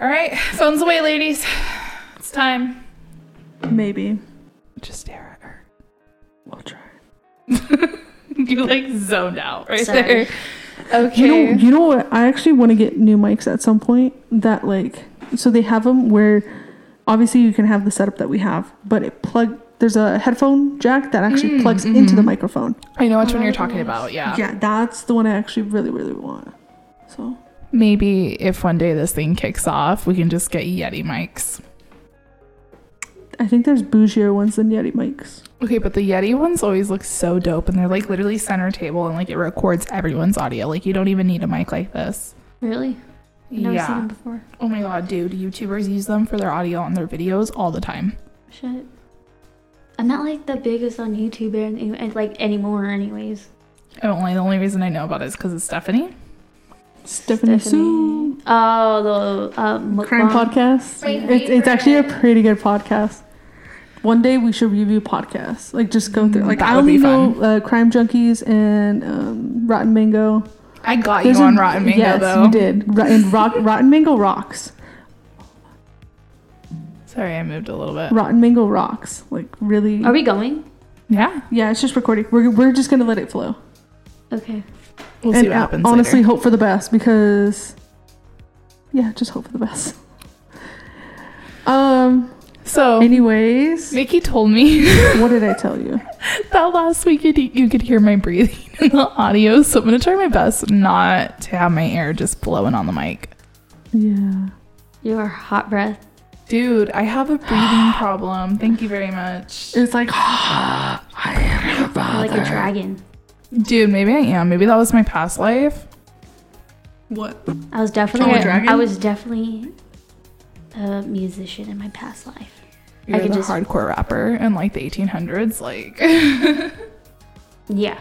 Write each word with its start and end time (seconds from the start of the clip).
All 0.00 0.08
right, 0.08 0.36
phones 0.38 0.82
away, 0.82 1.00
ladies. 1.00 1.44
It's 2.16 2.30
time. 2.30 2.84
Maybe. 3.70 4.18
Just 4.82 5.00
stare 5.00 5.38
at 5.40 5.42
her. 5.42 5.64
We'll 6.44 6.62
try. 6.62 6.78
You 8.38 8.66
like 8.66 8.90
zoned 8.92 9.38
out 9.38 9.70
right 9.70 9.86
Sorry. 9.86 10.02
there. 10.02 10.28
Okay. 10.92 11.16
You 11.22 11.26
know, 11.26 11.50
you 11.52 11.70
know 11.70 11.80
what? 11.86 12.12
I 12.12 12.28
actually 12.28 12.52
want 12.52 12.70
to 12.70 12.76
get 12.76 12.98
new 12.98 13.16
mics 13.16 13.50
at 13.50 13.62
some 13.62 13.80
point. 13.80 14.14
That 14.30 14.66
like, 14.66 15.04
so 15.34 15.50
they 15.50 15.62
have 15.62 15.84
them 15.84 16.10
where, 16.10 16.42
obviously 17.08 17.40
you 17.40 17.54
can 17.54 17.64
have 17.66 17.86
the 17.86 17.90
setup 17.90 18.18
that 18.18 18.28
we 18.28 18.38
have, 18.40 18.70
but 18.84 19.02
it 19.02 19.22
plug. 19.22 19.58
There's 19.78 19.96
a 19.96 20.18
headphone 20.18 20.78
jack 20.78 21.12
that 21.12 21.24
actually 21.24 21.52
Mm, 21.58 21.62
plugs 21.62 21.86
into 21.86 22.00
mm-hmm. 22.00 22.16
the 22.16 22.22
microphone. 22.22 22.76
I 22.98 23.08
know 23.08 23.18
which 23.20 23.32
one 23.32 23.38
Oh, 23.40 23.44
you're 23.44 23.54
talking 23.54 23.80
about. 23.80 24.12
Yeah. 24.12 24.36
Yeah, 24.36 24.54
that's 24.58 25.04
the 25.04 25.14
one 25.14 25.26
I 25.26 25.30
actually 25.34 25.62
really, 25.62 25.90
really 25.90 26.12
want. 26.12 26.52
So 27.08 27.38
Maybe 27.76 28.40
if 28.40 28.64
one 28.64 28.78
day 28.78 28.94
this 28.94 29.12
thing 29.12 29.36
kicks 29.36 29.68
off, 29.68 30.06
we 30.06 30.14
can 30.14 30.30
just 30.30 30.50
get 30.50 30.64
Yeti 30.64 31.04
mics. 31.04 31.60
I 33.38 33.46
think 33.46 33.66
there's 33.66 33.82
bougier 33.82 34.34
ones 34.34 34.56
than 34.56 34.70
Yeti 34.70 34.94
mics. 34.94 35.42
Okay, 35.62 35.76
but 35.76 35.92
the 35.92 36.00
Yeti 36.00 36.34
ones 36.34 36.62
always 36.62 36.88
look 36.88 37.04
so 37.04 37.38
dope, 37.38 37.68
and 37.68 37.78
they're 37.78 37.86
like 37.86 38.08
literally 38.08 38.38
center 38.38 38.70
table, 38.70 39.06
and 39.06 39.14
like 39.14 39.28
it 39.28 39.36
records 39.36 39.86
everyone's 39.90 40.38
audio. 40.38 40.68
Like 40.68 40.86
you 40.86 40.94
don't 40.94 41.08
even 41.08 41.26
need 41.26 41.42
a 41.42 41.46
mic 41.46 41.70
like 41.70 41.92
this. 41.92 42.34
Really? 42.62 42.96
I've 43.50 43.58
never 43.58 43.78
seen 43.78 43.96
them 43.98 44.08
before. 44.08 44.42
Oh 44.58 44.68
my 44.68 44.80
god, 44.80 45.06
dude! 45.06 45.32
YouTubers 45.32 45.86
use 45.86 46.06
them 46.06 46.24
for 46.24 46.38
their 46.38 46.50
audio 46.50 46.80
on 46.80 46.94
their 46.94 47.06
videos 47.06 47.54
all 47.54 47.70
the 47.70 47.82
time. 47.82 48.16
Shit. 48.50 48.86
I'm 49.98 50.08
not 50.08 50.24
like 50.24 50.46
the 50.46 50.56
biggest 50.56 50.98
on 50.98 51.14
YouTube 51.14 51.54
and, 51.54 51.94
and 51.94 52.14
like 52.14 52.40
anymore, 52.40 52.86
anyways. 52.86 53.48
Only 54.02 54.32
the 54.32 54.40
only 54.40 54.56
reason 54.56 54.82
I 54.82 54.88
know 54.88 55.04
about 55.04 55.20
it 55.20 55.26
is 55.26 55.36
because 55.36 55.52
it's 55.52 55.64
Stephanie. 55.64 56.14
Stephanie, 57.06 57.58
Soo. 57.58 58.38
Oh, 58.46 59.02
the 59.52 59.60
um, 59.60 59.96
Crime 59.98 60.28
mukbang. 60.28 60.52
podcast. 60.52 61.02
It's, 61.30 61.50
it's 61.50 61.68
actually 61.68 61.96
a 61.96 62.02
pretty 62.04 62.42
good 62.42 62.58
podcast. 62.58 63.22
One 64.02 64.22
day 64.22 64.38
we 64.38 64.52
should 64.52 64.70
review 64.70 65.00
podcasts. 65.00 65.72
Like 65.74 65.90
just 65.90 66.12
go 66.12 66.28
through. 66.30 66.42
Like 66.44 66.58
That 66.60 66.70
I 66.70 66.76
would 66.76 66.86
be 66.86 67.04
only 67.04 67.38
know 67.38 67.42
uh, 67.42 67.60
Crime 67.60 67.90
Junkies 67.90 68.46
and 68.48 69.02
um, 69.02 69.66
Rotten 69.66 69.92
Mango. 69.94 70.44
I 70.84 70.94
got 70.96 71.24
There's 71.24 71.38
you 71.38 71.44
on 71.44 71.58
a- 71.58 71.60
Rotten 71.60 71.84
Mango 71.84 71.98
yes, 71.98 72.20
though. 72.20 72.44
you 72.44 72.50
did. 72.50 72.86
And 72.98 73.32
rock, 73.32 73.54
Rotten 73.58 73.90
Mango 73.90 74.16
rocks. 74.16 74.70
Sorry, 77.06 77.34
I 77.36 77.42
moved 77.42 77.68
a 77.68 77.74
little 77.74 77.94
bit. 77.94 78.12
Rotten 78.12 78.40
Mango 78.40 78.66
rocks. 78.68 79.24
Like 79.30 79.46
really. 79.60 80.04
Are 80.04 80.12
we 80.12 80.22
going? 80.22 80.70
Yeah, 81.08 81.40
yeah, 81.50 81.70
it's 81.70 81.80
just 81.80 81.96
recording. 81.96 82.26
We're 82.30 82.50
we're 82.50 82.72
just 82.72 82.90
gonna 82.90 83.04
let 83.04 83.18
it 83.18 83.30
flow. 83.30 83.56
Okay. 84.32 84.62
We'll 85.22 85.34
and 85.34 85.42
see 85.42 85.48
what 85.48 85.56
uh, 85.56 85.60
happens. 85.60 85.84
honestly, 85.86 86.20
later. 86.20 86.26
hope 86.28 86.42
for 86.42 86.50
the 86.50 86.58
best 86.58 86.90
because. 86.92 87.74
Yeah, 88.92 89.12
just 89.14 89.30
hope 89.32 89.46
for 89.46 89.52
the 89.52 89.58
best. 89.58 89.94
Um. 91.66 92.30
so 92.64 93.00
Anyways, 93.00 93.92
Mickey 93.92 94.20
told 94.20 94.50
me 94.52 94.86
what 95.20 95.28
did 95.28 95.42
I 95.42 95.52
tell 95.54 95.76
you? 95.80 96.00
that 96.52 96.62
last 96.66 97.04
week 97.04 97.24
you, 97.24 97.32
you 97.32 97.68
could 97.68 97.82
hear 97.82 97.98
my 97.98 98.14
breathing 98.14 98.70
in 98.80 98.90
the 98.90 99.08
audio, 99.10 99.62
so 99.62 99.80
I'm 99.80 99.84
gonna 99.84 99.98
try 99.98 100.14
my 100.14 100.28
best 100.28 100.70
not 100.70 101.40
to 101.42 101.56
have 101.56 101.72
my 101.72 101.88
air 101.88 102.12
just 102.12 102.40
blowing 102.40 102.74
on 102.74 102.86
the 102.86 102.92
mic. 102.92 103.30
Yeah. 103.92 104.50
Your 105.02 105.26
hot 105.26 105.70
breath. 105.70 106.06
Dude, 106.48 106.90
I 106.90 107.02
have 107.02 107.30
a 107.30 107.38
breathing 107.38 107.92
problem. 107.94 108.58
Thank 108.58 108.80
you 108.80 108.88
very 108.88 109.10
much. 109.10 109.72
It's 109.76 109.92
like 109.92 110.10
I 110.12 111.00
am 111.24 111.80
your 111.80 111.88
Like 111.88 112.30
a 112.30 112.44
dragon. 112.44 113.02
Dude, 113.62 113.90
maybe 113.90 114.12
I 114.12 114.18
am. 114.18 114.48
Maybe 114.48 114.66
that 114.66 114.76
was 114.76 114.92
my 114.92 115.02
past 115.02 115.38
life. 115.38 115.86
What? 117.08 117.36
I 117.72 117.80
was 117.80 117.90
definitely 117.90 118.34
a 118.34 118.42
dragon? 118.42 118.68
I 118.68 118.74
was 118.74 118.98
definitely 118.98 119.72
a 120.74 121.02
musician 121.02 121.68
in 121.70 121.78
my 121.78 121.88
past 121.90 122.26
life. 122.26 122.52
You're 123.06 123.20
could 123.20 123.30
the 123.32 123.36
just- 123.36 123.48
hardcore 123.48 123.86
rapper 123.88 124.34
in 124.34 124.54
like 124.54 124.72
the 124.72 124.80
1800s. 124.90 125.60
Like, 125.60 125.98
Yeah. 127.68 127.98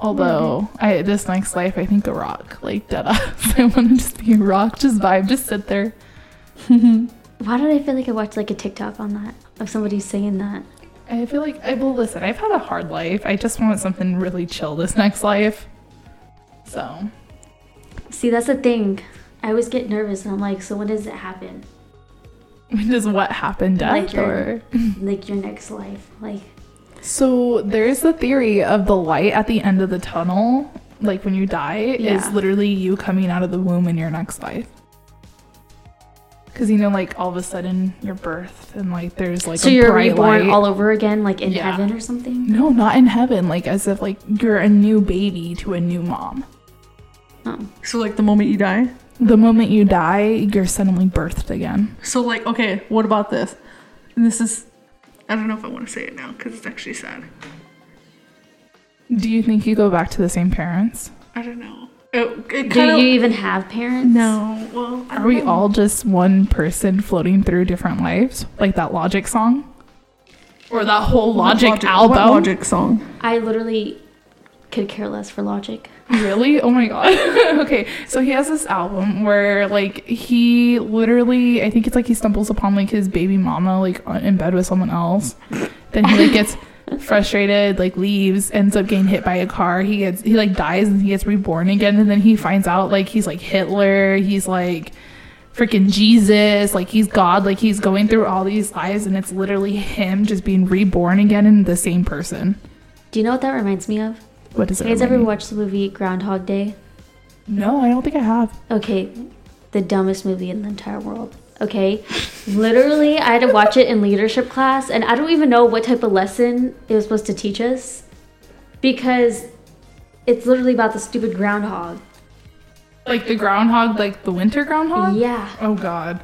although 0.00 0.68
I 0.78 1.02
this 1.02 1.26
next 1.28 1.54
life, 1.56 1.76
I 1.76 1.84
think 1.86 2.06
a 2.06 2.12
rock. 2.14 2.58
Like 2.62 2.88
dead 2.88 3.06
ass. 3.06 3.54
I 3.58 3.64
want 3.64 3.88
to 3.90 3.96
just 3.96 4.18
be 4.18 4.34
a 4.34 4.36
rock, 4.38 4.78
just 4.78 4.98
vibe, 5.00 5.28
just 5.28 5.46
sit 5.46 5.66
there. 5.66 5.92
Why 6.68 7.56
did 7.58 7.70
I 7.72 7.80
feel 7.82 7.94
like 7.94 8.08
I 8.08 8.12
watched 8.12 8.36
like 8.36 8.50
a 8.52 8.54
TikTok 8.54 9.00
on 9.00 9.14
that 9.14 9.34
of 9.58 9.68
somebody 9.68 9.98
saying 10.00 10.38
that? 10.38 10.62
I 11.12 11.26
feel 11.26 11.42
like 11.42 11.62
I 11.62 11.74
will 11.74 11.92
listen. 11.94 12.22
I've 12.22 12.38
had 12.38 12.50
a 12.52 12.58
hard 12.58 12.90
life. 12.90 13.22
I 13.26 13.36
just 13.36 13.60
want 13.60 13.78
something 13.80 14.16
really 14.16 14.46
chill 14.46 14.74
this 14.76 14.96
next 14.96 15.22
life. 15.22 15.68
So 16.64 17.08
See, 18.10 18.30
that's 18.30 18.46
the 18.46 18.54
thing. 18.56 19.00
I 19.42 19.48
always 19.50 19.68
get 19.68 19.88
nervous 19.90 20.24
and 20.24 20.32
I'm 20.34 20.40
like, 20.40 20.62
so 20.62 20.76
when 20.76 20.86
does 20.86 21.06
it 21.06 21.14
happen? 21.14 21.64
When 22.70 22.88
does 22.88 23.06
what 23.06 23.30
happen, 23.30 23.76
death 23.76 23.92
Like 23.92 24.12
your- 24.14 24.24
or? 24.24 24.62
Like 25.00 25.28
your 25.28 25.36
next 25.36 25.70
life. 25.70 26.08
Like 26.20 26.40
So 27.02 27.60
there's 27.60 28.00
the 28.00 28.14
theory 28.14 28.64
of 28.64 28.86
the 28.86 28.96
light 28.96 29.32
at 29.34 29.46
the 29.46 29.60
end 29.60 29.82
of 29.82 29.90
the 29.90 29.98
tunnel, 29.98 30.72
like 31.02 31.24
when 31.26 31.34
you 31.34 31.44
die, 31.46 31.96
is 31.98 32.30
literally 32.32 32.68
you 32.68 32.96
coming 32.96 33.28
out 33.28 33.42
of 33.42 33.50
the 33.50 33.58
womb 33.58 33.86
in 33.88 33.98
your 33.98 34.10
next 34.10 34.42
life. 34.42 34.68
Because 36.62 36.70
you 36.70 36.78
know, 36.78 36.90
like 36.90 37.18
all 37.18 37.28
of 37.28 37.36
a 37.36 37.42
sudden 37.42 37.92
your 38.02 38.14
birth 38.14 38.76
and 38.76 38.92
like 38.92 39.16
there's 39.16 39.48
like 39.48 39.58
So 39.58 39.68
a 39.68 39.72
you're 39.72 39.90
bright 39.90 40.12
reborn 40.12 40.46
light. 40.46 40.48
all 40.54 40.64
over 40.64 40.92
again, 40.92 41.24
like 41.24 41.40
in 41.40 41.50
Yeah. 41.50 41.68
heaven 41.72 41.92
or 41.92 41.98
something? 41.98 42.46
no, 42.46 42.68
not 42.68 42.94
in 42.94 43.06
heaven. 43.06 43.48
Like 43.48 43.66
as 43.66 43.88
if 43.88 44.00
like 44.00 44.16
you're 44.40 44.58
a 44.58 44.68
new 44.68 45.00
baby 45.00 45.56
to 45.56 45.74
a 45.74 45.80
new 45.80 46.04
mom. 46.04 46.44
Oh. 47.46 47.58
So 47.82 47.98
like 47.98 48.14
the 48.14 48.22
moment 48.22 48.48
you 48.48 48.56
die. 48.58 48.86
The 49.18 49.36
moment 49.36 49.70
you 49.70 49.84
die, 49.84 50.46
you're 50.54 50.66
suddenly 50.66 51.06
birthed 51.06 51.50
again. 51.50 51.96
So 52.04 52.20
like 52.20 52.46
okay, 52.46 52.84
what 52.88 53.04
about 53.04 53.30
this? 53.30 53.56
And 54.14 54.24
this 54.24 54.40
is 54.40 54.64
I 55.28 55.34
don't 55.34 55.48
know 55.48 55.56
if 55.58 55.64
I 55.64 55.68
want 55.68 55.88
to 55.88 55.92
say 55.92 56.04
it 56.04 56.14
now 56.14 56.30
because 56.30 56.54
it's 56.54 56.64
actually 56.66 56.94
sad. 56.94 57.24
Do 59.12 59.28
you 59.28 59.42
think 59.42 59.66
you 59.66 59.74
go 59.74 59.90
back 59.90 60.10
to 60.12 60.18
the 60.22 60.28
same 60.28 60.52
parents? 60.52 61.10
I 61.34 61.42
don't 61.42 61.58
know. 61.58 61.81
It, 62.12 62.52
it 62.52 62.68
Do 62.70 62.82
you 62.82 62.96
even 63.14 63.32
have 63.32 63.68
parents? 63.70 64.14
no. 64.14 64.68
Well, 64.74 65.06
I 65.08 65.14
Are 65.14 65.18
don't 65.20 65.26
we 65.26 65.40
know. 65.40 65.48
all 65.48 65.68
just 65.70 66.04
one 66.04 66.46
person 66.46 67.00
floating 67.00 67.42
through 67.42 67.64
different 67.64 68.02
lives? 68.02 68.44
Like 68.60 68.76
that 68.76 68.92
Logic 68.92 69.26
song? 69.26 69.72
Or 70.70 70.84
that 70.84 71.04
whole 71.04 71.32
What 71.34 71.54
Logic, 71.54 71.70
What 71.70 71.84
album? 71.84 72.16
Logic 72.18 72.64
song? 72.64 73.06
I 73.22 73.38
literally 73.38 73.98
could 74.70 74.88
care 74.88 75.08
less 75.08 75.30
for 75.30 75.42
logic. 75.42 75.90
Really? 76.10 76.60
Oh 76.60 76.70
my 76.70 76.86
god. 76.88 77.58
okay, 77.60 77.86
so 78.06 78.20
he 78.20 78.30
has 78.30 78.48
this 78.48 78.66
album 78.66 79.22
where 79.22 79.66
like 79.68 80.04
he 80.06 80.78
literally, 80.78 81.62
I 81.62 81.70
think 81.70 81.86
it's 81.86 81.96
like 81.96 82.06
he 82.06 82.14
stumbles 82.14 82.50
upon 82.50 82.74
like 82.74 82.90
his 82.90 83.08
baby 83.08 83.36
mama 83.38 83.80
like 83.80 84.06
in 84.22 84.36
bed 84.36 84.54
with 84.54 84.66
someone 84.66 84.90
else. 84.90 85.34
Then 85.92 86.04
he 86.06 86.18
like 86.18 86.32
gets 86.32 86.56
frustrated, 86.98 87.78
like 87.78 87.96
leaves, 87.96 88.50
ends 88.50 88.76
up 88.76 88.86
getting 88.86 89.06
hit 89.06 89.24
by 89.24 89.36
a 89.36 89.46
car. 89.46 89.82
He 89.82 89.98
gets 89.98 90.22
he 90.22 90.34
like 90.34 90.54
dies 90.54 90.88
and 90.88 91.00
he 91.00 91.08
gets 91.08 91.26
reborn 91.26 91.68
again, 91.68 91.98
and 91.98 92.10
then 92.10 92.20
he 92.20 92.36
finds 92.36 92.66
out 92.66 92.90
like 92.90 93.08
he's 93.08 93.26
like 93.26 93.40
Hitler. 93.40 94.16
He's 94.16 94.46
like 94.48 94.92
freaking 95.54 95.90
Jesus, 95.90 96.74
like 96.74 96.88
he's 96.88 97.08
God, 97.08 97.44
like 97.44 97.58
he's 97.58 97.80
going 97.80 98.08
through 98.08 98.26
all 98.26 98.44
these 98.44 98.72
lives, 98.72 99.06
and 99.06 99.16
it's 99.16 99.32
literally 99.32 99.76
him 99.76 100.24
just 100.24 100.44
being 100.44 100.66
reborn 100.66 101.18
again 101.18 101.46
in 101.46 101.64
the 101.64 101.76
same 101.76 102.04
person. 102.04 102.58
Do 103.10 103.20
you 103.20 103.24
know 103.24 103.32
what 103.32 103.42
that 103.42 103.52
reminds 103.52 103.88
me 103.88 104.00
of? 104.00 104.18
What 104.54 104.68
does 104.68 104.80
it? 104.80 104.84
You 104.84 104.90
guys 104.90 105.00
remind 105.00 105.12
ever 105.12 105.20
you? 105.20 105.26
watched 105.26 105.50
the 105.50 105.56
movie 105.56 105.88
Groundhog 105.88 106.46
Day? 106.46 106.74
No, 107.46 107.80
I 107.80 107.88
don't 107.88 108.02
think 108.02 108.16
I 108.16 108.20
have. 108.20 108.58
Okay, 108.70 109.12
the 109.72 109.80
dumbest 109.80 110.24
movie 110.24 110.50
in 110.50 110.62
the 110.62 110.68
entire 110.68 111.00
world. 111.00 111.36
Okay, 111.62 112.04
literally, 112.48 113.18
I 113.18 113.34
had 113.34 113.42
to 113.42 113.52
watch 113.52 113.76
it 113.76 113.86
in 113.86 114.02
leadership 114.02 114.48
class, 114.48 114.90
and 114.90 115.04
I 115.04 115.14
don't 115.14 115.30
even 115.30 115.48
know 115.48 115.64
what 115.64 115.84
type 115.84 116.02
of 116.02 116.10
lesson 116.10 116.74
it 116.88 116.94
was 116.94 117.04
supposed 117.04 117.26
to 117.26 117.34
teach 117.34 117.60
us 117.60 118.02
because 118.80 119.46
it's 120.26 120.44
literally 120.44 120.74
about 120.74 120.92
the 120.92 120.98
stupid 120.98 121.36
groundhog. 121.36 122.00
Like 123.06 123.28
the 123.28 123.36
groundhog, 123.36 123.96
like 123.96 124.24
the 124.24 124.32
winter 124.32 124.64
groundhog? 124.64 125.16
Yeah, 125.16 125.48
Oh 125.60 125.76
god. 125.76 126.20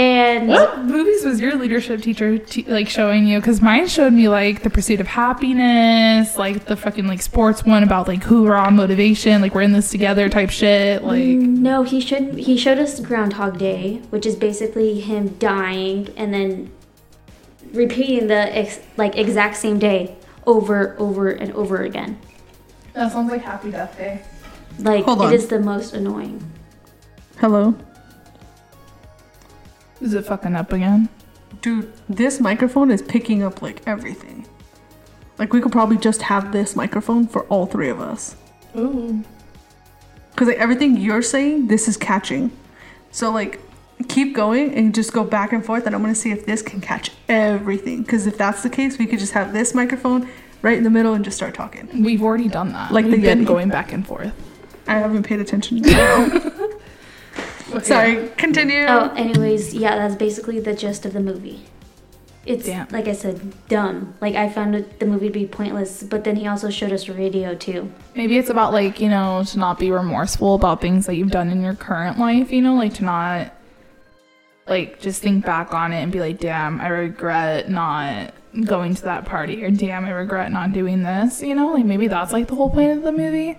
And 0.00 0.48
What 0.48 0.78
movies 0.84 1.24
was 1.24 1.40
your 1.40 1.56
leadership 1.56 2.00
teacher 2.00 2.38
te- 2.38 2.64
like 2.64 2.88
showing 2.88 3.26
you? 3.26 3.38
Because 3.38 3.60
mine 3.60 3.86
showed 3.86 4.12
me 4.12 4.28
like 4.28 4.62
the 4.62 4.70
pursuit 4.70 5.00
of 5.00 5.06
happiness, 5.06 6.36
like 6.38 6.64
the 6.64 6.76
fucking 6.76 7.06
like 7.06 7.20
sports 7.20 7.64
one 7.64 7.82
about 7.82 8.08
like 8.08 8.22
hoorah 8.22 8.70
motivation, 8.70 9.42
like 9.42 9.54
we're 9.54 9.62
in 9.62 9.72
this 9.72 9.90
together 9.90 10.28
type 10.28 10.50
shit. 10.50 11.04
Like 11.04 11.22
mm. 11.22 11.58
no, 11.58 11.82
he 11.82 12.00
should 12.00 12.38
he 12.38 12.56
showed 12.56 12.78
us 12.78 12.98
Groundhog 13.00 13.58
Day, 13.58 14.00
which 14.08 14.24
is 14.24 14.36
basically 14.36 15.00
him 15.00 15.36
dying 15.38 16.08
and 16.16 16.32
then 16.32 16.70
repeating 17.72 18.26
the 18.28 18.56
ex- 18.56 18.80
like 18.96 19.16
exact 19.16 19.56
same 19.56 19.78
day 19.78 20.16
over, 20.46 20.96
over, 20.98 21.28
and 21.28 21.52
over 21.52 21.82
again. 21.82 22.18
that 22.94 23.12
sounds 23.12 23.30
like 23.30 23.42
Happy 23.42 23.70
Death 23.70 23.96
Day. 23.98 24.22
Like 24.78 25.04
Hold 25.04 25.20
on. 25.20 25.34
is 25.34 25.48
the 25.48 25.60
most 25.60 25.92
annoying. 25.92 26.50
Hello, 27.38 27.74
Is 30.00 30.14
it 30.14 30.24
fucking 30.26 30.54
up 30.56 30.72
again? 30.72 31.08
dude. 31.62 31.92
This 32.08 32.40
microphone 32.40 32.90
is 32.90 33.02
picking 33.02 33.42
up 33.42 33.60
like 33.62 33.82
everything. 33.86 34.46
Like 35.38 35.52
we 35.52 35.60
could 35.60 35.72
probably 35.72 35.96
just 35.96 36.22
have 36.22 36.52
this 36.52 36.76
microphone 36.76 37.26
for 37.26 37.44
all 37.46 37.66
three 37.66 37.88
of 37.88 38.00
us. 38.00 38.36
Ooh. 38.76 39.24
Cause 40.36 40.48
like 40.48 40.58
everything 40.58 40.96
you're 40.96 41.22
saying, 41.22 41.66
this 41.66 41.88
is 41.88 41.96
catching. 41.96 42.50
So 43.10 43.30
like 43.30 43.60
keep 44.08 44.34
going 44.34 44.74
and 44.74 44.94
just 44.94 45.12
go 45.12 45.24
back 45.24 45.52
and 45.52 45.64
forth, 45.64 45.86
and 45.86 45.94
I'm 45.94 46.00
gonna 46.02 46.14
see 46.14 46.30
if 46.30 46.46
this 46.46 46.62
can 46.62 46.80
catch 46.80 47.10
everything. 47.28 48.02
Because 48.02 48.26
if 48.26 48.38
that's 48.38 48.62
the 48.62 48.70
case, 48.70 48.98
we 48.98 49.06
could 49.06 49.18
just 49.18 49.32
have 49.32 49.52
this 49.52 49.74
microphone 49.74 50.28
right 50.62 50.78
in 50.78 50.84
the 50.84 50.90
middle 50.90 51.14
and 51.14 51.24
just 51.24 51.36
start 51.36 51.54
talking. 51.54 52.02
We've 52.02 52.22
already 52.22 52.48
done 52.48 52.72
that. 52.72 52.92
Like 52.92 53.06
the 53.06 53.12
We've 53.12 53.22
been 53.22 53.44
Yeti. 53.44 53.46
going 53.46 53.68
back 53.68 53.92
and 53.92 54.06
forth. 54.06 54.32
I 54.86 54.94
haven't 54.94 55.24
paid 55.24 55.40
attention. 55.40 55.82
Sorry, 57.82 58.28
continue. 58.36 58.86
Oh, 58.88 59.12
anyways, 59.16 59.74
yeah, 59.74 59.96
that's 59.96 60.16
basically 60.16 60.60
the 60.60 60.74
gist 60.74 61.06
of 61.06 61.12
the 61.12 61.20
movie. 61.20 61.66
It's 62.46 62.66
Damn. 62.66 62.88
like 62.88 63.06
I 63.06 63.12
said, 63.12 63.52
dumb. 63.68 64.14
Like 64.20 64.34
I 64.34 64.48
found 64.48 64.74
it, 64.74 64.98
the 64.98 65.06
movie 65.06 65.28
to 65.28 65.32
be 65.32 65.46
pointless, 65.46 66.02
but 66.02 66.24
then 66.24 66.36
he 66.36 66.46
also 66.46 66.70
showed 66.70 66.90
us 66.90 67.08
radio 67.08 67.54
too. 67.54 67.92
Maybe 68.14 68.38
it's 68.38 68.48
about 68.48 68.72
like, 68.72 69.00
you 69.00 69.08
know, 69.08 69.44
to 69.44 69.58
not 69.58 69.78
be 69.78 69.90
remorseful 69.90 70.54
about 70.54 70.80
things 70.80 71.06
that 71.06 71.16
you've 71.16 71.30
done 71.30 71.50
in 71.50 71.60
your 71.60 71.74
current 71.74 72.18
life, 72.18 72.50
you 72.50 72.62
know, 72.62 72.74
like 72.74 72.94
to 72.94 73.04
not 73.04 73.54
like 74.66 75.00
just 75.00 75.20
think 75.20 75.44
back 75.44 75.74
on 75.74 75.92
it 75.92 76.02
and 76.02 76.10
be 76.10 76.20
like, 76.20 76.38
damn, 76.38 76.80
I 76.80 76.88
regret 76.88 77.68
not 77.68 78.32
going 78.64 78.94
to 78.94 79.02
that 79.02 79.26
party 79.26 79.62
or 79.62 79.70
damn, 79.70 80.06
I 80.06 80.10
regret 80.10 80.50
not 80.50 80.72
doing 80.72 81.02
this, 81.02 81.42
you 81.42 81.54
know? 81.54 81.74
Like 81.74 81.84
maybe 81.84 82.08
that's 82.08 82.32
like 82.32 82.48
the 82.48 82.54
whole 82.54 82.70
point 82.70 82.96
of 82.96 83.02
the 83.02 83.12
movie. 83.12 83.58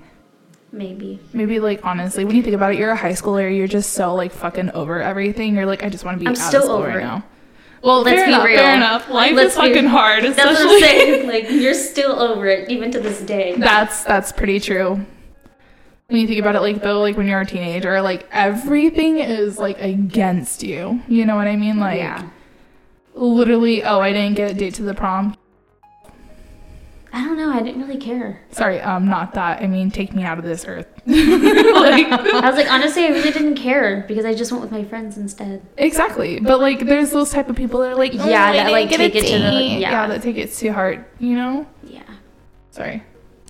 Maybe. 0.71 1.19
Maybe 1.33 1.59
like 1.59 1.85
honestly, 1.85 2.23
when 2.23 2.35
you 2.35 2.43
think 2.43 2.55
about 2.55 2.73
it, 2.73 2.79
you're 2.79 2.91
a 2.91 2.95
high 2.95 3.11
schooler, 3.11 3.55
you're 3.55 3.67
just 3.67 3.91
so 3.93 4.15
like 4.15 4.31
fucking 4.31 4.71
over 4.71 5.01
everything. 5.01 5.55
You're 5.55 5.65
like, 5.65 5.83
I 5.83 5.89
just 5.89 6.05
want 6.05 6.15
to 6.15 6.19
be 6.19 6.27
I'm 6.27 6.31
out 6.33 6.37
still 6.37 6.69
over 6.71 6.87
right 6.87 6.97
it. 6.97 7.01
now. 7.01 7.23
Well, 7.83 8.03
Let's 8.03 8.15
fair 8.17 8.25
be 8.27 8.31
enough, 8.33 8.45
real. 8.45 8.57
fair 8.57 8.75
enough. 8.75 9.09
Life 9.09 9.35
Let's 9.35 9.51
is 9.53 9.57
fucking 9.57 9.85
hard, 9.87 10.23
That's 10.23 10.37
what 10.37 10.49
I'm 10.55 10.79
saying. 10.79 11.27
Like 11.31 11.49
you're 11.49 11.73
still 11.73 12.19
over 12.19 12.45
it, 12.47 12.69
even 12.69 12.91
to 12.91 12.99
this 12.99 13.21
day. 13.21 13.55
That's 13.57 14.03
that's 14.03 14.31
pretty 14.31 14.59
true. 14.59 15.03
When 16.07 16.19
you 16.19 16.27
think 16.27 16.39
about 16.39 16.55
it, 16.55 16.61
like 16.61 16.81
though, 16.83 16.99
like 17.01 17.17
when 17.17 17.27
you're 17.27 17.41
a 17.41 17.45
teenager, 17.45 18.01
like 18.01 18.27
everything 18.31 19.17
is 19.17 19.57
like 19.57 19.81
against 19.81 20.61
you. 20.61 21.01
You 21.07 21.25
know 21.25 21.35
what 21.35 21.47
I 21.47 21.55
mean? 21.55 21.79
Like 21.79 21.97
yeah. 21.99 22.29
literally, 23.13 23.83
oh, 23.83 23.99
I 23.99 24.13
didn't 24.13 24.35
get 24.35 24.51
a 24.51 24.53
date 24.53 24.75
to 24.75 24.83
the 24.83 24.93
prom. 24.93 25.35
I 27.13 27.25
don't 27.25 27.35
know. 27.37 27.51
I 27.51 27.61
didn't 27.61 27.81
really 27.81 27.99
care. 27.99 28.41
Sorry, 28.51 28.79
um, 28.79 29.09
not 29.09 29.33
that. 29.33 29.61
I 29.61 29.67
mean, 29.67 29.91
take 29.91 30.13
me 30.13 30.23
out 30.23 30.37
of 30.37 30.45
this 30.45 30.63
earth. 30.65 30.87
like 31.05 32.05
I 32.07 32.47
was 32.49 32.55
like, 32.55 32.71
honestly, 32.71 33.03
I 33.05 33.09
really 33.09 33.31
didn't 33.31 33.55
care 33.55 34.05
because 34.07 34.23
I 34.23 34.33
just 34.33 34.51
went 34.51 34.61
with 34.61 34.71
my 34.71 34.83
friends 34.85 35.17
instead. 35.17 35.61
exactly, 35.77 36.39
but 36.39 36.59
like 36.61 36.85
there's 36.85 37.11
those 37.11 37.29
type 37.31 37.49
of 37.49 37.55
people 37.57 37.81
that 37.81 37.91
are 37.91 37.95
like, 37.95 38.13
oh, 38.13 38.29
Yeah, 38.29 38.51
that, 38.53 38.53
didn't 38.53 38.71
like, 38.71 38.89
get 38.89 38.97
take 38.97 39.15
it 39.15 39.25
to 39.27 39.33
the- 39.39 39.51
date. 39.51 39.79
yeah. 39.79 40.07
that 40.07 40.21
take 40.21 40.37
it 40.37 40.53
to 40.53 40.69
heart. 40.69 41.05
You 41.19 41.35
know? 41.35 41.67
Yeah. 41.83 42.03
Sorry, 42.71 43.03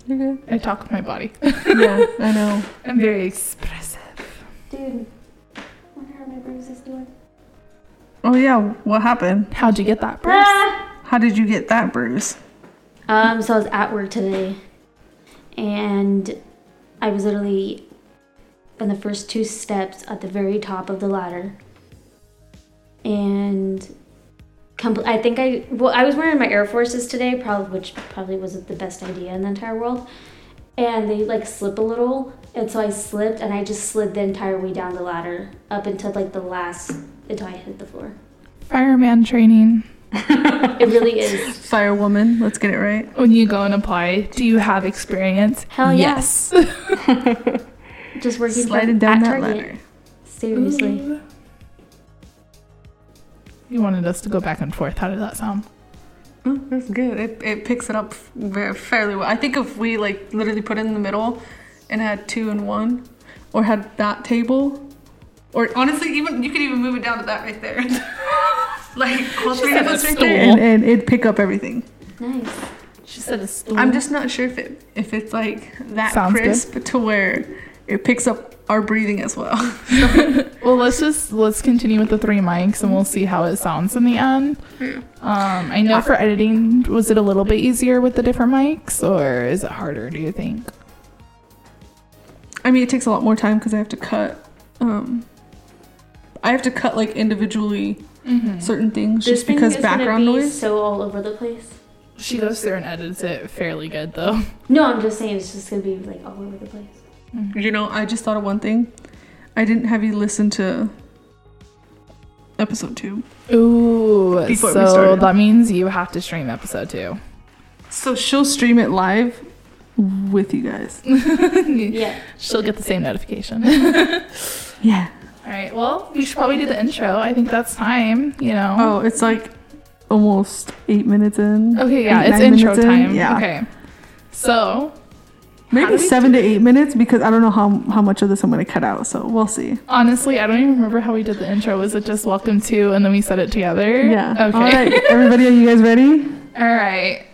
You're 0.08 0.18
good. 0.18 0.44
I 0.50 0.58
talk 0.58 0.81
with 0.81 0.92
my 0.92 1.02
body. 1.02 1.31
Yeah, 1.44 2.06
I 2.19 2.31
know. 2.31 2.63
I'm 2.86 3.00
very 3.00 3.25
expressive. 3.28 4.00
Dude, 4.72 5.06
wonder 5.96 6.13
how 6.18 6.25
my 6.25 6.40
bruise 6.40 6.68
is 6.69 6.80
doing. 6.80 7.06
Oh 8.24 8.36
yeah, 8.36 8.60
what 8.86 9.04
happened? 9.04 9.54
How'd 9.54 9.78
you 9.78 9.86
get 9.86 10.02
that, 10.02 10.24
bruise? 10.24 10.36
Ah! 10.40 11.00
How 11.04 11.18
did 11.19 11.38
you 11.38 11.46
get 11.46 11.68
that 11.68 11.94
bruise? 11.94 12.38
Um, 13.07 13.42
so 13.42 13.53
I 13.53 13.57
was 13.57 13.68
at 13.68 13.94
work 13.94 14.09
today, 14.09 14.56
and 15.57 16.42
I 17.01 17.09
was 17.09 17.25
literally 17.25 17.88
on 18.80 18.88
the 18.88 18.95
first 18.95 19.30
two 19.30 19.44
steps 19.44 20.03
at 20.07 20.21
the 20.21 20.27
very 20.27 20.59
top 20.59 20.89
of 20.89 21.00
the 21.00 21.07
ladder, 21.07 21.56
and 23.03 23.95
compl- 24.77 25.06
I 25.06 25.21
think 25.21 25.39
I 25.39 25.65
well 25.71 25.94
I 25.94 26.03
was 26.03 26.15
wearing 26.15 26.39
my 26.39 26.48
Air 26.48 26.65
Forces 26.65 27.07
today, 27.07 27.36
probably 27.36 27.80
which 27.80 27.95
probably 27.95 28.38
wasn't 28.38 28.68
the 28.68 28.75
best 28.75 29.03
idea 29.03 29.33
in 29.33 29.42
the 29.42 29.50
entire 29.50 29.77
world, 29.77 30.07
and 30.77 31.09
they 31.09 31.24
like 31.25 31.45
slip 31.45 31.77
a 31.77 31.81
little, 31.81 32.33
and 32.56 32.71
so 32.71 32.80
I 32.80 32.89
slipped 32.89 33.39
and 33.39 33.53
I 33.53 33.63
just 33.63 33.89
slid 33.89 34.13
the 34.13 34.21
entire 34.21 34.57
way 34.57 34.74
down 34.74 34.95
the 34.95 35.03
ladder 35.03 35.51
up 35.69 35.86
until 35.86 36.12
like 36.13 36.31
the 36.31 36.42
last 36.42 36.92
until 37.30 37.48
I 37.48 37.51
hit 37.51 37.77
the 37.77 37.86
floor. 37.86 38.13
Fireman 38.62 39.24
training. 39.24 39.83
It 40.13 40.90
really 40.90 41.19
is. 41.19 41.58
Firewoman, 41.69 42.42
let's 42.42 42.58
get 42.58 42.72
it 42.72 42.78
right. 42.78 43.18
When 43.18 43.31
you 43.31 43.46
go 43.48 43.63
and 43.63 43.74
apply, 43.74 44.22
do 44.31 44.44
you 44.44 44.58
have 44.58 44.86
experience? 44.86 45.66
Hell 45.69 45.94
yeah. 45.94 46.16
yes. 46.18 46.50
Just 48.19 48.40
working 48.40 48.63
Sliding 48.63 48.90
from, 48.90 49.00
down 49.00 49.18
at 49.18 49.24
that 49.24 49.40
Target. 49.40 49.58
ladder. 49.58 49.80
Seriously. 50.25 51.19
You 53.69 53.81
wanted 53.81 54.06
us 54.06 54.22
to 54.22 54.30
go 54.30 54.40
back 54.42 54.60
and 54.60 54.75
forth. 54.75 54.98
How 54.98 55.08
did 55.10 55.19
that 55.19 55.38
sound? 55.38 55.66
Oh, 56.46 56.58
that's 56.69 56.90
good. 56.90 57.19
It, 57.19 57.42
it 57.44 57.66
picks 57.66 57.90
it 57.90 57.96
up 57.96 58.13
very 58.36 58.74
fairly 58.74 59.16
well. 59.16 59.28
I 59.28 59.36
think 59.36 59.56
if 59.56 59.78
we 59.78 59.98
like 59.98 60.34
literally 60.34 60.62
put 60.62 60.78
it 60.78 60.86
in 60.86 60.94
the 60.94 61.00
middle 61.00 61.42
and 61.90 62.02
had 62.02 62.28
two 62.28 62.50
and 62.50 62.68
one, 62.68 63.08
or 63.54 63.63
had 63.63 63.96
that 63.98 64.25
table, 64.25 64.90
or 65.54 65.69
honestly, 65.78 66.12
even 66.18 66.42
you 66.42 66.50
could 66.52 66.62
even 66.62 66.80
move 66.80 66.96
it 66.96 67.04
down 67.04 67.19
to 67.19 67.25
that 67.25 67.44
right 67.44 67.62
there. 67.62 67.81
like 68.95 69.19
all 69.45 69.55
three 69.55 69.77
of 69.77 69.88
us 69.88 70.03
right 70.03 70.13
stool. 70.13 70.27
there, 70.27 70.39
and, 70.39 70.59
and 70.59 70.83
it'd 70.83 71.07
pick 71.07 71.25
up 71.25 71.39
everything. 71.39 71.83
Nice. 72.19 72.49
She 73.05 73.19
said 73.19 73.39
a 73.39 73.47
stool. 73.47 73.77
I'm 73.77 73.91
just 73.91 74.11
not 74.11 74.29
sure 74.31 74.45
if 74.45 74.57
it 74.57 74.81
if 74.95 75.13
it's 75.13 75.33
like 75.33 75.77
that 75.89 76.13
Sounds 76.13 76.33
good. 76.33 76.43
crisp 76.43 76.83
to 76.83 76.97
where 76.99 77.45
it 77.88 78.03
picks 78.05 78.25
up 78.27 78.55
our 78.69 78.81
breathing 78.81 79.21
as 79.21 79.35
well. 79.35 79.55
Well, 80.63 80.75
let's 80.75 80.99
just 80.99 81.33
let's 81.33 81.59
continue 81.59 81.99
with 81.99 82.09
the 82.09 82.19
three 82.19 82.38
mics 82.38 82.83
and 82.83 82.93
we'll 82.93 83.03
see 83.03 83.25
how 83.25 83.45
it 83.45 83.55
sounds 83.57 83.95
in 83.95 84.05
the 84.05 84.15
end. 84.15 84.57
Um, 84.79 85.01
I 85.71 85.81
know 85.81 86.01
for 86.01 86.13
editing, 86.13 86.83
was 86.83 87.09
it 87.09 87.17
a 87.17 87.21
little 87.21 87.43
bit 87.45 87.59
easier 87.59 87.99
with 87.99 88.15
the 88.15 88.21
different 88.21 88.51
mics, 88.53 89.01
or 89.03 89.43
is 89.43 89.63
it 89.63 89.71
harder? 89.71 90.11
Do 90.11 90.19
you 90.19 90.31
think? 90.31 90.67
I 92.63 92.69
mean, 92.69 92.83
it 92.83 92.89
takes 92.89 93.07
a 93.07 93.09
lot 93.09 93.23
more 93.23 93.35
time 93.35 93.57
because 93.57 93.73
I 93.73 93.77
have 93.79 93.89
to 93.89 93.97
cut. 93.97 94.47
Um, 94.79 95.25
I 96.43 96.51
have 96.51 96.61
to 96.61 96.71
cut 96.71 96.95
like 96.95 97.15
individually 97.15 97.97
Mm-hmm. 98.25 98.59
certain 98.59 98.91
things 98.91 99.25
This 99.25 99.35
just 99.39 99.47
thing 99.47 99.56
because 99.56 99.75
is 99.75 99.81
background 99.81 100.25
be 100.25 100.31
noise. 100.33 100.59
so 100.59 100.79
all 100.79 101.01
over 101.01 101.21
the 101.21 101.31
place. 101.31 101.73
She 102.18 102.38
goes 102.38 102.62
through 102.62 102.75
and 102.75 102.85
edits 102.85 103.23
it 103.23 103.50
fairly 103.50 103.89
good, 103.89 104.13
though. 104.13 104.41
No, 104.69 104.85
I'm 104.85 105.01
just 105.01 105.18
saying 105.18 105.35
it's 105.38 105.51
just 105.53 105.69
gonna 105.69 105.81
be 105.81 105.97
like 105.97 106.23
all 106.25 106.33
over 106.41 106.56
the 106.57 106.68
place. 106.68 106.85
You 107.56 107.71
know, 107.71 107.88
I 107.89 108.06
just 108.06 108.23
thought 108.23 108.38
of 108.38 108.44
one 108.44 108.59
thing. 108.59 108.91
I 109.57 109.65
didn't 109.65 109.85
have 109.85 110.03
you 110.03 110.15
listen 110.15 110.50
to 110.51 110.89
episode 112.59 112.95
two. 112.95 113.23
Ooh, 113.51 114.45
Before 114.47 114.71
so 114.71 114.85
started. 114.85 115.19
that 115.21 115.35
means 115.35 115.71
you 115.71 115.88
have 115.88 116.12
to 116.12 116.21
stream 116.21 116.50
episode 116.50 116.89
two. 116.89 117.17
So 117.89 118.15
she'll 118.15 118.45
stream 118.45 118.77
it 118.79 118.89
live 118.91 119.44
with 119.97 120.53
you 120.53 120.63
guys. 120.69 121.01
Yeah. 121.06 122.19
She'll 122.38 122.62
get 122.62 122.77
the 122.77 122.83
same 122.83 123.01
notification. 123.03 123.63
Yeah. 124.83 125.09
All 125.45 125.51
right. 125.51 125.73
Well, 125.75 126.11
we 126.13 126.25
should 126.25 126.38
probably 126.38 126.57
do 126.57 126.65
the 126.65 126.79
intro. 126.79 127.17
I 127.17 127.33
think 127.33 127.49
that's 127.49 127.75
time. 127.75 128.35
You 128.39 128.53
know. 128.53 128.75
Oh, 128.79 129.00
it's 129.00 129.21
like 129.21 129.50
almost 130.10 130.71
eight 130.88 131.05
minutes 131.05 131.39
in. 131.39 131.79
Okay. 131.79 132.05
Yeah, 132.05 132.21
Eight, 132.24 132.29
it's 132.29 132.39
intro 132.39 132.71
minutes 132.75 132.79
in? 132.79 132.86
time. 132.86 133.15
Yeah. 133.15 133.38
Okay. 133.38 133.63
So 134.31 134.93
Maybe 135.74 135.98
seven 135.98 136.33
to 136.33 136.38
eight 136.38 136.62
minutes 136.62 136.93
because 136.95 137.21
I 137.21 137.29
don't 137.29 137.41
know 137.41 137.50
how 137.50 137.69
how 137.89 138.01
much 138.01 138.21
of 138.21 138.27
this 138.29 138.43
I'm 138.43 138.51
gonna 138.51 138.65
cut 138.65 138.83
out. 138.83 139.07
So 139.07 139.25
we'll 139.25 139.48
see. 139.48 139.79
honestly, 139.88 140.39
I 140.39 140.45
don't 140.48 140.57
even 140.57 140.71
remember 140.75 141.00
how 141.00 141.13
we 141.13 141.24
did 141.24 141.38
the 141.39 141.50
intro. 141.50 141.77
Was 141.79 141.95
it 141.95 142.05
just 142.05 142.25
welcome 142.25 142.60
to, 142.62 142.91
and 142.91 143.05
then 143.05 143.12
we 143.13 143.21
said 143.21 143.39
it 143.39 143.51
together? 143.53 144.03
Yeah. 144.05 144.31
Okay. 144.33 144.57
All 144.57 144.63
right, 144.63 144.93
everybody, 145.10 145.48
are 145.48 145.51
you 145.51 145.65
guys 145.65 145.81
ready? 145.81 146.25
All 146.57 146.67
right. 146.75 147.25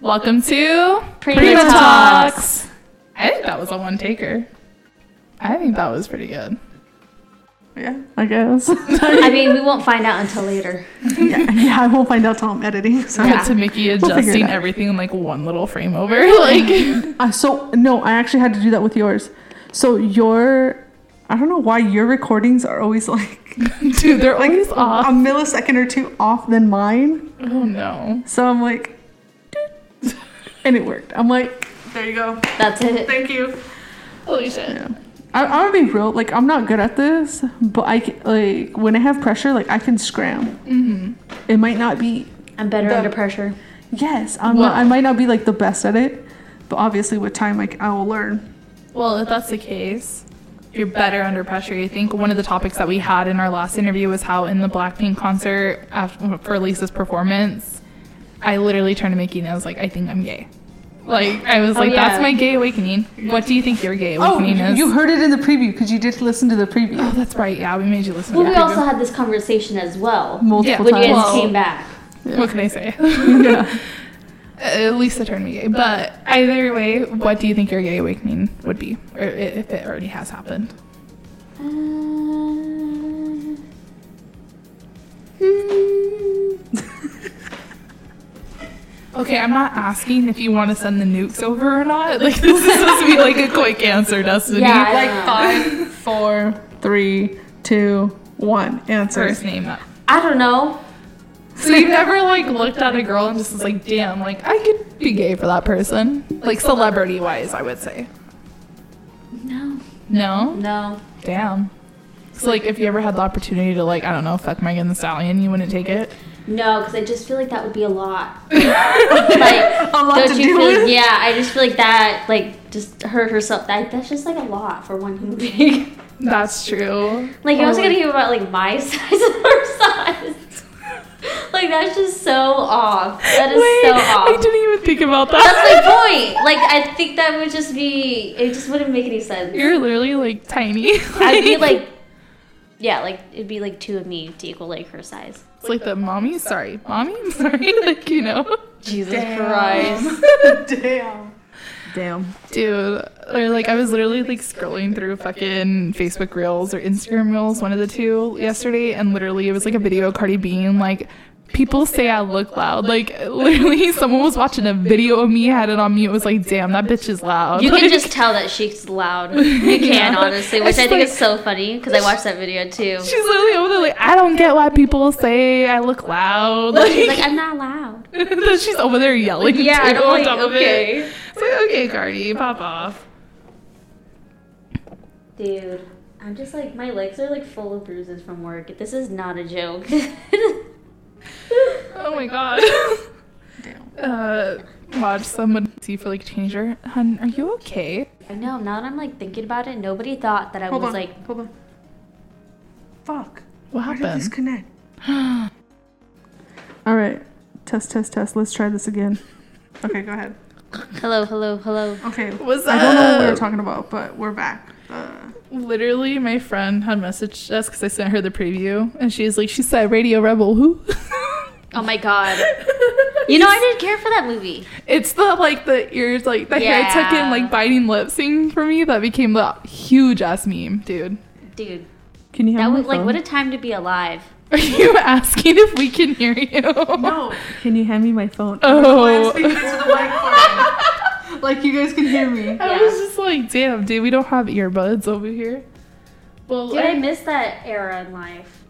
Welcome 0.00 0.42
to 0.42 1.02
Prima 1.20 1.40
Prima 1.40 1.60
Talks. 1.62 1.72
Talks. 1.72 2.68
I 3.16 3.30
think 3.30 3.46
that 3.46 3.58
was 3.58 3.70
a 3.72 3.76
one 3.78 3.98
taker. 3.98 4.46
I 5.40 5.56
think 5.56 5.74
that 5.74 5.88
was 5.88 6.06
pretty 6.06 6.28
good. 6.28 6.56
Yeah, 7.76 8.02
I 8.16 8.26
guess. 8.26 8.68
I 8.68 9.30
mean, 9.30 9.54
we 9.54 9.60
won't 9.60 9.82
find 9.82 10.04
out 10.04 10.20
until 10.20 10.42
later. 10.42 10.84
yeah, 11.18 11.50
yeah, 11.52 11.80
I 11.80 11.86
won't 11.86 12.06
find 12.06 12.26
out 12.26 12.38
till 12.38 12.50
I'm 12.50 12.62
editing. 12.62 13.02
So, 13.08 13.22
Cut 13.22 13.46
to 13.46 13.54
Mickey 13.54 13.88
We'll 13.88 13.96
adjusting 13.96 14.46
everything 14.46 14.88
in 14.88 14.96
like 14.96 15.14
one 15.14 15.46
little 15.46 15.66
frame 15.66 15.94
over. 15.94 16.14
like, 16.40 17.14
uh, 17.18 17.30
so 17.30 17.70
no, 17.70 18.02
I 18.02 18.12
actually 18.12 18.40
had 18.40 18.52
to 18.54 18.60
do 18.60 18.70
that 18.72 18.82
with 18.82 18.94
yours. 18.94 19.30
So 19.72 19.96
your, 19.96 20.84
I 21.30 21.36
don't 21.36 21.48
know 21.48 21.58
why 21.58 21.78
your 21.78 22.06
recordings 22.06 22.66
are 22.66 22.80
always 22.80 23.08
like 23.08 23.40
dude, 23.80 24.20
they're 24.20 24.38
like 24.38 24.50
always 24.50 24.68
a 24.68 25.10
millisecond 25.10 25.76
or 25.76 25.86
two 25.86 26.14
off 26.20 26.48
than 26.48 26.68
mine. 26.68 27.32
Oh 27.40 27.64
no. 27.64 28.22
So 28.26 28.46
I'm 28.46 28.60
like, 28.60 28.98
and 30.64 30.76
it 30.76 30.84
worked. 30.84 31.12
I'm 31.16 31.28
like, 31.28 31.68
there 31.92 32.04
you 32.06 32.14
go. 32.14 32.36
That's 32.58 32.82
it. 32.82 33.06
Thank 33.06 33.30
you. 33.30 33.58
Holy 34.26 34.50
shit. 34.50 34.68
Yeah. 34.68 34.88
I, 35.34 35.44
I'm 35.44 35.72
gonna 35.72 35.86
be 35.86 35.90
real. 35.90 36.12
Like 36.12 36.32
I'm 36.32 36.46
not 36.46 36.66
good 36.66 36.80
at 36.80 36.96
this, 36.96 37.44
but 37.60 37.86
I 37.86 38.00
ca- 38.00 38.20
like 38.24 38.76
when 38.76 38.94
I 38.96 38.98
have 38.98 39.20
pressure, 39.20 39.52
like 39.52 39.68
I 39.70 39.78
can 39.78 39.96
scram. 39.98 40.56
Mm-hmm. 40.66 41.12
It 41.48 41.56
might 41.58 41.78
not 41.78 41.98
be. 41.98 42.26
I'm 42.58 42.68
better 42.68 42.88
The- 42.88 42.96
under 42.98 43.10
pressure. 43.10 43.54
Yes, 43.92 44.36
I'm. 44.40 44.56
Well- 44.56 44.68
Not, 44.68 44.76
I 44.76 44.84
might 44.84 45.00
not 45.02 45.16
be 45.16 45.26
like 45.26 45.44
the 45.44 45.52
best 45.52 45.84
at 45.84 45.96
it, 45.96 46.24
but 46.68 46.76
obviously 46.76 47.18
with 47.18 47.32
time, 47.32 47.56
like 47.58 47.80
I 47.80 47.90
will 47.90 48.06
learn. 48.06 48.54
Well, 48.94 49.16
if 49.18 49.28
that's 49.28 49.48
the 49.48 49.56
case, 49.58 50.24
you're 50.74 50.86
better 50.86 51.22
under 51.22 51.44
pressure. 51.44 51.74
I 51.74 51.88
think 51.88 52.12
one 52.12 52.30
of 52.30 52.36
the 52.36 52.42
topics 52.42 52.76
that 52.76 52.86
we 52.88 52.98
had 52.98 53.26
in 53.26 53.40
our 53.40 53.48
last 53.48 53.78
interview 53.78 54.08
was 54.08 54.20
how 54.22 54.44
in 54.44 54.60
the 54.60 54.68
Blackpink 54.68 55.16
concert 55.16 55.86
after, 55.90 56.36
for 56.38 56.58
Lisa's 56.58 56.90
performance, 56.90 57.80
I 58.42 58.58
literally 58.58 58.94
turned 58.94 59.12
to 59.12 59.16
Mickey 59.16 59.38
and 59.40 59.48
I 59.48 59.54
was 59.54 59.64
like, 59.64 59.78
I 59.78 59.88
think 59.88 60.10
I'm 60.10 60.22
gay. 60.22 60.46
Like 61.04 61.44
I 61.44 61.60
was 61.60 61.76
Oh, 61.76 61.80
like, 61.80 61.90
yeah. 61.92 62.08
that's 62.08 62.22
my 62.22 62.32
gay 62.32 62.54
awakening. 62.54 63.04
What 63.30 63.44
do 63.46 63.54
you 63.54 63.62
think 63.62 63.82
your 63.82 63.94
gay 63.96 64.16
Oh, 64.18 64.22
awakening 64.38 64.58
is? 64.58 64.78
you 64.78 64.92
heard 64.92 65.10
it 65.10 65.20
in 65.20 65.30
the 65.30 65.36
preview 65.36 65.72
because 65.72 65.90
you 65.90 65.98
did 65.98 66.20
listen 66.20 66.48
to 66.50 66.56
the 66.56 66.66
preview 66.66 66.96
Oh, 67.00 67.10
that's 67.10 67.34
right. 67.34 67.58
Yeah, 67.58 67.76
we 67.76 67.84
made 67.84 68.06
you 68.06 68.12
listen. 68.12 68.34
Well, 68.36 68.44
to 68.44 68.50
we 68.50 68.54
the 68.54 68.62
also 68.62 68.80
had 68.82 68.98
this 69.00 69.10
conversation 69.10 69.76
as 69.78 69.98
well 69.98 70.38
multiple 70.42 70.84
when 70.84 70.94
you 70.96 71.00
guys 71.02 71.08
times. 71.08 71.24
Well- 71.24 71.40
came 71.42 71.52
back. 71.52 71.86
What 72.24 72.50
can 72.50 72.60
I 72.60 72.68
say? 72.68 72.94
yeah. 73.00 73.78
At 74.58 74.94
least 74.94 75.18
it 75.18 75.24
turned 75.26 75.44
me 75.44 75.52
gay. 75.54 75.66
But 75.66 76.12
either 76.24 76.72
way, 76.72 77.04
what 77.04 77.40
do 77.40 77.48
you 77.48 77.54
think 77.54 77.72
your 77.72 77.82
gay 77.82 77.96
awakening 77.96 78.48
would 78.62 78.78
be, 78.78 78.96
or 79.16 79.22
if 79.24 79.68
it 79.70 79.84
already 79.84 80.06
has 80.06 80.30
happened? 80.30 80.72
Uh, 81.58 81.62
hmm. 85.40 86.11
Okay, 89.14 89.38
I'm 89.38 89.50
not 89.50 89.72
asking 89.72 90.28
if 90.28 90.38
you 90.38 90.52
want 90.52 90.70
to 90.70 90.76
send 90.76 91.00
the 91.00 91.04
nukes 91.04 91.42
over 91.42 91.80
or 91.80 91.84
not. 91.84 92.20
Like 92.22 92.36
this 92.40 92.64
is 92.64 92.72
supposed 92.72 93.00
to 93.00 93.06
be 93.06 93.18
like 93.18 93.36
a 93.36 93.48
quick 93.52 93.82
answer, 93.84 94.22
Destiny. 94.22 94.60
Yeah, 94.60 94.90
Like 94.92 95.26
five, 95.26 95.88
four, 95.88 96.54
three, 96.80 97.38
two, 97.62 98.16
one. 98.38 98.80
Answer. 98.88 99.28
First 99.28 99.44
name 99.44 99.66
up. 99.66 99.80
I 100.08 100.20
don't 100.22 100.38
know. 100.38 100.80
So 101.56 101.70
you've 101.70 101.90
never 101.90 102.22
like 102.22 102.46
looked 102.46 102.78
at 102.78 102.96
a 102.96 103.02
girl 103.02 103.26
and 103.28 103.36
just 103.38 103.52
was 103.52 103.62
like, 103.62 103.84
damn, 103.84 104.20
like 104.20 104.42
I 104.44 104.58
could 104.58 104.98
be 104.98 105.12
gay 105.12 105.34
for 105.34 105.46
that 105.46 105.64
person. 105.64 106.24
Like 106.42 106.60
celebrity 106.60 107.20
wise, 107.20 107.52
I 107.54 107.62
would 107.62 107.78
say. 107.78 108.06
No. 109.44 109.78
No? 110.08 110.54
No. 110.54 111.00
Damn. 111.22 111.70
So 112.32 112.48
like 112.48 112.64
if 112.64 112.78
you 112.78 112.86
ever 112.86 113.00
had 113.00 113.16
the 113.16 113.20
opportunity 113.20 113.74
to 113.74 113.84
like, 113.84 114.04
I 114.04 114.12
don't 114.12 114.24
know, 114.24 114.38
fuck 114.38 114.62
Megan 114.62 114.88
Thee 114.88 114.94
Stallion, 114.94 115.40
you 115.40 115.50
wouldn't 115.50 115.70
take 115.70 115.88
it? 115.88 116.12
No, 116.46 116.80
because 116.80 116.94
I 116.94 117.04
just 117.04 117.28
feel 117.28 117.36
like 117.36 117.50
that 117.50 117.62
would 117.64 117.72
be 117.72 117.84
a 117.84 117.88
lot. 117.88 118.36
like, 118.52 118.62
A 118.62 119.90
lot 120.04 120.16
don't 120.16 120.28
to 120.28 120.34
you 120.42 120.48
do 120.48 120.56
feel? 120.58 120.80
with. 120.82 120.88
Yeah, 120.88 121.04
I 121.20 121.32
just 121.34 121.50
feel 121.52 121.62
like 121.62 121.76
that, 121.76 122.26
like, 122.28 122.70
just 122.70 123.02
hurt 123.02 123.30
herself. 123.30 123.66
That 123.68 123.90
that's 123.90 124.08
just 124.08 124.26
like 124.26 124.36
a 124.36 124.42
lot 124.42 124.86
for 124.86 124.96
one 124.96 125.18
human 125.18 125.36
being. 125.36 125.98
That's 126.20 126.66
true. 126.66 127.30
like, 127.44 127.56
you 127.58 127.64
Or, 127.64 127.66
also 127.66 127.80
like- 127.80 127.90
gotta 127.90 127.94
hear 127.94 128.10
about 128.10 128.30
like 128.30 128.50
my 128.50 128.78
size 128.78 129.12
and 129.12 129.34
her 129.44 129.78
size. 129.78 130.64
like, 131.52 131.68
that's 131.68 131.94
just 131.96 132.22
so 132.22 132.32
off. 132.32 133.20
That 133.22 133.52
is 133.52 133.60
Wait, 133.60 133.82
so 133.90 133.94
off. 133.94 134.28
I 134.28 134.36
didn't 134.40 134.62
even 134.72 134.84
think 134.84 135.00
about 135.00 135.30
that. 135.30 135.42
That's 135.44 135.86
that. 135.86 135.86
my 135.86 136.34
point. 136.34 136.44
Like, 136.44 136.58
I 136.58 136.94
think 136.94 137.16
that 137.16 137.38
would 137.38 137.50
just 137.52 137.72
be. 137.74 138.34
It 138.36 138.52
just 138.54 138.68
wouldn't 138.68 138.90
make 138.90 139.06
any 139.06 139.20
sense. 139.20 139.54
You're 139.54 139.78
literally 139.78 140.14
like 140.16 140.46
tiny. 140.48 140.98
I'd 141.16 141.44
be 141.44 141.56
like, 141.58 141.88
yeah, 142.78 143.00
like 143.00 143.20
it'd 143.32 143.46
be 143.48 143.60
like 143.60 143.78
two 143.78 143.96
of 143.98 144.06
me 144.06 144.28
to 144.38 144.46
equal 144.48 144.66
like 144.68 144.88
her 144.88 145.02
size. 145.02 145.42
It's 145.62 145.68
like 145.68 145.84
the 145.84 145.94
mommy, 145.94 146.40
sorry, 146.40 146.80
mommy, 146.88 147.14
I'm 147.16 147.30
sorry, 147.30 147.72
like 147.86 148.10
you 148.10 148.20
know, 148.20 148.56
Jesus 148.80 149.12
Damn. 149.12 150.20
Damn. 150.66 151.32
Damn. 151.94 152.34
dude. 152.50 153.08
Or 153.32 153.48
like 153.48 153.68
I 153.68 153.76
was 153.76 153.92
literally 153.92 154.24
like 154.24 154.40
scrolling 154.40 154.92
through 154.92 155.14
fucking 155.16 155.92
Facebook 155.92 156.34
Reels 156.34 156.74
or 156.74 156.80
Instagram 156.80 157.30
Reels, 157.30 157.62
one 157.62 157.72
of 157.72 157.78
the 157.78 157.86
two, 157.86 158.36
yesterday, 158.40 158.94
and 158.94 159.14
literally 159.14 159.48
it 159.48 159.52
was 159.52 159.64
like 159.64 159.74
a 159.74 159.78
video 159.78 160.08
of 160.08 160.14
Cardi 160.14 160.36
being 160.36 160.80
like. 160.80 161.08
People 161.52 161.84
say 161.86 162.08
I 162.08 162.20
look 162.22 162.56
loud. 162.56 162.86
Like 162.86 163.10
literally, 163.28 163.92
someone 164.00 164.22
was 164.22 164.36
watching 164.36 164.66
a 164.66 164.72
video 164.74 165.20
of 165.20 165.30
me, 165.30 165.44
had 165.46 165.68
it 165.68 165.78
on 165.78 165.94
mute. 165.94 166.08
It 166.08 166.12
was 166.12 166.24
like, 166.24 166.46
"Damn, 166.46 166.72
that 166.72 166.86
bitch 166.86 167.08
is 167.08 167.22
loud." 167.22 167.62
You 167.62 167.70
can 167.70 167.88
just 167.90 168.10
tell 168.10 168.32
that 168.32 168.50
she's 168.50 168.88
loud. 168.88 169.34
You 169.36 169.78
can 169.78 169.82
Yeah. 169.92 170.14
honestly, 170.16 170.60
which 170.60 170.70
It's 170.70 170.78
I 170.78 170.82
think 170.88 170.92
like- 171.00 171.02
is 171.04 171.16
so 171.16 171.36
funny 171.38 171.76
because 171.78 171.92
I 171.92 172.00
watched 172.00 172.24
that 172.24 172.38
video 172.38 172.64
too. 172.68 172.98
She's 173.02 173.24
literally 173.24 173.56
over 173.56 173.68
there 173.68 173.80
like, 173.82 173.96
I 174.00 174.14
don't 174.16 174.36
get 174.36 174.54
why 174.54 174.70
people 174.70 175.12
say 175.12 175.68
I 175.68 175.80
look 175.80 176.08
loud. 176.08 176.74
No, 176.74 176.86
she's 176.86 177.06
like, 177.08 177.18
I'm 177.20 177.36
not 177.36 177.56
loud. 177.56 178.08
then 178.12 178.58
she's 178.58 178.76
over 178.76 178.98
there 178.98 179.14
yelling. 179.14 179.56
Yeah, 179.56 179.78
too 179.92 179.98
I'm 179.98 180.02
on 180.02 180.08
like, 180.14 180.24
top 180.24 180.38
of 180.38 180.52
it. 180.52 180.56
okay. 180.56 180.98
It's 181.34 181.36
like, 181.40 181.52
okay, 181.64 181.88
Cardi, 181.88 182.34
pop 182.34 182.60
off. 182.60 183.06
Dude, 185.36 185.86
I'm 186.20 186.36
just 186.36 186.54
like 186.54 186.74
my 186.74 186.90
legs 186.90 187.18
are 187.18 187.30
like 187.30 187.44
full 187.44 187.74
of 187.74 187.84
bruises 187.84 188.22
from 188.22 188.42
work. 188.42 188.78
This 188.78 188.92
is 188.92 189.10
not 189.10 189.36
a 189.36 189.44
joke. 189.44 189.86
Oh 191.94 192.14
my 192.14 192.26
god. 192.26 192.60
Damn. 193.62 193.82
uh, 193.98 194.58
watch 195.00 195.22
someone 195.24 195.72
see 195.80 195.96
for 195.96 196.08
like 196.08 196.24
changer. 196.24 196.76
Hun, 196.84 197.18
are 197.20 197.26
you 197.28 197.52
okay? 197.54 198.08
I 198.28 198.34
know. 198.34 198.58
Now 198.58 198.80
that 198.80 198.86
I'm 198.86 198.96
like 198.96 199.18
thinking 199.18 199.44
about 199.44 199.66
it, 199.68 199.76
nobody 199.78 200.16
thought 200.16 200.52
that 200.52 200.62
I 200.62 200.68
Hold 200.68 200.82
was 200.82 200.88
on. 200.88 200.94
like. 200.94 201.26
Hold 201.26 201.40
on. 201.40 201.48
Fuck. 203.04 203.42
What 203.70 203.86
Why 203.86 203.94
did 203.94 204.02
this 204.02 204.24
happened? 204.28 204.32
connect? 204.32 204.68
All 206.86 206.94
right. 206.96 207.22
Test, 207.64 207.90
test, 207.90 208.12
test. 208.12 208.36
Let's 208.36 208.52
try 208.52 208.68
this 208.68 208.88
again. 208.88 209.18
Okay, 209.84 210.02
go 210.02 210.12
ahead. 210.12 210.34
Hello, 211.00 211.24
hello, 211.24 211.56
hello. 211.58 211.98
Okay. 212.06 212.30
What's 212.32 212.64
that 212.64 212.78
I 212.80 212.82
don't 212.82 212.94
know 212.94 213.12
what 213.12 213.20
we 213.20 213.26
were 213.30 213.36
talking 213.36 213.60
about, 213.60 213.90
but 213.90 214.16
we're 214.16 214.32
back. 214.32 214.68
Uh, 214.88 215.10
Literally, 215.50 216.18
my 216.18 216.38
friend 216.38 216.82
had 216.84 216.98
messaged 216.98 217.50
us 217.50 217.66
because 217.66 217.82
I 217.82 217.88
sent 217.88 218.10
her 218.10 218.20
the 218.22 218.30
preview, 218.30 218.90
and 218.98 219.12
she's 219.12 219.36
like, 219.36 219.50
she 219.50 219.62
said 219.62 219.90
Radio 219.90 220.20
Rebel. 220.20 220.54
Who? 220.54 220.80
Oh 221.74 221.82
my 221.82 221.96
god. 221.96 222.38
You 223.28 223.38
know, 223.38 223.46
I 223.46 223.56
didn't 223.60 223.78
care 223.80 223.96
for 223.98 224.10
that 224.10 224.26
movie. 224.26 224.66
It's 224.88 225.12
the 225.12 225.22
like 225.36 225.64
the 225.64 225.94
ears, 225.96 226.26
like 226.26 226.48
the 226.48 226.58
hair 226.58 226.82
tuck 226.92 227.12
in, 227.12 227.30
like 227.30 227.52
biting 227.52 227.86
lip 227.86 228.10
thing 228.10 228.50
for 228.50 228.66
me 228.66 228.82
that 228.82 229.00
became 229.00 229.32
the 229.34 229.52
huge 229.64 230.20
ass 230.20 230.44
meme, 230.44 230.78
dude. 230.78 231.16
Dude, 231.54 231.86
can 232.32 232.48
you 232.48 232.56
that 232.56 232.64
have 232.64 232.72
was 232.72 232.82
my 232.86 232.96
like 232.96 233.06
what 233.06 233.14
a 233.14 233.22
time 233.22 233.52
to 233.52 233.58
be 233.58 233.72
alive. 233.72 234.22
Are 234.52 234.58
you 234.58 234.96
asking 234.98 235.56
if 235.56 235.78
we 235.78 235.88
can 235.88 236.14
hear 236.16 236.32
you? 236.32 236.60
No. 236.62 237.32
Can 237.62 237.76
you 237.76 237.84
hand 237.84 238.02
me 238.02 238.10
my 238.10 238.26
phone? 238.26 238.58
Oh. 238.62 239.06
I'm 239.06 239.30
speaking 239.30 239.50
into 239.50 239.60
the 239.62 239.94
microphone. 239.94 241.40
like 241.42 241.62
you 241.62 241.72
guys 241.80 241.94
can 241.94 242.04
hear 242.06 242.28
me. 242.28 242.58
I 242.58 242.74
Yeah. 242.74 242.82
was 242.82 242.92
just 242.98 243.18
like, 243.18 243.50
damn, 243.50 243.84
dude, 243.84 244.02
we 244.02 244.10
don't 244.10 244.26
have 244.26 244.46
earbuds 244.46 245.06
over 245.06 245.28
here. 245.28 245.62
Well, 246.48 246.68
Dude, 246.70 246.78
I 246.84 246.94
miss 246.94 247.20
that 247.20 247.64
era 247.64 248.04
in 248.04 248.12
life. 248.12 248.61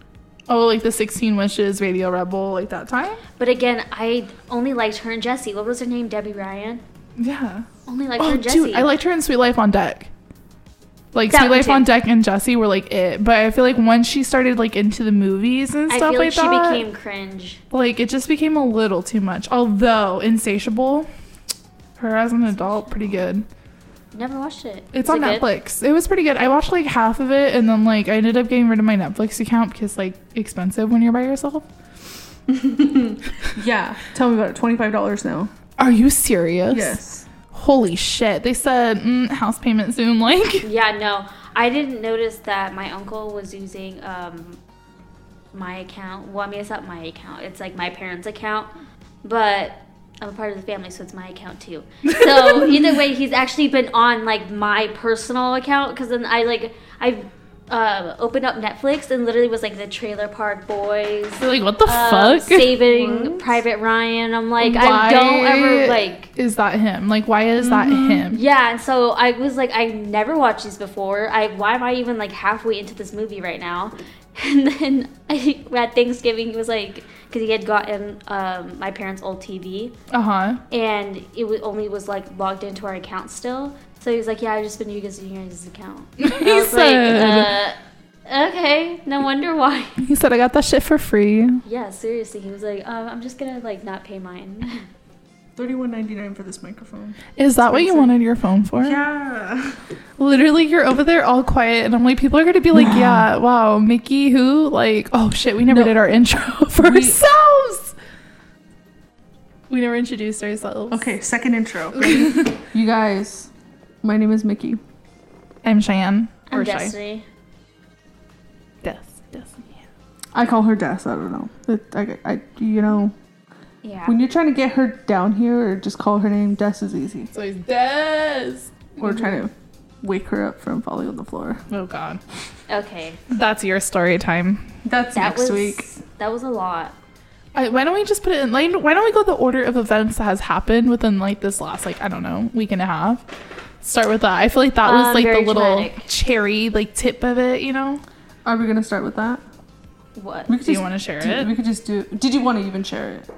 Oh, 0.49 0.67
like 0.67 0.83
the 0.83 0.91
16 0.93 1.37
Wishes, 1.37 1.81
Radio 1.81 2.11
Rebel, 2.11 2.53
like 2.53 2.69
that 2.71 2.89
time? 2.89 3.17
But 3.39 3.49
again, 3.49 3.85
I 3.93 4.27
only 4.51 4.75
liked 4.75 4.99
her 4.99 5.11
and 5.13 5.23
Jessie. 5.23 5.55
What 5.55 5.65
was 5.65 5.81
her 5.81 5.87
name? 5.87 6.09
Debby 6.09 6.33
Ryan. 6.33 6.81
Yeah. 7.17 7.63
Only 7.87 8.09
liked 8.09 8.23
her 8.25 8.31
Oh, 8.31 8.33
and 8.35 8.43
Jessie. 8.43 8.59
dude, 8.59 8.75
I 8.75 8.83
liked 8.83 9.03
her 9.05 9.11
in 9.13 9.23
Suite 9.23 9.39
Life 9.39 9.59
on 9.59 9.71
Deck. 9.71 10.09
Like 11.15 11.31
That 11.33 11.41
Suite 11.41 11.51
Life 11.51 11.65
too. 11.67 11.73
on 11.73 11.85
Deck 11.85 12.07
and 12.09 12.25
Jesse 12.25 12.57
were 12.57 12.67
like 12.67 12.91
it, 12.93 13.23
but 13.23 13.37
I 13.37 13.51
feel 13.51 13.65
like 13.65 13.77
once 13.77 14.07
she 14.09 14.23
started 14.23 14.59
like 14.59 14.75
into 14.77 15.05
the 15.05 15.13
movies 15.13 15.75
and 15.75 15.93
I 15.93 15.97
stuff 15.99 16.13
feel 16.13 16.19
like 16.21 16.27
like 16.27 16.33
she 16.33 16.41
that, 16.41 16.73
became 16.73 16.93
cringe. 16.95 17.59
like 17.71 18.01
it 18.01 18.09
just 18.09 18.27
became 18.29 18.57
a 18.57 18.65
little 18.65 19.03
too 19.03 19.21
much. 19.21 19.47
Although 19.51 20.21
Insatiable, 20.21 21.07
her 21.99 22.17
as 22.17 22.33
an 22.33 22.43
adult, 22.45 22.91
pretty 22.91 23.09
good. 23.09 23.45
Never 24.15 24.39
watched 24.39 24.65
it. 24.65 24.85
It's 24.93 25.09
on 25.09 25.23
it 25.23 25.41
good? 25.41 25.41
Netflix. 25.41 25.83
It 25.83 25.93
was 25.93 26.07
pretty 26.07 26.23
good. 26.23 26.37
I 26.37 26.49
watched 26.49 26.71
like 26.73 26.87
half 26.87 27.21
of 27.21 27.31
it, 27.31 27.55
and 27.55 27.69
then 27.69 27.85
like 27.85 28.09
I 28.09 28.13
ended 28.17 28.37
up 28.37 28.49
getting 28.49 28.69
rid 28.69 28.79
of 28.79 28.85
my 28.85 28.97
Netflix 28.97 29.41
account 29.41 29.73
because 29.73 29.97
like 29.97 30.15
expensive 30.35 30.91
when 30.91 31.03
you're 31.03 31.13
by 31.13 31.23
yourself. 31.23 31.65
Yeah. 33.65 33.97
Tell 34.15 34.29
me 34.31 34.35
about 34.37 34.51
it. 34.51 34.57
Twenty-five 34.57 34.93
dollars 34.93 35.25
now. 35.25 35.49
Are 35.79 35.91
you 35.91 36.11
serious? 36.11 36.77
Yes. 36.77 37.29
Holy 37.53 37.95
shit! 37.95 38.43
They 38.43 38.55
said 38.55 38.99
mm, 38.99 39.29
house 39.29 39.59
payment 39.59 39.95
soon. 39.95 40.19
Like, 40.19 40.63
Yeah, 40.69 40.93
no. 40.99 41.27
I 41.55 41.71
didn't 41.71 42.01
notice 42.01 42.39
that 42.39 42.75
my 42.75 42.91
uncle 42.91 43.31
was 43.33 43.55
using 43.55 44.03
um, 44.03 44.59
my 45.53 45.79
account. 45.79 46.29
Well, 46.29 46.47
I 46.47 46.51
mean, 46.51 46.61
it's 46.61 46.71
not 46.71 46.87
my 46.87 47.05
account. 47.05 47.43
It's 47.43 47.61
like 47.61 47.77
my 47.77 47.91
parents' 47.91 48.27
account. 48.27 48.69
But 49.25 49.73
I'm 50.23 50.29
a 50.29 50.33
part 50.33 50.53
of 50.53 50.57
the 50.57 50.63
family, 50.63 50.91
so 50.91 51.03
it's 51.03 51.13
my 51.13 51.29
account 51.29 51.61
too. 51.61 51.83
So 52.23 52.67
either 52.69 52.97
way, 52.97 53.15
he's 53.15 53.33
actually 53.33 53.69
been 53.69 53.91
on 53.93 54.25
like 54.25 54.51
my 54.51 54.89
personal 54.95 55.55
account 55.55 55.95
because 55.95 56.11
then 56.11 56.25
I 56.25 56.45
like 56.45 56.75
I 57.01 57.25
uh, 57.69 58.17
opened 58.19 58.45
up 58.45 58.57
Netflix 58.57 59.11
and 59.11 59.25
literally 59.25 59.49
was 59.49 59.63
like 59.63 59.77
the 59.77 59.87
Trailer 59.87 60.29
Park 60.29 60.67
Boys. 60.67 61.25
You're 61.41 61.51
like 61.51 61.63
what 61.63 61.79
the 61.79 61.87
uh, 61.89 62.11
fuck? 62.11 62.43
Saving 62.43 63.33
What? 63.33 63.39
Private 63.41 63.79
Ryan. 63.79 64.35
I'm 64.35 64.51
like, 64.51 64.75
Why 64.75 64.83
I 64.83 65.11
don't 65.11 65.47
ever 65.47 65.87
like. 65.89 66.37
Is 66.37 66.57
that 66.57 66.79
him? 66.79 67.09
Like, 67.09 67.27
why 67.27 67.49
is 67.49 67.71
that 67.71 67.89
him? 67.89 68.37
Yeah, 68.39 68.71
and 68.71 68.81
so 68.81 69.11
I 69.11 69.33
was 69.33 69.57
like, 69.57 69.71
I 69.73 69.87
never 69.87 70.37
watched 70.37 70.65
these 70.65 70.79
before. 70.79 71.31
I 71.31 71.49
why 71.49 71.75
am 71.75 71.83
I 71.83 71.95
even 71.95 72.19
like 72.19 72.33
halfway 72.33 72.79
into 72.79 72.95
this 72.95 73.13
movie 73.13 73.41
right 73.41 73.61
now? 73.61 73.93
And 74.45 74.67
then 74.67 75.19
I, 75.29 75.63
at 75.77 75.95
Thanksgiving, 75.95 76.53
he 76.53 76.57
was 76.57 76.67
like, 76.67 77.05
because 77.33 77.47
he 77.47 77.51
had 77.51 77.65
gotten 77.65 78.21
um, 78.29 78.79
my 78.79 78.91
parents' 78.91 79.23
old 79.23 79.41
TV, 79.41 79.93
Uh 80.13 80.21
huh. 80.21 80.57
and 80.71 81.25
it 81.35 81.45
was, 81.45 81.61
only 81.63 81.89
was 81.89 82.07
like 82.09 82.27
logged 82.39 82.63
into 82.63 82.87
our 82.87 82.95
account 82.95 83.31
still. 83.31 83.75
So 84.01 84.11
he 84.11 84.17
was 84.19 84.27
like, 84.27 84.43
"Yeah, 84.43 84.53
I've 84.55 84.65
just 84.65 84.79
been 84.79 84.91
using 84.91 85.33
your 85.35 85.45
guys' 85.45 85.67
account." 85.67 86.07
He 86.19 86.25
was 86.25 86.69
said. 86.69 87.21
like, 87.21 87.75
uh, 88.33 88.49
"Okay, 88.49 89.01
no 89.07 89.21
wonder 89.21 89.55
why." 89.57 89.81
He 90.09 90.15
said 90.15 90.33
I 90.33 90.37
got 90.37 90.53
that 90.53 90.65
shit 90.65 90.83
for 90.83 90.99
free. 90.99 91.49
Yeah, 91.67 91.91
seriously, 91.91 92.41
he 92.41 92.51
was 92.51 92.63
like, 92.63 92.87
um, 92.87 93.09
"I'm 93.09 93.23
just 93.23 93.39
gonna 93.39 93.61
like 93.61 93.83
not 93.85 94.05
pay 94.05 94.19
mine." 94.19 94.71
Thirty-one 95.55 95.91
ninety-nine 95.91 96.35
for 96.35 96.43
this 96.45 96.63
microphone. 96.63 97.15
Is 97.37 97.57
that 97.57 97.73
what 97.73 97.83
you 97.83 97.95
wanted 97.95 98.23
your 98.23 98.37
phone 98.37 98.65
for? 98.65 98.83
Yeah. 98.83 99.73
Literally, 100.19 100.65
you're 100.65 100.87
over 100.87 101.05
there 101.05 101.25
all 101.25 101.45
quiet, 101.45 101.85
and 101.85 101.95
I'm 101.95 102.03
like, 102.05 102.19
people 102.19 102.39
are 102.39 102.45
gonna 102.45 102.61
be 102.63 102.71
like, 102.71 102.87
yeah, 102.97 103.37
wow, 103.37 103.79
Mickey, 103.79 104.31
who? 104.31 104.69
Like, 104.71 105.11
oh 105.13 105.31
shit, 105.31 105.55
we 105.57 105.65
never 105.67 105.81
No. 105.81 105.87
did 105.87 105.97
our 105.99 106.09
intro 106.09 106.41
for 106.71 106.91
We- 106.91 106.97
ourselves. 106.97 107.95
We 109.69 109.81
never 109.81 109.97
introduced 109.97 110.43
ourselves. 110.43 110.93
Okay, 110.95 111.21
second 111.21 111.55
intro. 111.55 111.93
You 112.75 112.87
guys, 112.87 113.51
my 114.03 114.17
name 114.17 114.33
is 114.33 114.45
Mickey. 114.45 114.79
I'm 115.63 115.81
Cheyenne. 115.83 116.29
I'm 116.51 116.61
Or 116.61 116.65
Shy. 116.65 116.73
Destiny. 116.73 117.25
Des. 118.83 118.97
Destiny. 119.31 119.67
I 120.33 120.47
call 120.47 120.63
her 120.63 120.75
Des. 120.75 120.87
I 120.87 120.97
don't 121.15 121.33
know. 121.33 121.49
It, 121.69 121.85
I, 121.95 122.19
I, 122.25 122.41
you 122.59 122.81
know, 122.81 123.11
Yeah. 123.83 124.07
when 124.07 124.21
you're 124.21 124.29
trying 124.29 124.47
to 124.47 124.53
get 124.53 124.73
her 124.73 124.87
down 125.07 125.33
here 125.33 125.71
or 125.71 125.77
just 125.77 125.99
call 125.99 126.19
her 126.19 126.31
name, 126.31 126.55
Des 126.55 126.83
is 126.83 126.95
easy. 126.95 127.27
So 127.33 127.41
it's 127.43 127.59
Des. 127.67 128.59
Or 129.01 129.13
trying 129.13 129.49
to 129.49 129.55
wake 130.03 130.27
her 130.29 130.45
up 130.47 130.61
from 130.61 130.83
falling 130.83 131.09
on 131.09 131.17
the 131.17 131.25
floor. 131.25 131.59
Oh 131.73 131.87
God. 131.87 132.21
Okay. 132.71 133.15
That's 133.29 133.65
your 133.65 133.81
story 133.81 134.19
time. 134.19 134.65
That's 134.85 135.15
That 135.17 135.31
next 135.37 135.41
was 135.43 135.51
week. 135.51 135.85
that 136.19 136.31
was 136.33 136.43
a 136.43 136.49
lot. 136.51 136.95
I, 137.55 137.69
why 137.69 137.85
don't 137.85 137.95
we 137.95 138.05
just 138.05 138.23
put 138.23 138.33
it 138.33 138.41
in? 138.41 138.51
Like, 138.53 138.73
why 138.73 138.95
don't 138.95 139.05
we 139.05 139.13
go 139.13 139.25
the 139.25 139.33
order 139.35 139.63
of 139.63 139.77
events 139.77 140.17
that 140.19 140.25
has 140.25 140.41
happened 140.41 140.89
within 140.89 141.19
like 141.19 141.41
this 141.41 141.61
last 141.61 141.85
like 141.85 142.01
I 142.01 142.09
don't 142.09 142.23
know 142.23 142.51
week 142.55 142.73
and 142.73 142.81
a 142.81 142.87
half? 142.87 143.25
Start 143.81 144.09
with 144.09 144.21
that. 144.21 144.33
I 144.39 144.49
feel 144.49 144.63
like 144.63 144.75
that 144.77 144.93
was 144.93 145.07
Um, 145.09 145.15
like 145.15 145.25
the 145.27 145.41
little 145.41 145.55
traumatic. 145.77 146.05
cherry 146.07 146.71
like 146.71 146.95
tip 146.95 147.25
of 147.25 147.39
it. 147.39 147.63
You 147.63 147.73
know? 147.73 148.01
Are 148.47 148.57
we 148.57 148.67
gonna 148.67 148.83
start 148.85 149.03
with 149.05 149.17
that? 149.17 149.41
What? 150.23 150.49
We 150.49 150.57
could 150.59 150.67
Do 150.67 150.73
you 150.73 150.77
just 150.77 150.83
want 150.83 150.95
to 150.95 150.99
share 150.99 151.21
do- 151.21 151.29
it? 151.31 151.47
We 151.47 151.55
could 151.55 151.65
just 151.65 151.85
do. 151.87 152.05
Did 152.05 152.33
you 152.35 152.43
want 152.43 152.59
to 152.61 152.67
even 152.67 152.83
share 152.85 153.15
it? 153.17 153.31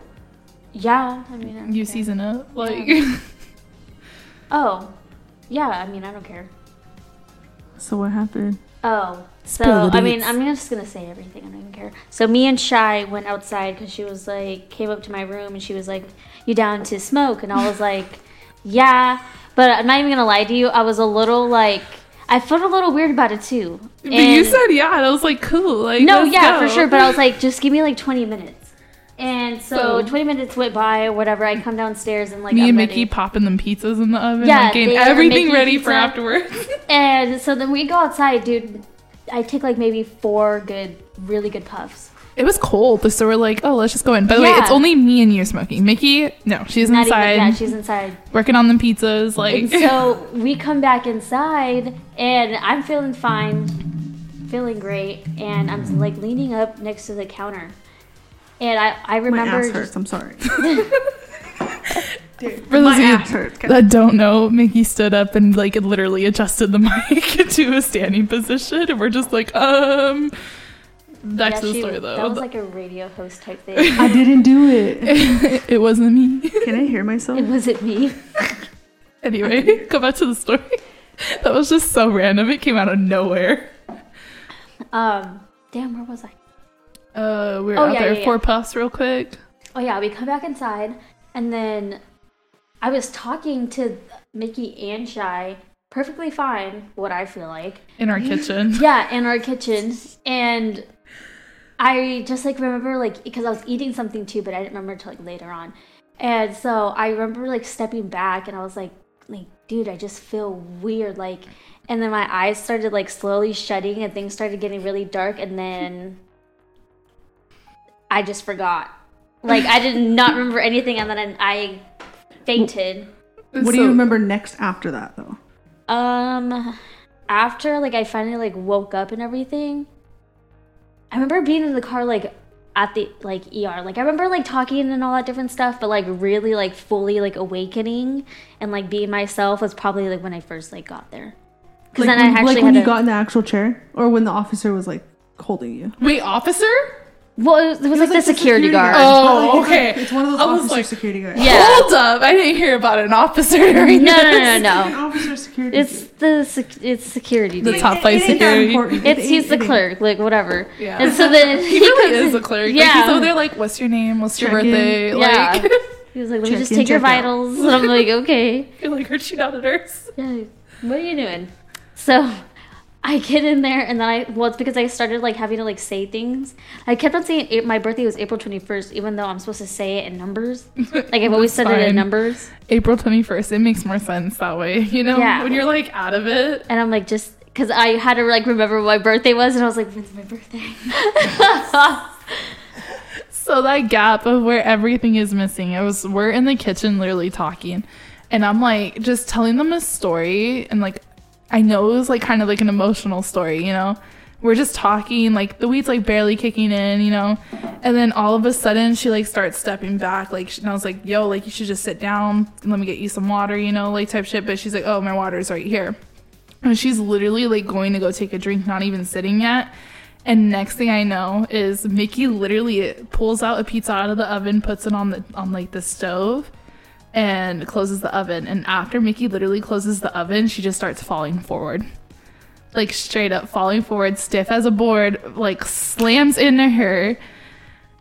Yeah. 0.75 1.25
I 1.31 1.37
mean. 1.37 1.57
I 1.57 1.66
You 1.69 1.85
care. 1.85 1.93
season 1.93 2.21
it 2.21 2.47
like. 2.54 2.88
Oh. 4.50 4.93
Yeah. 5.49 5.69
I 5.69 5.87
mean, 5.87 6.04
I 6.04 6.12
don't 6.12 6.25
care. 6.25 6.49
So 7.78 7.97
what 7.97 8.12
happened? 8.12 8.59
Oh, 8.85 9.25
so 9.45 9.90
I 9.93 10.00
mean. 10.02 10.23
I'm 10.23 10.40
just 10.45 10.69
gonna 10.69 10.85
say 10.87 11.07
everything. 11.07 11.43
I 11.43 11.47
don't 11.47 11.61
even 11.61 11.73
care. 11.73 11.93
So 12.11 12.26
me 12.26 12.47
and 12.47 12.61
Shy 12.61 13.04
went 13.04 13.26
outside 13.26 13.75
because 13.75 13.93
she 13.93 14.04
was 14.04 14.28
like, 14.28 14.69
came 14.69 14.90
up 14.90 15.02
to 15.04 15.12
my 15.12 15.23
room 15.23 15.54
and 15.54 15.62
she 15.62 15.73
was 15.73 15.88
like, 15.88 16.04
"You 16.45 16.54
down 16.54 16.83
to 16.85 17.00
smoke?" 17.00 17.43
And 17.43 17.52
I 17.52 17.66
was 17.66 17.81
like, 17.81 18.07
"Yeah," 18.64 19.23
but 19.54 19.71
I'm 19.71 19.87
not 19.87 19.99
even 20.00 20.11
gonna 20.11 20.26
lie 20.26 20.45
to 20.45 20.54
you. 20.54 20.69
I 20.69 20.83
was 20.83 20.99
a 20.99 21.07
little 21.07 21.49
like, 21.49 21.83
I 22.28 22.40
felt 22.40 22.61
a 22.61 22.66
little 22.69 22.93
weird 22.93 23.11
about 23.11 23.33
it 23.33 23.40
too. 23.43 23.81
but 24.02 24.12
you 24.12 24.45
said 24.45 24.66
yeah, 24.71 24.97
and 24.97 25.07
I 25.07 25.11
was 25.11 25.25
like 25.25 25.40
cool. 25.40 25.85
Like 25.85 26.02
no, 26.02 26.25
yeah, 26.25 26.61
go. 26.61 26.66
for 26.66 26.73
sure. 26.73 26.87
But 26.87 27.00
I 27.00 27.09
was 27.09 27.16
like, 27.25 27.40
just 27.40 27.61
give 27.62 27.73
me 27.73 27.83
like 27.83 27.97
20 27.97 28.26
minutes. 28.26 28.63
And 29.18 29.62
so, 29.62 29.76
So- 30.00 30.06
20 30.09 30.25
minutes 30.25 30.56
went 30.56 30.75
by, 30.75 31.09
whatever. 31.11 31.44
I 31.44 31.61
come 31.61 31.76
downstairs 31.76 32.33
and 32.33 32.42
like 32.42 32.54
Me 32.54 32.62
I'm 32.62 32.71
and 32.71 32.78
ready. 32.78 32.88
Mickey 32.90 33.06
popping 33.06 33.44
them 33.44 33.59
pizzas 33.59 34.02
in 34.02 34.11
the 34.11 34.18
oven, 34.18 34.47
Yeah, 34.49 34.64
like, 34.64 34.73
getting 34.75 34.97
everything 34.97 35.52
ready 35.52 35.78
for 35.78 35.92
afterwards. 35.92 36.68
And 36.88 37.40
so 37.40 37.54
then 37.54 37.71
we 37.71 37.87
go 37.87 37.94
outside, 37.97 38.44
dude. 38.44 38.83
I 39.33 39.42
take 39.42 39.62
like 39.62 39.78
maybe 39.78 40.02
four 40.02 40.61
good, 40.61 40.97
really 41.18 41.49
good 41.50 41.64
puffs. 41.64 42.11
It 42.37 42.44
was 42.44 42.59
cold, 42.59 43.11
so 43.12 43.26
we're 43.28 43.37
like, 43.37 43.61
oh, 43.64 43.76
let's 43.76 43.92
just 43.92 44.04
go 44.04 44.14
in. 44.14 44.26
By 44.26 44.35
the 44.37 44.42
way, 44.42 44.50
it's 44.50 44.71
only 44.71 44.97
me 44.97 45.23
and 45.23 45.33
you 45.33 45.44
smoking. 45.44 45.85
Mickey, 45.85 46.35
no, 46.44 46.64
she's 46.68 46.90
Not 46.90 47.06
inside 47.06 47.35
even, 47.35 47.47
yeah, 47.47 47.54
she's 47.54 47.73
inside. 47.73 48.16
working 48.33 48.56
on 48.56 48.66
the 48.66 48.75
pizzas. 48.75 49.37
Like, 49.37 49.54
And 49.54 49.71
so 49.71 50.26
we 50.33 50.56
come 50.56 50.80
back 50.80 51.06
inside, 51.06 51.94
and 52.18 52.56
I'm 52.56 52.83
feeling 52.83 53.14
fine, 53.14 53.68
feeling 54.49 54.80
great, 54.80 55.25
and 55.38 55.71
I'm 55.71 56.00
like 56.00 56.16
leaning 56.16 56.54
up 56.54 56.78
next 56.80 57.06
to 57.06 57.14
the 57.14 57.25
counter. 57.25 57.71
And 58.61 58.78
I, 58.78 58.96
I 59.04 59.16
remember. 59.16 59.37
My 59.37 59.42
remember 59.44 59.58
ass 59.58 59.64
just- 59.66 59.75
hurts. 59.75 59.96
I'm 59.96 60.06
sorry. 60.06 60.37
Dude, 62.38 62.64
For 62.64 62.80
those 62.80 62.84
my 62.84 62.94
of 62.96 62.99
you 62.99 63.04
ass 63.14 63.30
hurts. 63.30 63.58
that 63.61 63.88
don't 63.90 64.16
know, 64.16 64.50
Mickey 64.50 64.82
stood 64.84 65.14
up 65.14 65.34
and 65.37 65.56
like 65.56 65.76
literally 65.76 66.25
adjusted 66.25 66.73
the 66.73 66.78
mic 67.11 67.49
to 67.50 67.76
a 67.76 67.82
standing 67.82 68.26
position, 68.26 68.90
and 68.90 68.99
we're 69.00 69.11
just 69.11 69.32
like, 69.32 69.54
um. 69.54 70.30
Back 71.23 71.52
yeah, 71.54 71.61
to 71.61 71.66
the 71.68 71.73
she- 71.73 71.80
story 71.80 71.99
though. 72.00 72.16
That 72.16 72.28
was 72.28 72.38
like 72.38 72.54
a 72.54 72.62
radio 72.64 73.08
host 73.08 73.42
type 73.42 73.62
thing. 73.64 73.78
I 73.78 74.08
didn't 74.12 74.42
do 74.42 74.68
it. 74.68 74.99
it 75.70 75.80
wasn't 75.80 76.12
me. 76.12 76.50
Can 76.50 76.75
I 76.75 76.84
hear 76.87 77.02
myself? 77.02 77.38
it 77.38 77.44
wasn't 77.44 77.80
me. 77.82 78.12
anyway, 79.23 79.87
go 79.87 80.00
back 80.00 80.16
to 80.16 80.26
the 80.26 80.34
story. 80.34 80.61
That 81.42 81.54
was 81.54 81.70
just 81.70 81.92
so 81.92 82.11
random. 82.11 82.50
It 82.50 82.61
came 82.61 82.76
out 82.76 82.88
of 82.90 82.99
nowhere. 82.99 83.70
Um, 84.92 85.40
damn, 85.73 85.94
where 85.94 86.04
was 86.04 86.25
I? 86.25 86.30
Uh, 87.14 87.59
we 87.64 87.73
were 87.73 87.78
Oh, 87.78 87.85
out 87.87 87.92
yeah, 87.94 88.00
there 88.00 88.12
yeah, 88.14 88.18
yeah. 88.21 88.25
for 88.25 88.38
puffs 88.38 88.75
real 88.75 88.90
quick. 88.90 89.37
Oh 89.76 89.80
yeah, 89.80 89.99
we 90.00 90.09
come 90.11 90.26
back 90.26 90.44
inside, 90.44 90.95
and 91.34 91.52
then 91.52 92.00
I 92.82 92.91
was 92.91 93.10
talking 93.10 93.69
to 93.71 93.97
Mickey 94.32 94.91
and 94.91 95.08
Shy, 95.08 95.56
perfectly 95.91 96.30
fine. 96.30 96.91
What 96.97 97.12
I 97.12 97.25
feel 97.26 97.49
like. 97.49 97.80
in 97.99 98.10
our 98.10 98.21
kitchen. 98.30 98.75
Yeah, 98.80 99.10
in 99.15 99.26
our 99.26 99.38
kitchen, 99.38 99.97
and 100.26 100.84
I 101.78 102.25
just 102.26 102.45
like 102.45 102.58
remember 102.58 102.97
like 102.99 103.25
because 103.25 103.45
I 103.45 103.50
was 103.50 103.62
eating 103.67 103.93
something 103.93 104.26
too, 104.26 104.43
but 104.43 104.54
I 104.54 104.58
didn't 104.58 104.73
remember 104.75 104.93
until 104.93 105.12
like 105.12 105.25
later 105.25 105.50
on, 105.50 105.73
and 106.21 106.54
so 106.54 106.88
I 106.88 107.08
remember 107.08 107.47
like 107.49 107.65
stepping 107.65 108.08
back, 108.08 108.49
and 108.49 108.56
I 108.56 108.62
was 108.62 108.76
like, 108.76 108.93
like, 109.28 109.47
dude, 109.69 109.88
I 109.88 109.97
just 109.97 110.21
feel 110.21 110.52
weird, 110.82 111.19
like, 111.19 111.43
and 111.88 112.00
then 112.02 112.10
my 112.10 112.28
eyes 112.32 112.62
started 112.62 112.93
like 112.93 113.08
slowly 113.08 113.52
shutting, 113.52 114.02
and 114.04 114.12
things 114.15 114.32
started 114.32 114.60
getting 114.60 114.82
really 114.82 115.04
dark, 115.04 115.38
and 115.41 115.58
then 115.58 116.19
I 118.14 118.22
just 118.22 118.44
forgot, 118.44 118.90
like, 119.42 119.64
I 119.64 119.80
did 119.80 119.96
not 119.96 120.36
remember 120.36 120.60
anything, 120.60 120.98
and 120.98 121.10
then 121.10 121.36
I 121.40 121.80
fainted. 122.46 123.08
What 123.50 123.72
do 123.72 123.80
you 123.80 123.88
remember 123.88 124.18
next 124.18 124.56
after 124.60 124.90
that, 124.92 125.16
though? 125.16 125.36
Um, 125.92 126.78
after 127.28 127.78
like 127.78 127.94
I 127.94 128.04
finally 128.04 128.36
like 128.36 128.54
woke 128.56 128.94
up 128.94 129.12
and 129.12 129.20
everything, 129.20 129.86
I 131.10 131.16
remember 131.16 131.42
being 131.42 131.62
in 131.62 131.74
the 131.74 131.80
car 131.80 132.04
like 132.04 132.34
at 132.76 132.94
the 132.94 133.10
like 133.22 133.46
ER. 133.48 133.82
Like 133.82 133.98
I 133.98 134.00
remember 134.00 134.28
like 134.28 134.44
talking 134.44 134.92
and 134.92 135.04
all 135.04 135.14
that 135.14 135.26
different 135.26 135.50
stuff, 135.50 135.80
but 135.80 135.88
like 135.88 136.04
really 136.08 136.54
like 136.54 136.74
fully 136.74 137.20
like 137.20 137.36
awakening 137.36 138.26
and 138.60 138.72
like 138.72 138.90
being 138.90 139.10
myself 139.10 139.60
was 139.60 139.74
probably 139.74 140.08
like 140.08 140.22
when 140.22 140.34
I 140.34 140.40
first 140.40 140.72
like 140.72 140.86
got 140.88 141.10
there. 141.10 141.34
Because 141.90 142.06
Like 142.06 142.16
then 142.16 142.26
when, 142.26 142.36
I 142.36 142.38
actually 142.38 142.54
like 142.54 142.64
when 142.64 142.74
had 142.74 142.80
you 142.80 142.84
to, 142.84 142.86
got 142.86 143.00
in 143.00 143.06
the 143.06 143.12
actual 143.12 143.42
chair, 143.42 143.82
or 143.94 144.08
when 144.08 144.24
the 144.24 144.30
officer 144.30 144.72
was 144.72 144.86
like 144.86 145.04
holding 145.38 145.74
you. 145.74 145.92
Wait, 146.00 146.20
officer? 146.20 146.66
Well, 147.36 147.56
it 147.56 147.68
was, 147.68 147.84
it 147.84 147.88
was 147.88 147.99
like, 147.99 148.10
the 148.10 148.23
security, 148.23 148.70
guard. 148.70 148.94
Oh, 148.97 149.62
okay. 149.64 149.92
It's 149.97 150.12
one 150.12 150.25
of 150.25 150.30
those 150.32 150.40
I 150.40 150.44
officer 150.44 150.75
like- 150.76 150.84
security 150.84 151.20
guards. 151.23 151.40
Yeah. 151.40 151.64
Hold 151.66 151.92
up! 151.94 152.23
I 152.23 152.32
didn't 152.32 152.56
hear 152.56 152.76
about 152.76 152.99
an 153.00 153.12
officer 153.12 153.58
during 153.58 154.04
no, 154.04 154.14
no, 154.16 154.23
no, 154.30 154.58
no, 154.58 154.58
no. 154.88 155.06
officer 155.08 155.36
security. 155.36 155.76
It's 155.76 156.04
the 156.18 156.44
sec- 156.44 156.82
it's 156.82 157.04
security. 157.04 157.60
The 157.60 157.73
dude. 157.73 157.80
top 157.80 158.00
flight 158.02 158.23
it 158.23 158.30
ain't 158.30 158.38
that 158.40 158.52
security. 158.54 158.66
important. 158.75 159.06
It's 159.06 159.28
he's 159.28 159.49
the 159.49 159.58
clerk, 159.58 160.00
like 160.00 160.18
whatever. 160.18 160.68
Yeah. 160.78 160.99
And 161.02 161.12
so 161.12 161.28
then 161.28 161.58
He 161.64 161.80
really 161.80 162.12
comes 162.20 162.28
is 162.28 162.34
a 162.34 162.40
clerk. 162.40 162.73
Yeah. 162.73 162.84
Like, 162.84 162.92
he's 162.94 163.08
over 163.10 163.20
there 163.20 163.34
like, 163.34 163.56
what's 163.56 163.80
your 163.80 163.88
name? 163.88 164.20
What's 164.20 164.40
your 164.40 164.50
Check 164.50 164.64
in. 164.64 164.70
birthday? 164.70 165.18
Yeah. 165.18 165.52
Like, 165.62 165.73
He 166.14 166.20
was 166.20 166.30
like, 166.30 166.42
let 166.42 166.52
me 166.52 166.58
just 166.58 166.73
take 166.73 166.88
your 166.88 167.00
vitals. 167.00 167.58
And 167.58 167.70
I'm 167.70 167.86
like, 167.86 168.06
okay. 168.06 168.68
you're 168.80 168.90
like, 168.94 169.10
aren't 169.10 169.28
you 169.30 169.36
not 169.36 169.54
a 169.54 169.60
nurse? 169.60 170.08
Yeah, 170.16 170.42
what 170.82 170.99
are 170.99 171.02
you 171.02 171.16
doing? 171.16 171.49
So 171.97 172.32
I 173.06 173.19
get 173.19 173.45
in 173.45 173.60
there 173.60 173.80
and 173.80 174.00
then 174.00 174.08
I, 174.08 174.25
well, 174.30 174.49
it's 174.49 174.56
because 174.56 174.76
I 174.76 174.86
started 174.86 175.21
like 175.21 175.36
having 175.36 175.58
to 175.58 175.64
like 175.64 175.78
say 175.78 176.06
things. 176.06 176.54
I 176.86 176.97
kept 176.97 177.14
on 177.14 177.23
saying 177.23 177.49
it, 177.50 177.67
my 177.67 177.78
birthday 177.78 178.04
was 178.06 178.17
April 178.17 178.40
21st, 178.40 178.93
even 178.93 179.17
though 179.17 179.26
I'm 179.26 179.38
supposed 179.38 179.60
to 179.60 179.67
say 179.67 179.99
it 179.99 180.06
in 180.10 180.17
numbers. 180.19 180.67
Like 180.95 181.23
I've 181.23 181.32
always 181.32 181.52
said 181.52 181.67
That's 181.67 181.82
it 181.82 181.88
in 181.90 181.97
numbers. 181.97 182.50
April 182.71 182.97
21st. 182.97 183.52
It 183.52 183.58
makes 183.58 183.84
more 183.84 183.99
sense 183.99 184.38
that 184.38 184.56
way, 184.56 184.78
you 184.97 185.02
know? 185.02 185.19
Yeah. 185.19 185.43
When 185.43 185.52
you're 185.52 185.64
like 185.64 185.90
out 185.93 186.14
of 186.14 186.26
it. 186.26 186.64
And 186.69 186.80
I'm 186.80 186.90
like, 186.90 187.06
just 187.06 187.38
because 187.45 187.71
I 187.71 187.88
had 187.88 188.14
to 188.14 188.25
like 188.25 188.47
remember 188.47 188.76
what 188.76 188.86
my 188.86 188.99
birthday 188.99 189.34
was. 189.34 189.54
And 189.54 189.64
I 189.64 189.67
was 189.67 189.76
like, 189.76 189.90
when's 189.93 190.12
my 190.14 190.23
birthday? 190.23 190.62
So 193.45 193.60
that 193.60 193.90
gap 193.90 194.25
of 194.25 194.43
where 194.43 194.62
everything 194.62 195.17
is 195.17 195.34
missing, 195.34 195.73
it 195.73 195.82
was 195.82 196.08
we're 196.08 196.30
in 196.30 196.47
the 196.47 196.56
kitchen 196.56 196.99
literally 196.99 197.28
talking, 197.28 197.84
and 198.30 198.43
I'm 198.43 198.62
like 198.62 198.99
just 199.00 199.28
telling 199.28 199.58
them 199.58 199.71
a 199.71 199.82
story, 199.82 200.67
and 200.71 200.80
like 200.80 201.02
I 201.50 201.63
know 201.63 201.91
it 201.91 201.95
was 201.95 202.09
like 202.09 202.23
kind 202.23 202.43
of 202.43 202.49
like 202.49 202.61
an 202.61 202.69
emotional 202.69 203.23
story, 203.23 203.65
you 203.65 203.73
know. 203.73 203.97
We're 204.43 204.54
just 204.54 204.75
talking, 204.75 205.33
like 205.33 205.59
the 205.59 205.69
weed's 205.69 205.89
like 205.89 206.04
barely 206.04 206.37
kicking 206.37 206.71
in, 206.71 207.00
you 207.00 207.11
know, 207.11 207.39
and 207.83 207.97
then 207.97 208.13
all 208.13 208.35
of 208.35 208.45
a 208.45 208.52
sudden 208.52 208.95
she 208.95 209.09
like 209.09 209.26
starts 209.26 209.57
stepping 209.57 209.97
back, 209.97 210.33
like 210.33 210.57
and 210.59 210.69
I 210.69 210.73
was 210.73 210.85
like, 210.85 211.04
"Yo, 211.04 211.26
like 211.28 211.47
you 211.47 211.50
should 211.50 211.67
just 211.67 211.83
sit 211.83 211.99
down 211.99 212.52
and 212.63 212.71
let 212.71 212.78
me 212.78 212.85
get 212.85 212.99
you 212.99 213.09
some 213.09 213.28
water," 213.28 213.57
you 213.57 213.73
know, 213.73 213.91
like 213.91 214.11
type 214.11 214.26
shit. 214.26 214.45
But 214.45 214.59
she's 214.59 214.75
like, 214.75 214.85
"Oh, 214.85 215.00
my 215.00 215.15
water's 215.15 215.50
right 215.50 215.65
here," 215.65 215.97
and 216.63 216.78
she's 216.78 216.99
literally 216.99 217.47
like 217.47 217.67
going 217.67 217.95
to 217.95 217.99
go 217.99 218.11
take 218.13 218.35
a 218.35 218.39
drink, 218.39 218.67
not 218.67 218.83
even 218.83 219.04
sitting 219.07 219.41
yet. 219.41 219.73
And 220.26 220.50
next 220.50 220.76
thing 220.76 220.91
I 220.91 221.04
know 221.04 221.47
is 221.50 221.87
Mickey 221.87 222.26
literally 222.26 222.95
pulls 223.11 223.43
out 223.43 223.61
a 223.61 223.65
pizza 223.65 223.93
out 223.93 224.11
of 224.11 224.17
the 224.17 224.30
oven, 224.30 224.63
puts 224.63 224.87
it 224.87 224.93
on 224.93 225.11
the 225.11 225.25
on 225.35 225.52
like 225.52 225.71
the 225.71 225.83
stove, 225.83 226.50
and 227.14 227.66
closes 227.66 228.00
the 228.00 228.14
oven. 228.14 228.46
And 228.46 228.66
after 228.66 229.00
Mickey 229.00 229.28
literally 229.28 229.60
closes 229.60 230.00
the 230.00 230.14
oven, 230.18 230.48
she 230.48 230.60
just 230.60 230.76
starts 230.76 231.02
falling 231.02 231.38
forward. 231.38 231.86
Like 232.74 232.92
straight 232.92 233.30
up 233.30 233.48
falling 233.48 233.82
forward, 233.82 234.18
stiff 234.18 234.50
as 234.50 234.66
a 234.66 234.70
board, 234.72 235.36
like 235.36 235.64
slams 235.64 236.36
into 236.36 236.68
her. 236.68 237.16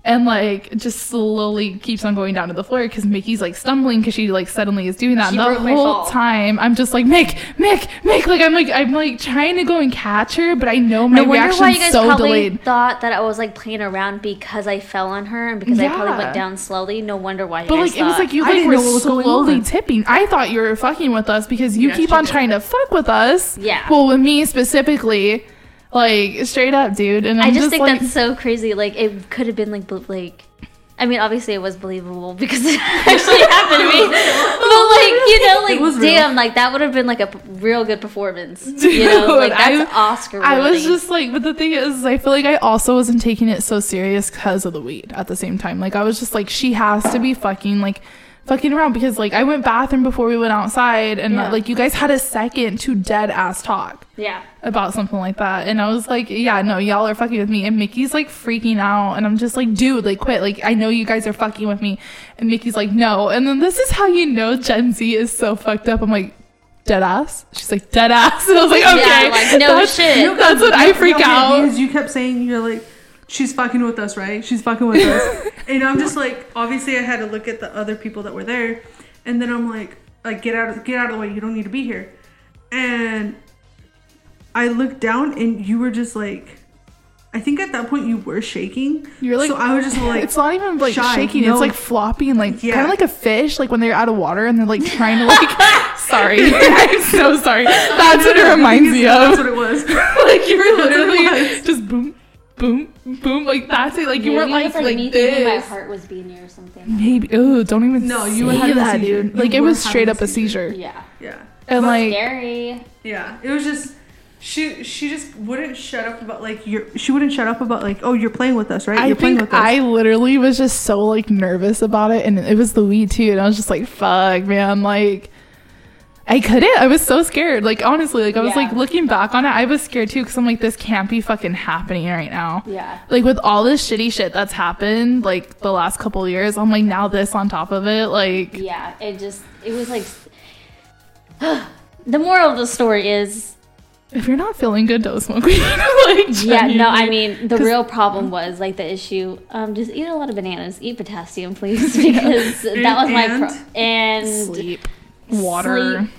And 0.05 0.25
like 0.25 0.75
just 0.75 0.99
slowly 1.07 1.75
keeps 1.79 2.03
on 2.03 2.13
going 2.13 2.33
down 2.33 2.49
to 2.49 2.53
the 2.53 2.63
floor 2.63 2.81
because 2.83 3.05
Mickey's 3.05 3.39
like 3.39 3.55
stumbling 3.55 3.99
because 4.01 4.13
she 4.13 4.27
like 4.29 4.49
suddenly 4.49 4.87
is 4.87 4.97
doing 4.97 5.15
that. 5.15 5.31
She 5.31 5.39
and 5.39 5.65
the 5.65 5.73
whole 5.75 6.05
time 6.07 6.59
I'm 6.59 6.75
just 6.75 6.93
like 6.93 7.05
Mick, 7.05 7.29
Mick, 7.57 7.87
Mick. 8.03 8.27
Like 8.27 8.41
I'm 8.41 8.53
like 8.53 8.69
I'm 8.69 8.91
like 8.91 9.17
trying 9.19 9.55
to 9.57 9.63
go 9.63 9.79
and 9.79 9.91
catch 9.93 10.35
her, 10.35 10.57
but 10.57 10.67
I 10.67 10.75
know 10.75 11.07
my 11.07 11.17
No 11.21 11.23
wonder 11.23 11.55
why 11.57 11.69
you 11.69 11.79
guys 11.79 11.93
so 11.93 12.03
probably 12.05 12.49
delayed. 12.49 12.61
thought 12.63 12.99
that 12.99 13.13
I 13.13 13.21
was 13.21 13.37
like 13.37 13.55
playing 13.55 13.81
around 13.81 14.21
because 14.21 14.67
I 14.67 14.81
fell 14.81 15.07
on 15.07 15.27
her 15.27 15.51
and 15.51 15.59
because 15.61 15.79
I 15.79 15.87
probably 15.87 16.17
went 16.17 16.33
down 16.33 16.57
slowly. 16.57 17.01
No 17.01 17.15
wonder 17.15 17.47
why 17.47 17.63
you 17.63 17.69
But 17.69 17.75
guys 17.77 17.91
like 17.91 17.99
it 18.01 18.03
was 18.03 18.17
like 18.19 18.33
you 18.33 18.41
like 18.43 18.65
were 18.65 18.73
know 18.73 18.81
what 18.81 18.93
was 18.95 19.05
going 19.05 19.23
slowly 19.23 19.61
tipping. 19.61 20.03
I 20.05 20.25
thought 20.25 20.49
you 20.51 20.59
were 20.59 20.75
fucking 20.75 21.13
with 21.13 21.29
us 21.29 21.47
because 21.47 21.77
you 21.77 21.89
Yeah, 21.89 21.95
keep 21.95 22.09
she 22.09 22.15
on 22.15 22.25
did. 22.25 22.31
trying 22.31 22.49
to 22.49 22.59
fuck 22.59 22.91
with 22.91 23.07
us. 23.07 23.57
Yeah. 23.57 23.87
Well, 23.89 24.07
with 24.07 24.19
me 24.19 24.43
specifically, 24.43 25.45
like 25.93 26.45
straight 26.45 26.73
up, 26.73 26.95
dude. 26.95 27.25
And 27.25 27.41
I'm 27.41 27.51
I 27.51 27.53
just, 27.53 27.69
think 27.69 27.81
like, 27.81 27.99
that's 27.99 28.13
so 28.13 28.35
crazy. 28.35 28.73
Like 28.73 28.95
it 28.95 29.29
could 29.29 29.47
have 29.47 29.55
been 29.55 29.71
like 29.71 30.09
like. 30.09 30.43
I 30.99 31.07
mean, 31.07 31.19
obviously 31.19 31.55
it 31.55 31.61
was 31.61 31.75
believable 31.75 32.33
because 32.39 32.61
it 32.63 32.79
actually 32.79 33.39
happened 33.39 33.81
to 33.81 33.89
me. 33.89 34.13
But 34.73 34.89
like, 34.89 35.11
you 35.27 35.47
know, 35.47 35.61
like 35.63 35.79
was 35.79 35.95
real. 35.97 36.13
damn, 36.13 36.35
like 36.35 36.55
that 36.55 36.71
would 36.71 36.81
have 36.81 36.93
been 36.93 37.05
like 37.05 37.19
a 37.19 37.27
p- 37.27 37.39
real 37.47 37.83
good 37.83 37.99
performance. 37.99 38.65
you 38.83 39.05
know, 39.05 39.35
like 39.37 39.51
that's 39.51 39.91
I- 39.91 39.95
Oscar. 39.95 40.41
I 40.41 40.59
was 40.69 40.83
just 40.83 41.09
like, 41.09 41.31
but 41.31 41.43
the 41.43 41.53
thing 41.53 41.73
is, 41.73 42.05
I 42.05 42.17
feel 42.17 42.31
like 42.31 42.45
I 42.45 42.55
also 42.57 42.95
wasn't 42.95 43.21
taking 43.21 43.49
it 43.49 43.61
so 43.63 43.79
serious 43.79 44.29
because 44.29 44.65
of 44.65 44.73
the 44.73 44.81
weed 44.81 45.11
at 45.15 45.27
the 45.27 45.35
same 45.35 45.57
time. 45.57 45.79
Like, 45.79 45.95
I 45.95 46.03
was 46.03 46.19
just 46.19 46.33
like, 46.33 46.49
she 46.49 46.73
has 46.73 47.03
to 47.11 47.19
be 47.19 47.33
fucking, 47.33 47.79
like, 47.81 48.01
fucking 48.45 48.73
around 48.73 48.93
because, 48.93 49.17
like, 49.17 49.33
I 49.33 49.43
went 49.43 49.63
bathroom 49.63 50.03
before 50.03 50.27
we 50.27 50.37
went 50.37 50.51
outside 50.51 51.17
and, 51.17 51.33
Yeah. 51.35 51.49
like, 51.49 51.69
you 51.69 51.75
guys 51.75 51.93
had 51.93 52.11
a 52.11 52.19
second 52.19 52.79
to 52.81 52.93
dead 52.93 53.29
ass 53.29 53.61
talk 53.61 54.05
yeah. 54.17 54.41
about 54.61 54.93
something 54.93 55.17
like 55.17 55.37
that. 55.37 55.67
And 55.67 55.81
I 55.81 55.89
was 55.89 56.07
like, 56.07 56.29
yeah, 56.29 56.61
no, 56.61 56.77
y'all 56.77 57.07
are 57.07 57.15
fucking 57.15 57.39
with 57.39 57.49
me. 57.49 57.65
And 57.65 57.77
Mickey's 57.77 58.13
like 58.13 58.29
freaking 58.29 58.79
out. 58.79 59.13
And 59.13 59.25
I'm 59.25 59.37
just 59.37 59.55
like, 59.55 59.73
dude, 59.73 60.03
like, 60.05 60.19
quit. 60.19 60.41
Like, 60.41 60.59
I 60.63 60.73
know 60.73 60.89
you 60.89 61.05
guys 61.05 61.25
are 61.25 61.33
fucking 61.33 61.67
with 61.67 61.81
me. 61.81 61.99
And 62.37 62.49
Mickey's 62.49 62.75
like, 62.75 62.91
no. 62.91 63.29
And 63.29 63.47
then 63.47 63.59
this 63.59 63.79
is 63.79 63.91
how 63.91 64.07
you 64.07 64.25
know 64.25 64.57
Gen 64.57 64.91
Z 64.91 65.15
is 65.15 65.31
so 65.31 65.55
fucked 65.55 65.87
up. 65.87 66.01
I'm 66.01 66.11
like, 66.11 66.33
dead 66.85 67.01
ass? 67.01 67.45
She's 67.53 67.71
like, 67.71 67.91
dead 67.91 68.11
ass. 68.11 68.45
And 68.49 68.57
I 68.57 68.63
was 68.63 68.71
like, 68.71 68.83
okay. 68.83 69.23
Yeah, 69.23 69.29
like, 69.29 69.59
no 69.59 69.75
that's, 69.77 69.95
shit. 69.95 70.37
That's 70.37 70.59
what 70.59 70.73
I 70.73 70.91
freak 70.91 71.15
Okay, 71.15 71.23
out. 71.23 71.61
Because 71.61 71.79
you 71.79 71.87
kept 71.89 72.09
saying 72.11 72.41
you're 72.43 72.59
like, 72.59 72.83
she's 73.33 73.51
fucking 73.53 73.81
with 73.83 73.97
us, 73.99 74.15
right? 74.15 74.45
She's 74.45 74.61
fucking 74.61 74.87
with 74.87 75.01
us. 75.01 75.51
and 75.67 75.83
I'm 75.83 75.97
just 75.97 76.15
like, 76.15 76.45
obviously 76.55 76.97
I 76.97 77.01
had 77.01 77.17
to 77.17 77.25
look 77.25 77.47
at 77.47 77.59
the 77.59 77.73
other 77.75 77.95
people 77.95 78.23
that 78.23 78.33
were 78.33 78.43
there. 78.43 78.81
And 79.25 79.41
then 79.41 79.51
I'm 79.51 79.69
like, 79.69 79.97
like 80.23 80.41
get 80.41 80.55
out 80.55 80.69
of 80.69 80.83
get 80.83 80.97
out 80.99 81.07
of 81.09 81.13
the 81.15 81.19
way, 81.19 81.33
you 81.33 81.41
don't 81.41 81.55
need 81.55 81.63
to 81.63 81.69
be 81.69 81.83
here. 81.83 82.13
And 82.71 83.35
I 84.55 84.67
looked 84.67 84.99
down 84.99 85.33
and 85.37 85.65
you 85.65 85.79
were 85.79 85.91
just 85.91 86.15
like 86.15 86.59
I 87.35 87.39
think 87.39 87.59
at 87.59 87.71
that 87.71 87.89
point 87.89 88.05
you 88.05 88.17
were 88.17 88.43
shaking. 88.43 89.07
You're 89.19 89.37
like- 89.37 89.49
so 89.49 89.55
I 89.55 89.73
was 89.75 89.83
just 89.85 89.97
like 90.11 90.23
It's 90.23 90.37
not 90.37 90.53
even 90.53 90.77
like 90.77 90.93
shy, 90.93 91.15
shaking. 91.15 91.41
no. 91.43 91.53
It's 91.53 91.61
like 91.61 91.73
floppy 91.73 92.29
and 92.29 92.37
like 92.37 92.61
Yeah. 92.61 92.75
kind 92.75 92.85
of 92.85 92.89
like 92.91 93.01
a 93.01 93.07
fish, 93.07 93.57
like 93.57 93.71
when 93.71 93.79
they're 93.79 93.93
out 93.95 94.07
of 94.09 94.15
water 94.15 94.45
and 94.45 94.57
they're 94.59 94.67
like 94.67 94.85
trying 94.99 95.17
to 95.17 95.25
like. 95.25 95.49
sorry, 95.97 96.37
I'm 96.43 97.01
so 97.03 97.35
sorry. 97.37 97.63
That's 97.65 98.23
what 98.25 98.37
it 98.37 98.47
reminds 98.55 98.91
me 98.91 99.03
That's 99.05 99.39
of. 99.39 99.45
what 99.45 99.53
it 99.53 99.55
was. 99.55 99.83
like 99.85 100.47
you 100.47 100.57
were 100.59 100.77
That's 100.77 100.95
literally 100.95 101.61
just 101.63 101.87
boom, 101.87 102.13
boom, 102.55 102.93
boom. 103.05 103.45
Like 103.45 103.67
that's 103.67 103.97
it. 103.97 104.07
Like 104.07 104.21
you 104.23 104.33
weren't 104.33 104.51
like 104.51 104.65
it 104.65 104.75
was 104.75 104.83
like, 104.83 104.95
me 104.95 105.11
thinking 105.11 105.43
my 105.45 105.55
this. 105.55 105.67
heart 105.67 105.89
was 105.89 106.05
beating 106.05 106.37
or 106.39 106.49
something. 106.49 106.83
Maybe. 106.87 107.29
Oh, 107.33 107.63
don't 107.63 107.87
even 107.87 108.07
No, 108.07 108.25
say 108.25 108.35
you 108.35 108.49
had 108.49 108.69
a 108.71 108.73
that, 108.75 109.01
seizure. 109.01 109.23
dude. 109.23 109.33
You 109.35 109.39
Like 109.41 109.53
it 109.53 109.61
was 109.61 109.83
straight 109.83 110.09
up 110.09 110.21
a 110.21 110.25
a 110.25 110.27
seizure. 110.27 110.67
Yeah. 110.69 111.03
Yeah. 111.19 111.41
And 111.67 111.85
like 111.85 112.11
Scary. 112.11 112.83
Yeah. 113.03 113.37
It 113.43 113.49
was 113.49 113.63
just 113.63 113.95
she 114.39 114.83
she 114.83 115.09
just 115.09 115.33
wouldn't 115.37 115.77
shut 115.77 116.05
up 116.05 116.21
about 116.21 116.41
like 116.41 116.67
you're 116.67 116.85
she 116.97 117.13
wouldn't 117.13 117.31
shut 117.31 117.47
up 117.47 117.61
about 117.61 117.81
like, 117.81 117.99
oh 118.03 118.11
you're 118.13 118.29
playing 118.29 118.55
with 118.55 118.71
us, 118.71 118.87
right? 118.87 118.99
I 118.99 119.07
you're 119.07 119.15
playing 119.15 119.37
think 119.37 119.51
with 119.51 119.57
us. 119.57 119.65
I 119.65 119.79
literally 119.79 120.37
was 120.37 120.57
just 120.57 120.81
so 120.81 120.99
like 121.05 121.29
nervous 121.29 121.81
about 121.81 122.11
it, 122.11 122.25
and 122.25 122.37
it 122.37 122.57
was 122.57 122.73
the 122.73 122.83
weed 122.83 123.09
too, 123.11 123.31
and 123.31 123.39
I 123.39 123.45
was 123.45 123.55
just 123.55 123.69
like, 123.69 123.87
"Fuck, 123.87 124.43
man!" 124.43 124.83
Like, 124.83 125.29
I 126.25 126.39
couldn't. 126.39 126.77
I 126.79 126.87
was 126.87 127.01
so 127.01 127.21
scared. 127.21 127.63
Like 127.65 127.83
honestly, 127.85 128.23
like 128.23 128.37
I 128.37 128.41
was 128.41 128.51
Yeah. 128.55 128.63
like 128.63 128.71
looking 128.71 129.07
back 129.07 129.35
on 129.35 129.45
it, 129.45 129.49
I 129.49 129.65
was 129.65 129.81
scared 129.81 130.09
too, 130.09 130.21
because 130.21 130.37
I'm 130.37 130.45
like, 130.45 130.61
this 130.61 130.75
can't 130.77 131.09
be 131.09 131.19
fucking 131.19 131.53
happening 131.53 132.07
right 132.07 132.31
now. 132.31 132.63
Yeah. 132.65 132.99
Like 133.09 133.23
with 133.25 133.37
all 133.43 133.63
this 133.63 133.87
shitty 133.89 134.11
shit 134.13 134.31
that's 134.31 134.53
happened, 134.53 135.23
like 135.25 135.59
the 135.59 135.71
last 135.71 135.99
couple 135.99 136.23
of 136.23 136.29
years, 136.29 136.57
I'm 136.57 136.71
like, 136.71 136.85
now 136.85 137.07
this 137.09 137.35
on 137.35 137.49
top 137.49 137.71
of 137.71 137.87
it, 137.87 138.07
like, 138.07 138.53
Yeah. 138.57 138.93
It 139.01 139.19
just 139.19 139.41
it 139.65 139.73
was 139.73 139.89
like 139.89 140.03
the 142.05 142.19
moral 142.19 142.49
of 142.51 142.57
the 142.57 142.67
story 142.67 143.09
is 143.09 143.49
if 144.11 144.27
you're 144.27 144.37
not 144.37 144.55
feeling 144.55 144.85
good, 144.85 145.01
don't 145.01 145.19
smoke 145.21 145.43
weed. 145.43 145.59
like, 146.05 146.27
yeah, 146.43 146.67
no, 146.67 146.87
I 146.87 147.09
mean 147.09 147.47
the 147.47 147.57
real 147.57 147.83
problem 147.83 148.29
was 148.29 148.59
like 148.59 148.77
the 148.77 148.85
issue. 148.93 149.39
Um, 149.49 149.73
just 149.73 149.91
eat 149.91 150.05
a 150.05 150.13
lot 150.15 150.29
of 150.29 150.35
bananas, 150.35 150.77
eat 150.81 150.97
potassium, 150.97 151.55
please, 151.55 151.97
because 151.97 152.61
that 152.61 152.95
was 153.03 153.09
my 153.11 153.27
pro- 153.27 153.57
and 153.75 154.27
sleep, 154.27 154.87
water. 155.41 155.97
sleep. 155.99 156.09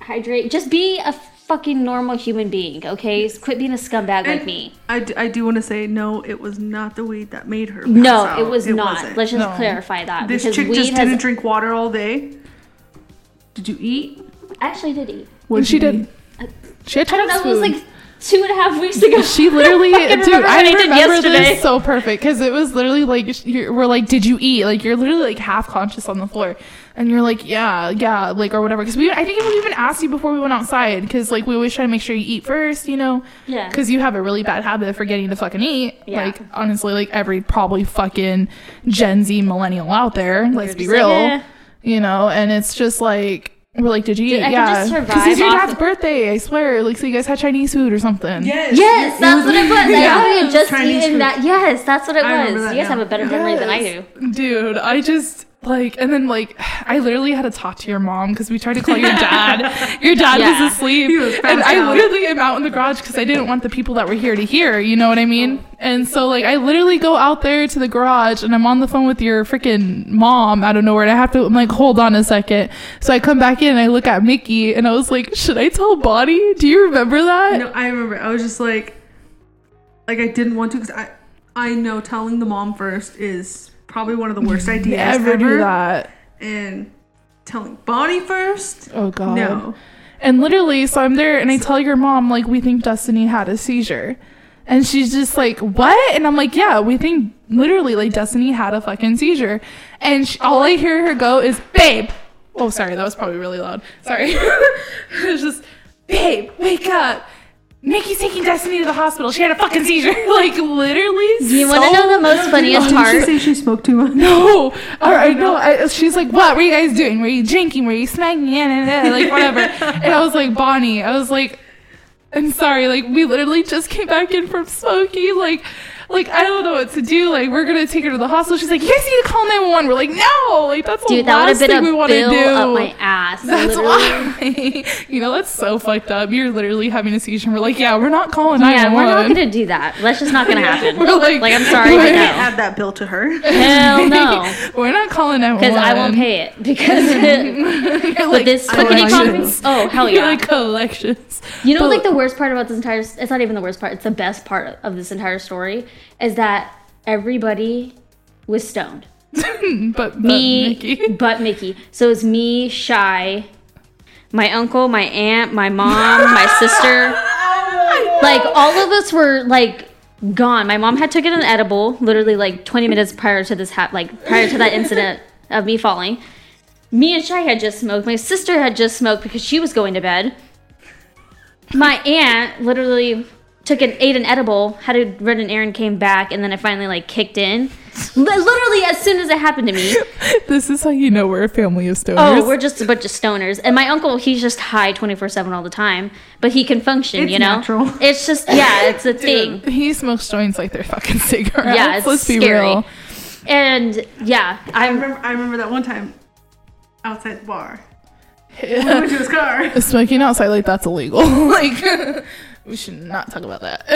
hydrate. 0.00 0.50
Just 0.50 0.70
be 0.70 0.98
a 0.98 1.12
fucking 1.12 1.82
normal 1.84 2.16
human 2.16 2.48
being, 2.48 2.84
okay? 2.86 3.28
Quit 3.38 3.58
being 3.58 3.72
a 3.72 3.76
scumbag 3.76 4.08
like 4.26 4.26
And 4.26 4.46
me. 4.46 4.72
I, 4.88 4.98
d- 5.00 5.14
I 5.16 5.28
do 5.28 5.44
want 5.44 5.56
to 5.56 5.62
say 5.62 5.86
no, 5.86 6.22
it 6.22 6.40
was 6.40 6.58
not 6.58 6.96
the 6.96 7.04
weed 7.04 7.30
that 7.30 7.46
made 7.48 7.70
her. 7.70 7.82
Pass 7.82 7.90
No, 7.90 8.24
out. 8.24 8.38
it 8.40 8.46
was 8.46 8.66
not. 8.66 8.94
wasn't. 8.96 9.16
Let's 9.16 9.30
just 9.30 9.48
No. 9.48 9.54
clarify 9.56 10.04
that 10.04 10.26
this 10.28 10.42
because 10.42 10.56
chick 10.56 10.68
weed 10.68 10.74
just 10.76 10.90
has. 10.90 10.98
didn't 11.08 11.20
drink 11.20 11.44
water 11.44 11.72
all 11.72 11.90
day. 11.90 12.36
Did 13.54 13.68
you 13.68 13.76
eat? 13.80 14.22
I 14.60 14.66
actually 14.68 14.92
did 14.92 15.08
eat. 15.10 15.28
What 15.48 15.58
And 15.58 15.66
she 15.66 15.74
you 15.74 15.80
did. 15.80 15.94
eat? 15.94 16.08
She 16.86 16.98
had 16.98 17.12
I 17.12 17.16
don't 17.16 17.28
know. 17.28 17.34
Chinese 17.42 17.46
It 17.46 17.48
was 17.48 17.68
food. 17.68 17.72
like 17.76 17.84
two 18.20 18.42
and 18.42 18.50
a 18.50 18.54
half 18.54 18.80
weeks 18.80 19.00
ago. 19.02 19.22
She 19.22 19.50
literally, 19.50 19.92
fucking 19.92 20.20
dude, 20.24 20.44
I 20.44 20.58
I 20.68 20.72
remember 21.04 21.28
this 21.28 21.62
so 21.62 21.80
perfect 21.80 22.22
because 22.22 22.40
it 22.40 22.52
was 22.52 22.74
literally 22.74 23.04
like 23.04 23.26
we're 23.46 23.86
like, 23.86 24.06
"Did 24.06 24.24
you 24.24 24.38
eat?" 24.40 24.64
Like 24.64 24.84
you're 24.84 24.96
literally 24.96 25.22
like 25.22 25.38
half 25.38 25.66
conscious 25.68 26.08
on 26.08 26.18
the 26.18 26.26
floor, 26.26 26.56
and 26.96 27.10
you're 27.10 27.22
like, 27.22 27.46
"Yeah, 27.46 27.90
yeah," 27.90 28.30
like 28.30 28.54
or 28.54 28.60
whatever. 28.62 28.82
Because 28.82 28.96
we, 28.96 29.10
I 29.10 29.24
think 29.24 29.40
we 29.44 29.56
even 29.58 29.72
asked 29.74 30.02
you 30.02 30.08
before 30.08 30.32
we 30.32 30.40
went 30.40 30.52
outside 30.52 31.02
because 31.02 31.30
like 31.30 31.46
we 31.46 31.54
always 31.54 31.74
try 31.74 31.84
to 31.84 31.88
make 31.90 32.02
sure 32.02 32.16
you 32.16 32.36
eat 32.36 32.44
first, 32.44 32.88
you 32.88 32.96
know, 32.96 33.22
Yeah. 33.46 33.68
because 33.68 33.90
you 33.90 34.00
have 34.00 34.14
a 34.14 34.22
really 34.22 34.42
bad 34.42 34.62
habit 34.64 34.88
of 34.88 34.96
forgetting 34.96 35.28
to 35.30 35.36
fucking 35.36 35.62
eat. 35.62 35.98
Yeah. 36.06 36.24
Like 36.26 36.40
honestly, 36.52 36.92
like 36.92 37.10
every 37.10 37.40
probably 37.42 37.84
fucking 37.84 38.48
Gen 38.86 39.24
Z 39.24 39.42
millennial 39.42 39.90
out 39.90 40.14
there. 40.14 40.48
Let's 40.50 40.74
be 40.74 40.86
like, 40.86 40.94
real, 40.96 41.10
"Eh." 41.10 41.42
you 41.82 42.00
know, 42.00 42.28
and 42.28 42.50
it's 42.50 42.74
just 42.74 43.00
like. 43.00 43.52
We're 43.78 43.88
like, 43.90 44.04
did 44.04 44.18
you 44.18 44.28
Dude, 44.28 44.38
eat? 44.38 44.42
I 44.42 44.46
could 44.46 44.52
yeah, 44.52 44.86
just 44.88 45.06
because 45.06 45.26
it's 45.26 45.38
your 45.40 45.50
dad's 45.50 45.72
of- 45.72 45.78
birthday. 45.78 46.30
I 46.30 46.38
swear. 46.38 46.82
Like, 46.82 46.96
so 46.96 47.06
you 47.06 47.12
guys 47.12 47.26
had 47.26 47.38
Chinese 47.38 47.72
food 47.74 47.92
or 47.92 47.98
something. 47.98 48.42
Yes. 48.44 48.76
Yes, 48.78 49.20
that's 49.20 49.44
what 49.46 49.54
it 49.54 49.68
was. 49.68 49.78
I 49.78 49.88
Yeah. 49.88 50.18
know 50.18 50.26
you 50.46 50.50
just 50.52 50.70
Chinese 50.70 50.96
eaten 51.02 51.12
food. 51.12 51.20
that. 51.20 51.42
Yes, 51.44 51.82
that's 51.84 52.06
what 52.08 52.16
it 52.16 52.24
I 52.24 52.44
was. 52.52 52.62
that 52.62 52.74
You 52.74 52.80
guys 52.80 52.88
now. 52.88 52.96
have 52.96 53.06
a 53.06 53.10
better 53.10 53.26
memory 53.26 53.56
than 53.56 53.68
I 53.68 53.80
do. 54.20 54.30
Dude, 54.32 54.78
I 54.78 55.00
just 55.00 55.46
like, 55.66 55.96
and 55.98 56.12
then 56.12 56.28
like, 56.28 56.54
I 56.86 56.98
literally 57.00 57.32
had 57.32 57.42
to 57.42 57.50
talk 57.50 57.76
to 57.78 57.90
your 57.90 57.98
mom 57.98 58.30
because 58.32 58.50
we 58.50 58.58
tried 58.58 58.74
to 58.74 58.82
call 58.82 58.96
your 58.96 59.10
dad. 59.18 60.00
your 60.02 60.14
dad 60.14 60.40
Yeah. 60.40 60.62
was 60.62 60.72
asleep, 60.72 61.10
He 61.10 61.18
was 61.18 61.34
and 61.44 61.62
I 61.62 61.76
out. 61.78 61.96
literally 61.96 62.26
am 62.26 62.38
out 62.38 62.56
in 62.56 62.62
the 62.62 62.70
garage 62.70 63.00
because 63.00 63.18
I 63.18 63.24
didn't 63.24 63.46
want 63.48 63.62
the 63.62 63.68
people 63.68 63.94
that 63.96 64.06
were 64.08 64.14
here 64.14 64.36
to 64.36 64.44
hear. 64.44 64.78
You 64.78 64.96
know 64.96 65.08
what 65.08 65.18
I 65.18 65.24
mean? 65.24 65.64
And 65.78 66.08
so 66.08 66.26
like, 66.28 66.44
I 66.44 66.56
literally 66.56 66.98
go 66.98 67.16
out 67.16 67.42
there 67.42 67.66
to 67.68 67.78
the 67.78 67.88
garage 67.88 68.42
and 68.42 68.54
I'm 68.54 68.66
on 68.66 68.80
the 68.80 68.88
phone 68.88 69.06
with 69.06 69.20
your 69.20 69.44
freaking 69.44 70.06
mom 70.06 70.64
out 70.64 70.76
of 70.76 70.84
nowhere. 70.84 71.02
And 71.02 71.10
I 71.12 71.16
have 71.16 71.32
to, 71.32 71.44
I'm 71.44 71.52
like, 71.54 71.70
hold 71.70 71.98
on 71.98 72.14
a 72.14 72.24
second. 72.24 72.70
So 73.00 73.12
I 73.12 73.18
come 73.20 73.38
back 73.38 73.60
in 73.60 73.68
and 73.68 73.78
I 73.78 73.88
look 73.88 74.06
at 74.06 74.22
Mickey 74.22 74.74
and 74.74 74.86
I 74.88 74.92
was 74.92 75.10
like, 75.10 75.34
should 75.34 75.58
I 75.58 75.68
tell 75.68 75.96
Bonnie? 75.96 76.54
Do 76.54 76.66
you 76.68 76.84
remember 76.84 77.20
that? 77.22 77.58
No, 77.58 77.68
I 77.72 77.88
remember. 77.88 78.18
I 78.18 78.28
was 78.30 78.42
just 78.42 78.60
like, 78.60 78.96
like 80.08 80.18
I 80.20 80.28
didn't 80.28 80.54
want 80.54 80.72
to 80.72 80.78
because 80.78 80.94
I, 80.94 81.10
I 81.54 81.74
know 81.74 82.00
telling 82.00 82.38
the 82.38 82.46
mom 82.46 82.74
first 82.74 83.16
is 83.16 83.70
probably 83.96 84.14
one 84.14 84.28
of 84.28 84.36
the 84.36 84.42
worst 84.42 84.68
ideas 84.68 84.98
Never 84.98 85.30
ever. 85.30 85.38
do 85.38 85.56
that. 85.56 86.10
And 86.38 86.92
telling 87.46 87.78
Bonnie 87.86 88.20
first, 88.20 88.90
Oh 88.92 89.10
god. 89.10 89.36
no. 89.36 89.74
And 90.20 90.42
literally, 90.42 90.86
so 90.86 91.00
I'm 91.00 91.14
there 91.14 91.38
and 91.38 91.50
I 91.50 91.56
tell 91.56 91.80
your 91.80 91.96
mom, 91.96 92.28
like, 92.28 92.46
we 92.46 92.60
think 92.60 92.82
Destiny 92.82 93.24
had 93.26 93.48
a 93.48 93.56
seizure. 93.56 94.18
And 94.66 94.86
she's 94.86 95.12
just 95.12 95.38
like, 95.38 95.60
what? 95.60 96.14
And 96.14 96.26
I'm 96.26 96.36
like, 96.36 96.54
yeah, 96.54 96.78
we 96.80 96.98
think 96.98 97.32
literally, 97.48 97.96
like, 97.96 98.12
Destiny 98.12 98.52
had 98.52 98.74
a 98.74 98.82
fucking 98.82 99.16
seizure. 99.16 99.62
And 100.02 100.28
she, 100.28 100.38
all 100.40 100.62
I 100.62 100.72
hear 100.72 101.06
her 101.06 101.14
go 101.14 101.40
is, 101.40 101.58
babe. 101.72 102.10
Oh, 102.54 102.68
sorry, 102.68 102.96
that 102.96 103.02
was 103.02 103.14
probably 103.14 103.38
really 103.38 103.60
loud. 103.60 103.80
Sorry. 104.02 104.32
it 104.32 105.24
was 105.24 105.40
just, 105.40 105.62
babe, 106.06 106.50
wake 106.58 106.86
up. 106.86 107.26
Mickey's 107.86 108.18
taking 108.18 108.42
Destiny 108.42 108.80
to 108.80 108.84
the 108.84 108.92
hospital. 108.92 109.30
She 109.30 109.42
had 109.42 109.52
a 109.52 109.54
fucking 109.54 109.84
seizure. 109.84 110.10
like, 110.28 110.54
literally. 110.54 111.34
Do 111.38 111.56
you 111.56 111.68
want 111.68 111.84
to 111.84 111.92
know 111.92 112.16
the 112.16 112.20
most 112.20 112.50
funniest 112.50 112.88
Did 112.88 112.90
she 112.90 112.96
part? 112.96 113.24
say 113.24 113.38
she 113.38 113.54
smoked 113.54 113.84
too 113.84 113.94
much? 113.94 114.12
No, 114.12 114.74
all 115.00 115.12
right, 115.12 115.36
no. 115.36 115.54
I, 115.54 115.86
she's 115.86 116.16
like, 116.16 116.28
"What 116.30 116.56
were 116.56 116.62
you 116.62 116.72
guys 116.72 116.96
doing? 116.96 117.20
Were 117.20 117.28
you 117.28 117.46
drinking? 117.46 117.86
Were 117.86 117.92
you 117.92 118.08
smacking? 118.08 118.48
Yeah, 118.48 118.84
yeah, 118.84 119.04
yeah, 119.04 119.10
like 119.12 119.30
whatever." 119.30 119.60
and 119.60 120.12
I 120.12 120.20
was 120.20 120.34
like, 120.34 120.52
"Bonnie," 120.52 121.00
I 121.04 121.16
was 121.16 121.30
like, 121.30 121.60
"I'm 122.32 122.50
sorry." 122.50 122.88
Like 122.88 123.04
we 123.04 123.24
literally 123.24 123.62
just 123.62 123.88
came 123.88 124.08
back 124.08 124.32
in 124.32 124.48
from 124.48 124.66
smoking. 124.66 125.36
Like 125.38 125.64
like 126.08 126.28
I 126.28 126.42
don't 126.44 126.64
know 126.64 126.72
what 126.72 126.92
to 126.92 127.02
do. 127.02 127.30
Like 127.30 127.50
we're 127.50 127.64
gonna 127.64 127.86
take 127.86 128.04
her 128.04 128.10
to 128.10 128.18
the 128.18 128.28
hospital. 128.28 128.58
She's 128.58 128.70
like, 128.70 128.82
Yes, 128.82 128.90
you 128.90 128.96
guys 128.96 129.06
need 129.16 129.22
to 129.22 129.28
call 129.28 129.48
nine 129.48 129.62
one 129.62 129.70
one. 129.70 129.86
We're 129.88 129.94
like, 129.94 130.10
no, 130.10 130.66
like 130.68 130.86
that's 130.86 131.04
Dude, 131.06 131.20
the 131.20 131.22
that 131.24 131.46
last 131.46 131.58
thing 131.58 131.70
a 131.70 131.80
we 131.82 131.92
want 131.92 132.10
to 132.10 132.28
bill 132.28 132.30
do. 132.30 132.38
up 132.38 132.74
my 132.74 132.94
ass. 132.98 133.42
That's 133.42 133.76
literally. 133.76 134.82
why. 134.82 134.84
you 135.08 135.20
know, 135.20 135.32
that's 135.32 135.50
so 135.50 135.78
fucked 135.78 136.10
up. 136.10 136.30
You're 136.30 136.50
literally 136.50 136.88
having 136.88 137.12
a 137.14 137.20
seizure. 137.20 137.50
We're 137.50 137.58
like, 137.58 137.78
yeah, 137.78 137.96
we're 137.98 138.08
not 138.08 138.32
calling 138.32 138.60
911. 138.60 138.92
Yeah, 138.92 138.96
we're 138.96 139.22
not 139.22 139.28
gonna 139.34 139.50
do 139.50 139.66
that. 139.66 139.96
That's 140.00 140.20
just 140.20 140.32
not 140.32 140.46
gonna 140.48 140.60
happen. 140.62 140.98
We're 140.98 141.16
like, 141.16 141.40
Like, 141.42 141.54
I'm 141.54 141.64
sorry, 141.64 141.90
we're- 141.90 142.10
but 142.12 142.16
no. 142.16 142.22
Add 142.22 142.56
that 142.58 142.76
bill 142.76 142.92
to 142.92 143.06
her. 143.06 143.38
Hell 143.40 144.08
no, 144.08 144.54
We're 144.76 144.92
not 144.92 145.10
calling 145.10 145.40
911. 145.40 145.60
because 145.60 145.76
I 145.84 145.94
won't 145.94 146.14
pay 146.14 146.40
it 146.42 146.62
because 146.62 147.14
You're 147.14 148.04
with 148.04 148.28
like, 148.32 148.44
this 148.44 148.68
I 148.68 148.74
clickety 148.74 149.08
conference. 149.10 149.60
Oh 149.64 149.88
hell 149.88 150.08
yeah! 150.08 150.26
like 150.26 150.42
collections. 150.42 151.40
You 151.64 151.74
know, 151.74 151.80
But- 151.80 151.88
like 151.90 152.02
the 152.02 152.12
worst 152.14 152.36
part 152.36 152.52
about 152.52 152.68
this 152.68 152.76
entire, 152.76 153.00
it's 153.00 153.30
not 153.30 153.40
even 153.40 153.54
the 153.54 153.60
worst 153.60 153.80
part, 153.80 153.92
it's 153.92 154.04
the 154.04 154.10
best 154.10 154.44
part 154.44 154.78
of 154.82 154.96
this 154.96 155.12
entire 155.12 155.38
story, 155.38 155.86
is 156.20 156.34
that 156.36 156.74
everybody 157.06 157.94
was 158.46 158.68
stoned. 158.68 159.06
but, 159.32 159.96
but 159.96 160.20
Me, 160.20 160.68
Mickey. 160.68 161.12
but 161.18 161.40
Mickey. 161.40 161.76
So 161.90 162.10
it's 162.10 162.24
me, 162.24 162.68
Shy, 162.68 163.46
my 164.32 164.52
uncle, 164.52 164.88
my 164.88 165.02
aunt, 165.02 165.52
my 165.52 165.68
mom, 165.68 166.34
my 166.34 166.46
sister. 166.58 167.22
Like, 168.22 168.42
all 168.44 168.72
of 168.72 168.90
us 168.90 169.12
were, 169.12 169.44
like, 169.44 169.88
gone. 170.34 170.66
My 170.66 170.76
mom 170.78 170.96
had 170.96 171.10
taken 171.10 171.32
an 171.32 171.42
edible, 171.42 171.96
literally, 172.00 172.34
like, 172.34 172.64
20 172.64 172.88
minutes 172.88 173.12
prior 173.12 173.44
to 173.44 173.54
this, 173.54 173.70
hap- 173.70 173.92
like, 173.92 174.24
prior 174.26 174.48
to 174.48 174.58
that 174.58 174.72
incident 174.72 175.20
of 175.50 175.64
me 175.64 175.76
falling. 175.76 176.18
Me 176.90 177.14
and 177.14 177.24
Shy 177.24 177.40
had 177.40 177.60
just 177.60 177.80
smoked. 177.80 178.06
My 178.06 178.16
sister 178.16 178.58
had 178.58 178.74
just 178.74 178.96
smoked 178.96 179.22
because 179.22 179.44
she 179.44 179.60
was 179.60 179.72
going 179.72 179.94
to 179.94 180.00
bed. 180.00 180.34
My 181.74 181.96
aunt 182.02 182.62
literally 182.62 183.26
took 183.66 183.82
an 183.82 183.92
ate 184.00 184.16
an 184.16 184.24
edible, 184.24 184.72
had 184.82 184.94
to 184.94 185.04
run 185.24 185.38
an 185.40 185.50
errand, 185.50 185.74
came 185.74 185.98
back, 185.98 186.32
and 186.32 186.42
then 186.42 186.52
it 186.52 186.60
finally 186.60 186.86
like 186.86 187.06
kicked 187.06 187.36
in. 187.36 187.70
Literally 188.14 188.84
as 188.84 188.98
soon 188.98 189.18
as 189.20 189.28
it 189.30 189.38
happened 189.38 189.68
to 189.68 189.74
me. 189.74 189.96
This 190.48 190.68
is 190.70 190.82
how 190.82 190.90
you 190.90 191.10
know 191.10 191.26
we're 191.26 191.44
a 191.44 191.48
family 191.48 191.88
of 191.88 191.96
stoners. 191.96 192.16
Oh, 192.18 192.46
we're 192.46 192.56
just 192.58 192.80
a 192.80 192.84
bunch 192.86 193.04
of 193.04 193.10
stoners. 193.10 193.58
And 193.64 193.74
my 193.74 193.88
uncle, 193.88 194.16
he's 194.16 194.40
just 194.40 194.60
high 194.60 194.92
24 194.92 195.28
7 195.28 195.52
all 195.52 195.62
the 195.62 195.70
time, 195.70 196.10
but 196.40 196.52
he 196.52 196.62
can 196.64 196.80
function, 196.80 197.22
It's 197.24 197.32
you 197.32 197.38
know? 197.38 197.56
natural. 197.56 197.90
It's 198.00 198.26
just, 198.26 198.48
yeah, 198.48 198.88
it's 198.90 199.04
a 199.06 199.14
thing. 199.28 199.60
He 199.62 199.92
smokes 199.92 200.28
joints 200.28 200.58
like 200.58 200.72
they're 200.72 200.84
fucking 200.84 201.18
cigarettes. 201.30 201.76
Yeah, 201.76 201.96
it's 201.96 202.06
Let's 202.06 202.28
be 202.28 202.38
real. 202.38 202.84
And 203.46 204.06
yeah, 204.22 204.58
I 204.74 204.88
I'm. 204.88 204.94
remember. 204.96 205.18
I 205.26 205.32
remember 205.32 205.56
that 205.58 205.70
one 205.70 205.82
time 205.82 206.14
outside 207.04 207.40
the 207.42 207.46
bar. 207.46 207.80
We 208.62 208.74
went 208.74 209.08
to 209.10 209.18
his 209.18 209.28
car. 209.28 209.80
Smoking 209.80 210.22
outside 210.22 210.48
like 210.48 210.64
that's 210.66 210.86
illegal. 210.86 211.24
like 211.26 212.24
we 212.66 212.76
should 212.76 213.00
not 213.02 213.30
talk 213.30 213.42
about 213.44 213.60
that. 213.62 213.88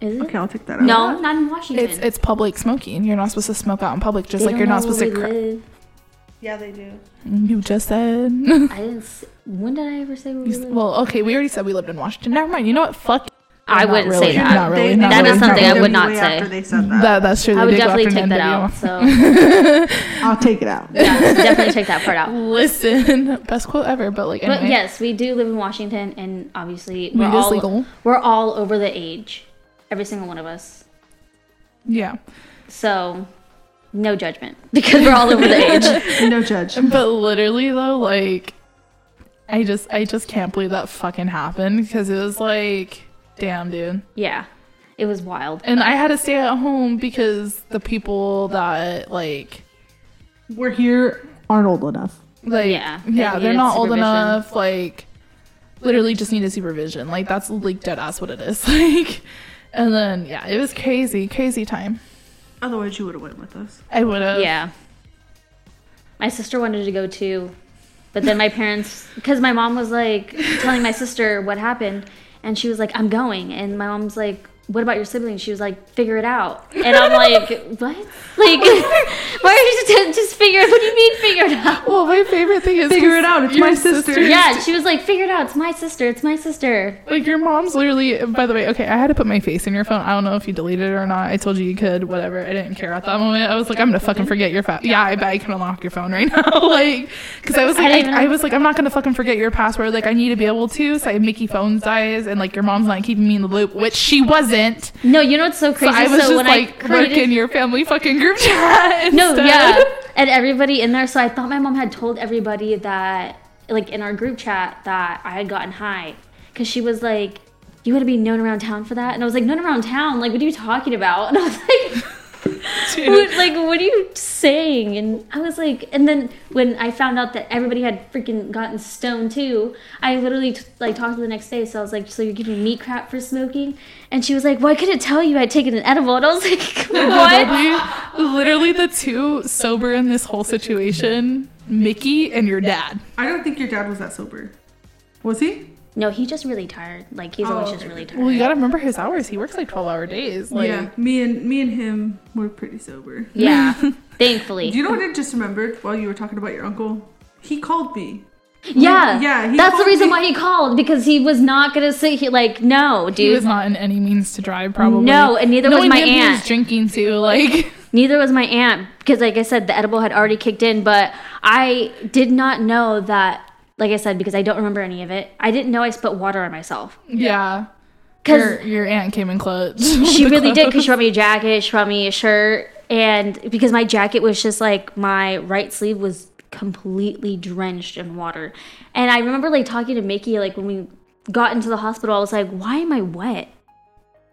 Is 0.00 0.16
it? 0.16 0.22
Okay, 0.22 0.36
I'll 0.38 0.48
take 0.48 0.66
that 0.66 0.80
out. 0.80 0.82
No, 0.82 1.18
not 1.20 1.36
in 1.36 1.48
Washington. 1.48 1.84
It's 1.88 1.98
it's 1.98 2.18
public 2.18 2.58
smoking. 2.58 3.04
You're 3.04 3.16
not 3.16 3.30
supposed 3.30 3.46
to 3.46 3.54
smoke 3.54 3.82
out 3.82 3.94
in 3.94 4.00
public, 4.00 4.26
just 4.26 4.40
They 4.40 4.46
like 4.46 4.52
don't 4.52 4.58
you're 4.58 4.66
not 4.68 4.84
know 4.84 4.92
supposed 4.92 5.00
to. 5.00 5.06
we 5.06 5.14
Cr- 5.14 5.26
live. 5.28 5.62
Yeah, 6.40 6.56
they 6.58 6.72
do. 6.72 6.92
Mm, 7.26 7.48
you 7.48 7.60
just 7.62 7.88
said. 7.88 8.26
I 8.30 8.76
didn't. 8.80 8.98
s- 8.98 9.24
When 9.46 9.74
did 9.74 9.86
I 9.86 10.00
ever 10.00 10.14
say 10.16 10.34
where 10.34 10.44
we 10.44 10.54
live? 10.54 10.68
well, 10.68 10.94
okay, 11.02 11.22
we 11.22 11.32
already 11.34 11.48
said 11.48 11.64
we 11.64 11.72
lived 11.72 11.88
in 11.88 11.96
Washington. 11.96 12.32
Never 12.32 12.48
mind. 12.52 12.66
You 12.66 12.74
know 12.74 12.82
what? 12.82 12.94
Fuck. 12.96 13.28
I 13.66 13.84
Not 13.84 13.92
wouldn't 13.92 14.10
really. 14.10 14.26
say 14.26 14.36
that. 14.36 14.54
Not 14.54 14.70
really. 14.72 14.88
They- 14.88 14.96
not 14.96 15.10
That 15.10 15.22
really, 15.22 15.30
is 15.34 15.38
something 15.40 15.64
I 15.64 15.80
would 15.80 15.90
not 15.92 16.08
say. 16.10 16.36
After 16.38 16.48
they 16.50 16.62
said 16.62 16.90
that. 16.90 17.00
That 17.02 17.22
that's 17.22 17.44
true. 17.44 17.56
I 17.58 17.64
would 17.64 17.76
definitely 17.76 18.12
take 18.12 18.28
that 18.28 18.40
out. 18.40 18.72
So 18.74 19.00
I'll 20.22 20.36
take 20.36 20.60
it 20.60 20.68
out. 20.68 20.90
yeah, 20.92 21.18
definitely 21.32 21.72
take 21.72 21.86
that 21.86 22.02
part 22.04 22.16
out. 22.18 22.30
Listen, 22.32 23.36
best 23.44 23.66
quote 23.68 23.86
ever. 23.86 24.10
But 24.10 24.26
like, 24.28 24.42
anyway, 24.42 24.60
But 24.60 24.68
yes, 24.68 25.00
we 25.00 25.14
do 25.14 25.34
live 25.34 25.46
in 25.46 25.56
Washington, 25.56 26.12
and 26.18 26.50
obviously 26.54 27.10
we're 27.14 27.28
is 27.28 27.34
all 27.34 27.50
legal. 27.50 27.86
we're 28.04 28.18
all 28.18 28.52
over 28.52 28.78
the 28.78 28.90
age, 28.96 29.44
every 29.90 30.04
single 30.04 30.28
one 30.28 30.36
of 30.38 30.44
us. 30.46 30.84
yeah. 31.86 32.16
So 32.68 33.26
no 33.94 34.16
judgment 34.16 34.56
because 34.72 35.02
we're 35.02 35.14
all 35.14 35.32
over 35.32 35.46
the 35.46 35.72
age. 35.72 36.28
No 36.30 36.42
judge. 36.42 36.74
But 36.90 37.06
literally 37.08 37.70
though, 37.70 37.98
like, 37.98 38.52
I 39.48 39.62
just 39.64 39.90
I 39.92 40.04
just 40.04 40.28
can't 40.28 40.52
believe 40.52 40.70
that 40.70 40.88
fucking 40.90 41.28
happened 41.28 41.78
because 41.78 42.10
it 42.10 42.16
was 42.20 42.40
like, 42.40 43.02
damn, 43.36 43.70
dude. 43.70 44.02
Yeah, 44.14 44.44
it 44.98 45.06
was 45.06 45.22
wild. 45.22 45.62
And 45.64 45.80
I 45.82 45.90
had 45.92 46.08
to 46.08 46.18
stay 46.18 46.34
at 46.36 46.56
home 46.56 46.96
because 46.96 47.60
the 47.70 47.80
people 47.80 48.48
that 48.48 49.10
like 49.10 49.62
We're 50.54 50.70
here 50.70 51.26
aren't 51.50 51.66
old 51.66 51.84
enough. 51.84 52.18
like 52.42 52.70
Yeah, 52.70 53.00
they 53.06 53.12
yeah 53.12 53.38
they're 53.38 53.54
not 53.54 53.76
old 53.76 53.92
enough 53.92 54.54
like 54.54 55.06
literally 55.80 56.14
just 56.14 56.32
needed 56.32 56.50
supervision 56.50 57.08
like 57.08 57.28
that's 57.28 57.50
like 57.50 57.80
dead 57.80 57.98
ass 57.98 58.20
what 58.20 58.30
it 58.30 58.40
is 58.40 58.66
like 58.68 59.20
and 59.74 59.92
then 59.92 60.24
yeah 60.24 60.46
it 60.46 60.58
was 60.58 60.72
crazy 60.72 61.28
crazy 61.28 61.64
time 61.64 62.00
Otherwise, 62.62 62.98
you 62.98 63.04
would 63.04 63.14
have 63.14 63.20
went 63.20 63.38
with 63.38 63.54
us. 63.56 63.82
I 63.92 64.04
would 64.04 64.22
have 64.22 64.40
Yeah. 64.40 64.70
My 66.18 66.28
sister 66.30 66.58
wanted 66.58 66.84
to 66.86 66.92
go 66.92 67.06
too, 67.06 67.50
but 68.14 68.22
then 68.22 68.38
my 68.38 68.48
parents, 68.48 69.06
because 69.16 69.38
my 69.38 69.52
mom 69.52 69.76
was 69.76 69.90
like 69.90 70.34
telling 70.60 70.80
my 70.82 70.92
sister 70.92 71.42
what 71.42 71.58
happened, 71.58 72.06
and 72.44 72.56
she 72.56 72.68
was 72.68 72.78
like, 72.78 72.92
"I'm 72.94 73.08
going," 73.08 73.52
and 73.52 73.76
my 73.76 73.86
mom's 73.86 74.16
like. 74.16 74.48
What 74.66 74.82
about 74.82 74.96
your 74.96 75.04
siblings? 75.04 75.42
She 75.42 75.50
was 75.50 75.60
like, 75.60 75.88
figure 75.90 76.16
it 76.16 76.24
out. 76.24 76.64
And 76.74 76.96
I'm 76.96 77.12
like, 77.12 77.50
what? 77.78 77.96
Like, 77.96 78.06
why 79.42 79.52
are 79.52 79.56
you 79.56 79.84
just, 79.86 80.18
just 80.18 80.36
figure 80.36 80.60
it 80.60 80.70
What 80.70 80.80
do 80.80 80.86
you 80.86 80.94
mean 80.94 81.16
figure 81.16 81.44
it 81.44 81.66
out? 81.66 81.86
well 81.86 82.06
my 82.06 82.24
favorite 82.24 82.62
thing 82.62 82.78
is 82.78 82.88
figure 82.88 83.16
it 83.16 83.24
out, 83.24 83.44
it's 83.44 83.58
my 83.58 83.74
sister. 83.74 84.20
Yeah, 84.20 84.58
she 84.60 84.72
was 84.72 84.84
like, 84.84 85.02
figure 85.02 85.24
it 85.24 85.30
out. 85.30 85.46
It's 85.46 85.56
my 85.56 85.72
sister. 85.72 86.08
It's 86.08 86.22
my 86.22 86.36
sister. 86.36 86.98
Like 87.08 87.26
your 87.26 87.38
mom's 87.38 87.74
literally. 87.74 88.24
By 88.24 88.46
the 88.46 88.54
way, 88.54 88.68
okay, 88.68 88.86
I 88.86 88.96
had 88.96 89.08
to 89.08 89.14
put 89.14 89.26
my 89.26 89.38
face 89.40 89.66
in 89.66 89.74
your 89.74 89.84
phone. 89.84 90.00
I 90.00 90.10
don't 90.14 90.24
know 90.24 90.34
if 90.36 90.46
you 90.48 90.54
deleted 90.54 90.90
it 90.90 90.94
or 90.94 91.06
not. 91.06 91.30
I 91.30 91.36
told 91.36 91.58
you 91.58 91.64
you 91.64 91.76
could. 91.76 92.04
Whatever. 92.04 92.40
I 92.40 92.52
didn't 92.52 92.76
care 92.76 92.92
at 92.92 93.04
that 93.04 93.20
moment. 93.20 93.50
I 93.50 93.54
was 93.56 93.68
like, 93.68 93.78
I'm 93.78 93.88
gonna 93.88 94.00
fucking 94.00 94.26
forget 94.26 94.50
your 94.50 94.62
phone. 94.62 94.80
Yeah, 94.82 95.02
I 95.02 95.14
bet 95.14 95.28
I 95.28 95.38
can 95.38 95.52
unlock 95.52 95.84
your 95.84 95.90
phone 95.90 96.12
right 96.12 96.28
now. 96.28 96.68
like, 96.68 97.08
because 97.42 97.56
I 97.56 97.64
was 97.66 97.76
like, 97.76 97.92
didn't 97.92 98.14
I, 98.14 98.24
I 98.24 98.28
was 98.28 98.42
like, 98.42 98.54
I'm 98.54 98.62
not 98.62 98.76
gonna 98.76 98.90
fucking 98.90 99.14
forget 99.14 99.36
your 99.36 99.50
password. 99.50 99.92
Like, 99.92 100.06
I 100.06 100.14
need 100.14 100.30
to 100.30 100.36
be 100.36 100.46
able 100.46 100.68
to. 100.68 100.98
So 100.98 101.10
I 101.10 101.14
have 101.14 101.22
Mickey 101.22 101.46
phones 101.46 101.82
dies, 101.82 102.26
and 102.26 102.40
like 102.40 102.56
your 102.56 102.62
mom's 102.62 102.86
not 102.86 103.02
keeping 103.04 103.28
me 103.28 103.36
in 103.36 103.42
the 103.42 103.48
loop, 103.48 103.74
which 103.74 103.94
she 103.94 104.22
wasn't. 104.22 104.53
No, 105.02 105.20
you 105.20 105.36
know 105.36 105.44
what's 105.44 105.58
so 105.58 105.72
So 105.72 105.78
crazy? 105.78 105.94
I 105.94 106.06
was 106.08 106.20
just 106.20 106.34
when 106.34 106.46
like 106.46 106.78
created, 106.78 107.10
working 107.16 107.32
your 107.32 107.48
family 107.48 107.84
fucking 107.84 108.18
group 108.18 108.38
chat. 108.38 109.12
No, 109.14 109.34
yeah. 109.34 109.82
And 110.16 110.30
everybody 110.30 110.80
in 110.80 110.92
there. 110.92 111.06
So 111.06 111.20
I 111.20 111.28
thought 111.28 111.48
my 111.48 111.58
mom 111.58 111.74
had 111.74 111.90
told 111.92 112.18
everybody 112.18 112.76
that, 112.76 113.36
like 113.68 113.90
in 113.90 114.00
our 114.02 114.12
group 114.12 114.38
chat, 114.38 114.80
that 114.84 115.20
I 115.24 115.30
had 115.30 115.48
gotten 115.48 115.72
high. 115.72 116.14
Because 116.52 116.68
she 116.68 116.80
was 116.80 117.02
like, 117.02 117.38
You 117.84 117.92
want 117.92 118.02
to 118.02 118.06
be 118.06 118.16
known 118.16 118.40
around 118.40 118.60
town 118.60 118.84
for 118.84 118.94
that? 118.94 119.14
And 119.14 119.22
I 119.22 119.26
was 119.26 119.34
like, 119.34 119.44
Known 119.44 119.60
around 119.60 119.82
town? 119.84 120.20
Like, 120.20 120.32
what 120.32 120.40
are 120.40 120.44
you 120.44 120.52
talking 120.52 120.94
about? 120.94 121.28
And 121.34 121.38
I 121.38 121.42
was 121.42 121.58
like. 121.58 122.13
what, 122.96 123.30
like, 123.36 123.54
what 123.54 123.80
are 123.80 123.82
you 123.82 124.10
saying? 124.14 124.96
And 124.96 125.26
I 125.32 125.40
was 125.40 125.58
like, 125.58 125.88
and 125.92 126.08
then 126.08 126.30
when 126.50 126.76
I 126.76 126.90
found 126.90 127.18
out 127.18 127.32
that 127.32 127.46
everybody 127.50 127.82
had 127.82 128.10
freaking 128.12 128.50
gotten 128.50 128.78
stoned 128.78 129.32
too, 129.32 129.74
I 130.02 130.16
literally 130.16 130.52
t- 130.52 130.64
like 130.80 130.96
talked 130.96 131.16
to 131.16 131.20
the 131.20 131.28
next 131.28 131.48
day. 131.50 131.64
So 131.64 131.78
I 131.78 131.82
was 131.82 131.92
like, 131.92 132.10
so 132.10 132.22
you're 132.22 132.32
giving 132.32 132.62
me 132.62 132.76
crap 132.76 133.10
for 133.10 133.20
smoking? 133.20 133.76
And 134.10 134.24
she 134.24 134.34
was 134.34 134.44
like, 134.44 134.60
well, 134.60 134.72
I 134.72 134.76
couldn't 134.76 135.00
tell 135.00 135.22
you 135.22 135.38
I'd 135.38 135.50
taken 135.50 135.74
an 135.74 135.84
edible. 135.84 136.16
And 136.16 136.24
I 136.24 136.32
was 136.32 136.44
like, 136.44 136.60
what? 136.90 137.48
Literally, 137.48 138.34
literally 138.34 138.72
the 138.72 138.88
two 138.88 139.42
sober 139.44 139.92
in 139.92 140.08
this 140.08 140.24
whole 140.24 140.44
situation, 140.44 141.50
Mickey 141.66 142.32
and 142.32 142.46
your 142.46 142.60
dad. 142.60 143.00
I 143.18 143.26
don't 143.26 143.42
think 143.42 143.58
your 143.58 143.68
dad 143.68 143.88
was 143.88 143.98
that 143.98 144.12
sober. 144.12 144.52
Was 145.22 145.40
he? 145.40 145.73
No, 145.96 146.10
he's 146.10 146.28
just 146.28 146.44
really 146.44 146.66
tired. 146.66 147.06
Like 147.12 147.34
he's 147.36 147.48
always 147.48 147.68
Oh, 147.68 147.72
just 147.72 147.84
really 147.86 148.04
tired. 148.04 148.20
Well, 148.20 148.32
you 148.32 148.38
gotta 148.38 148.54
remember 148.54 148.78
his 148.78 148.98
hours. 148.98 149.28
He 149.28 149.36
works 149.38 149.56
like 149.56 149.68
twelve 149.68 149.86
hour 149.86 150.06
days. 150.06 150.50
Like, 150.50 150.68
yeah. 150.68 150.88
Me 150.96 151.22
and 151.22 151.44
me 151.44 151.60
and 151.60 151.70
him 151.70 152.18
were 152.34 152.48
pretty 152.48 152.78
sober. 152.78 153.26
yeah, 153.34 153.74
thankfully. 154.18 154.70
Do 154.70 154.76
you 154.78 154.82
know 154.82 154.90
what 154.90 155.00
I 155.00 155.12
just 155.12 155.32
remembered 155.32 155.76
while 155.84 155.94
you 155.94 156.08
were 156.08 156.14
talking 156.14 156.38
about 156.38 156.52
your 156.52 156.64
uncle? 156.66 157.08
He 157.40 157.60
called 157.60 157.94
me. 157.94 158.24
yeah, 158.64 159.20
Yeah, 159.20 159.50
he 159.50 159.56
That's 159.58 159.76
the 159.78 159.84
reason 159.84 160.06
me- 160.06 160.10
why 160.12 160.24
he 160.24 160.32
called 160.34 160.76
because 160.76 161.04
he 161.04 161.20
was 161.20 161.40
not 161.40 161.74
gonna 161.74 161.92
sit 161.92 162.18
here. 162.18 162.30
Like, 162.30 162.60
no, 162.62 163.08
dude. 163.10 163.18
he 163.18 163.30
was 163.30 163.44
not 163.44 163.66
in 163.66 163.76
any 163.76 164.00
means 164.00 164.32
to 164.34 164.42
drive. 164.42 164.74
Probably 164.74 165.04
No, 165.04 165.36
and 165.36 165.50
neither 165.50 165.68
No, 165.68 165.76
was 165.76 165.84
and 165.84 165.90
my 165.90 166.00
he 166.00 166.28
was 166.30 166.44
drinking 166.46 166.88
too. 166.88 167.12
Like, 167.16 167.70
Neither 167.92 168.18
was 168.18 168.32
my 168.32 168.42
aunt 168.46 168.88
because, 168.98 169.20
like 169.20 169.36
I 169.36 169.42
said, 169.42 169.68
the 169.68 169.76
edible 169.78 170.00
had 170.00 170.10
already 170.12 170.36
kicked 170.36 170.64
in. 170.64 170.82
But 170.82 171.12
I 171.44 171.92
did 172.10 172.32
not 172.32 172.60
know 172.60 173.00
that. 173.02 173.48
Like 173.76 173.90
I 173.90 173.96
said, 173.96 174.18
because 174.18 174.34
I 174.34 174.42
don't 174.42 174.56
remember 174.56 174.80
any 174.80 175.02
of 175.02 175.10
it. 175.10 175.30
I 175.40 175.50
didn't 175.50 175.72
know 175.72 175.82
I 175.82 175.90
spilled 175.90 176.20
water 176.20 176.44
on 176.44 176.52
myself. 176.52 176.98
Yeah, 177.08 177.66
because 178.24 178.64
your 178.64 178.84
your 178.84 178.86
aunt 178.86 179.12
came 179.12 179.30
in 179.30 179.38
clothes. 179.38 180.12
she 180.12 180.24
really 180.28 180.52
did 180.52 180.66
because 180.66 180.84
she 180.84 180.88
brought 180.88 180.98
me 180.98 181.08
a 181.08 181.12
jacket 181.12 181.62
she 181.62 181.70
brought 181.70 181.88
me 181.88 182.06
a 182.06 182.10
shirt 182.10 182.70
and 182.90 183.38
because 183.50 183.70
my 183.70 183.84
jacket 183.84 184.22
was 184.22 184.42
just 184.42 184.60
like 184.60 184.96
my 184.96 185.36
right 185.38 185.72
sleeve 185.72 185.98
was 185.98 186.28
completely 186.50 187.36
drenched 187.36 187.96
in 187.96 188.16
water. 188.16 188.52
And 188.94 189.10
i 189.10 189.18
remember 189.18 189.50
like 189.50 189.66
talking 189.66 189.96
to 189.96 190.02
mickey 190.02 190.38
like 190.38 190.56
when 190.56 190.66
we 190.66 190.88
got 191.30 191.52
into 191.52 191.68
the 191.68 191.78
hospital 191.78 192.14
i 192.14 192.18
was 192.18 192.32
like 192.32 192.48
why 192.50 192.76
am 192.76 192.92
i 192.92 193.00
wet? 193.02 193.48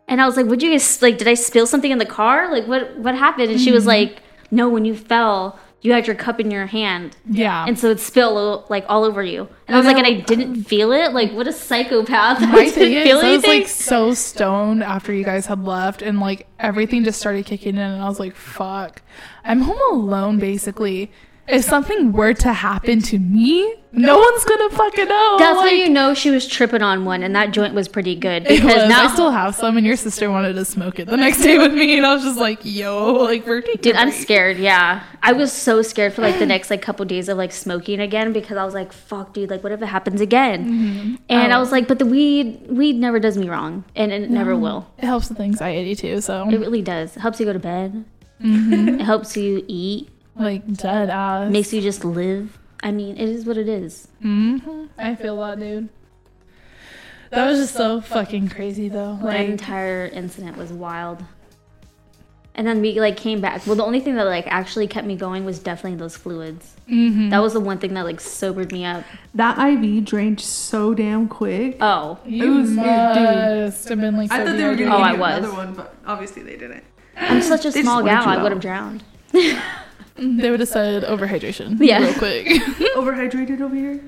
And 0.08 0.22
i 0.22 0.26
was 0.26 0.38
like 0.38 0.46
would 0.46 0.64
you 0.64 0.72
guys 0.72 1.02
like 1.02 1.18
did 1.18 1.28
i 1.28 1.34
spill 1.34 1.68
something 1.68 1.92
in 1.92 1.98
the 1.98 2.06
car? 2.06 2.52
Like 2.52 2.68
what 2.68 2.98
what 2.98 3.16
happened? 3.16 3.52
And 3.52 3.60
she 3.60 3.72
was 3.72 3.82
mm-hmm. 3.82 4.12
like 4.12 4.22
no 4.52 4.70
when 4.70 4.86
you 4.86 4.96
fell 4.96 5.60
you 5.82 5.92
had 5.92 6.06
your 6.06 6.16
cup 6.16 6.40
in 6.40 6.52
your 6.52 6.68
hand, 6.68 7.18
Yeah. 7.30 7.66
and 7.68 7.78
so 7.78 7.90
it 7.90 8.00
spilled 8.00 8.70
like 8.70 8.86
all 8.88 9.04
over 9.04 9.24
you. 9.24 9.48
And 9.68 9.76
I 9.76 9.80
was 9.80 9.86
like, 9.88 9.98
and 9.98 10.06
I 10.06 10.14
didn't 10.22 10.64
feel 10.66 10.92
it. 10.92 11.12
Like, 11.14 11.32
what 11.34 11.48
a 11.48 11.54
psychopath! 11.54 12.38
I 12.42 12.46
My 12.46 12.70
thing 12.70 12.94
is, 12.94 13.18
I 13.24 13.32
was 13.36 13.44
like 13.46 13.68
so 13.68 14.14
stoned 14.14 14.84
after 14.84 15.12
you 15.14 15.24
guys 15.24 15.46
had 15.48 15.64
left, 15.66 16.02
and 16.02 16.20
like 16.20 16.48
everything 16.60 17.04
just 17.04 17.20
started 17.20 17.46
kicking 17.46 17.76
in, 17.76 17.82
and 17.82 18.02
I 18.02 18.08
was 18.08 18.20
like, 18.20 18.36
"Fuck, 18.36 19.02
I'm 19.44 19.62
home 19.62 19.80
alone." 19.92 20.38
Basically, 20.40 21.12
if 21.52 21.64
something 21.66 22.12
were 22.14 22.34
to 22.36 22.54
happen 22.54 23.02
to 23.04 23.20
me, 23.20 23.76
no 23.94 24.18
one's 24.18 24.46
gonna 24.46 24.70
fucking 24.70 25.08
know. 25.08 25.36
That's 25.38 25.60
how 25.60 25.66
you 25.66 25.90
know 25.90 26.14
she 26.14 26.30
was 26.32 26.48
tripping 26.48 26.82
on 26.82 27.04
one, 27.04 27.24
and 27.24 27.36
that 27.36 27.52
joint 27.52 27.74
was 27.74 27.88
pretty 27.90 28.16
good 28.16 28.46
because 28.46 28.88
now, 28.90 29.06
I 29.10 29.14
still 29.14 29.32
have 29.32 29.54
some, 29.56 29.76
and 29.78 29.86
your 29.86 29.98
sister 29.98 30.30
wanted 30.32 30.54
to 30.54 30.64
smoke 30.66 31.00
it 31.00 31.08
the 31.08 31.18
next 31.18 31.42
day 31.42 31.58
with 31.58 31.74
me, 31.74 31.98
and 31.98 32.06
I 32.06 32.14
was 32.14 32.24
just 32.24 32.38
like, 32.40 32.60
"Yo, 32.64 33.14
like 33.16 33.46
we're 33.46 33.62
taking 33.62 33.82
dude, 33.82 33.96
I'm 33.98 34.10
break." 34.10 34.22
scared. 34.22 34.58
Yeah, 34.58 35.04
I 35.22 35.34
was 35.34 35.52
so 35.52 35.82
scared 35.82 36.14
for 36.14 36.22
like 36.22 36.40
the 36.40 36.46
next 36.46 36.70
like 36.70 36.82
couple 36.82 37.04
days 37.06 37.28
of 37.28 37.38
like 37.38 37.52
smoking 37.52 38.00
again 38.00 38.32
because 38.32 38.56
I 38.58 38.64
was 38.64 38.74
like, 38.74 38.94
fuck, 38.94 39.34
dude, 39.34 39.50
like 39.50 39.62
what 39.64 39.74
if 39.74 39.82
it 39.82 39.88
happens 39.88 40.22
again? 40.22 41.20
And 41.30 41.52
I 41.54 41.58
Oh. 41.58 41.60
was 41.60 41.72
like, 41.74 41.88
but 41.90 42.00
the 42.00 42.06
weed, 42.06 42.68
weed 42.70 42.96
never 42.96 43.20
does 43.20 43.38
me 43.38 43.50
wrong, 43.50 43.84
and 43.96 44.12
it 44.14 44.30
never 44.32 44.56
will. 44.56 44.88
It 45.00 45.06
helps 45.06 45.28
with 45.30 45.40
anxiety 45.42 45.96
too, 45.96 46.22
so 46.22 46.48
It 46.50 46.60
really 46.60 46.82
does. 46.82 47.18
It 47.18 47.20
helps 47.20 47.40
you 47.42 47.46
go 47.46 47.54
to 47.54 47.60
bed. 47.60 48.06
Mm-hmm. 48.42 49.00
It 49.00 49.02
helps 49.02 49.36
you 49.38 49.64
eat. 49.68 50.10
Like 50.42 50.74
dead 50.74 51.10
ass. 51.10 51.52
Makes 51.52 51.74
you 51.74 51.82
just 51.82 52.04
live. 52.06 52.58
I 52.84 52.92
mean, 52.92 53.16
it 53.18 53.30
is 53.30 53.46
what 53.46 53.58
it 53.58 53.68
is. 53.70 54.08
hmm 54.22 54.86
I 54.98 55.16
feel 55.16 55.38
that, 55.42 55.60
dude. 55.60 55.90
That 57.30 57.48
was 57.48 57.60
just 57.60 57.74
so 57.76 58.02
fucking 58.02 58.50
crazy, 58.50 58.90
though. 58.90 59.18
That 59.24 59.40
entire 59.46 60.06
incident 60.08 60.58
was 60.58 60.74
wild. 60.74 61.24
And 62.54 62.68
then 62.68 62.82
we 62.82 63.00
like 63.00 63.16
came 63.16 63.40
back. 63.40 63.66
Well, 63.66 63.78
the 63.78 63.86
only 63.86 64.02
thing 64.02 64.16
that 64.16 64.26
like 64.26 64.46
actually 64.48 64.86
kept 64.88 65.08
me 65.08 65.16
going 65.16 65.46
was 65.46 65.58
definitely 65.60 65.98
those 65.98 66.18
fluids. 66.18 66.76
mhm. 66.90 67.30
That 67.30 67.40
was 67.42 67.54
the 67.54 67.62
one 67.62 67.78
thing 67.78 67.94
that 67.94 68.04
like 68.04 68.20
sobered 68.20 68.74
me 68.74 68.84
up. 68.84 69.06
That 69.36 69.58
IV 69.58 70.04
drained 70.04 70.42
so 70.42 70.94
damn 70.94 71.30
quick. 71.30 71.78
Oh, 71.80 72.20
You 72.26 72.56
was- 72.56 72.72
it- 72.72 72.76
dude. 72.76 73.64
must 73.66 73.88
have 73.88 74.02
been 74.02 74.18
like. 74.18 74.30
I 74.32 74.46
thought 74.46 74.58
they 74.58 74.66
were 74.68 74.76
gonna 74.76 74.94
Oh, 74.94 74.98
give 74.98 75.08
I 75.08 75.14
was. 75.14 75.38
another 75.38 75.54
one, 75.56 75.74
but 75.74 75.96
obviously 76.06 76.44
they 76.44 76.58
didn't. 76.58 76.84
I'm 77.16 77.42
such 77.42 77.64
a 77.64 77.72
small 77.72 78.04
wanted 78.04 78.10
gal. 78.24 78.28
I 78.28 78.44
would 78.44 78.52
have 78.52 78.62
drowned. 78.62 79.04
They 80.16 80.50
would 80.52 80.60
have 80.60 80.70
said 80.70 81.04
overhydration. 81.04 81.78
Yeah. 81.82 82.00
Real 82.00 82.14
quick. 82.16 82.46
Overhydrated 82.96 83.62
over 83.62 83.76
here. 83.76 84.02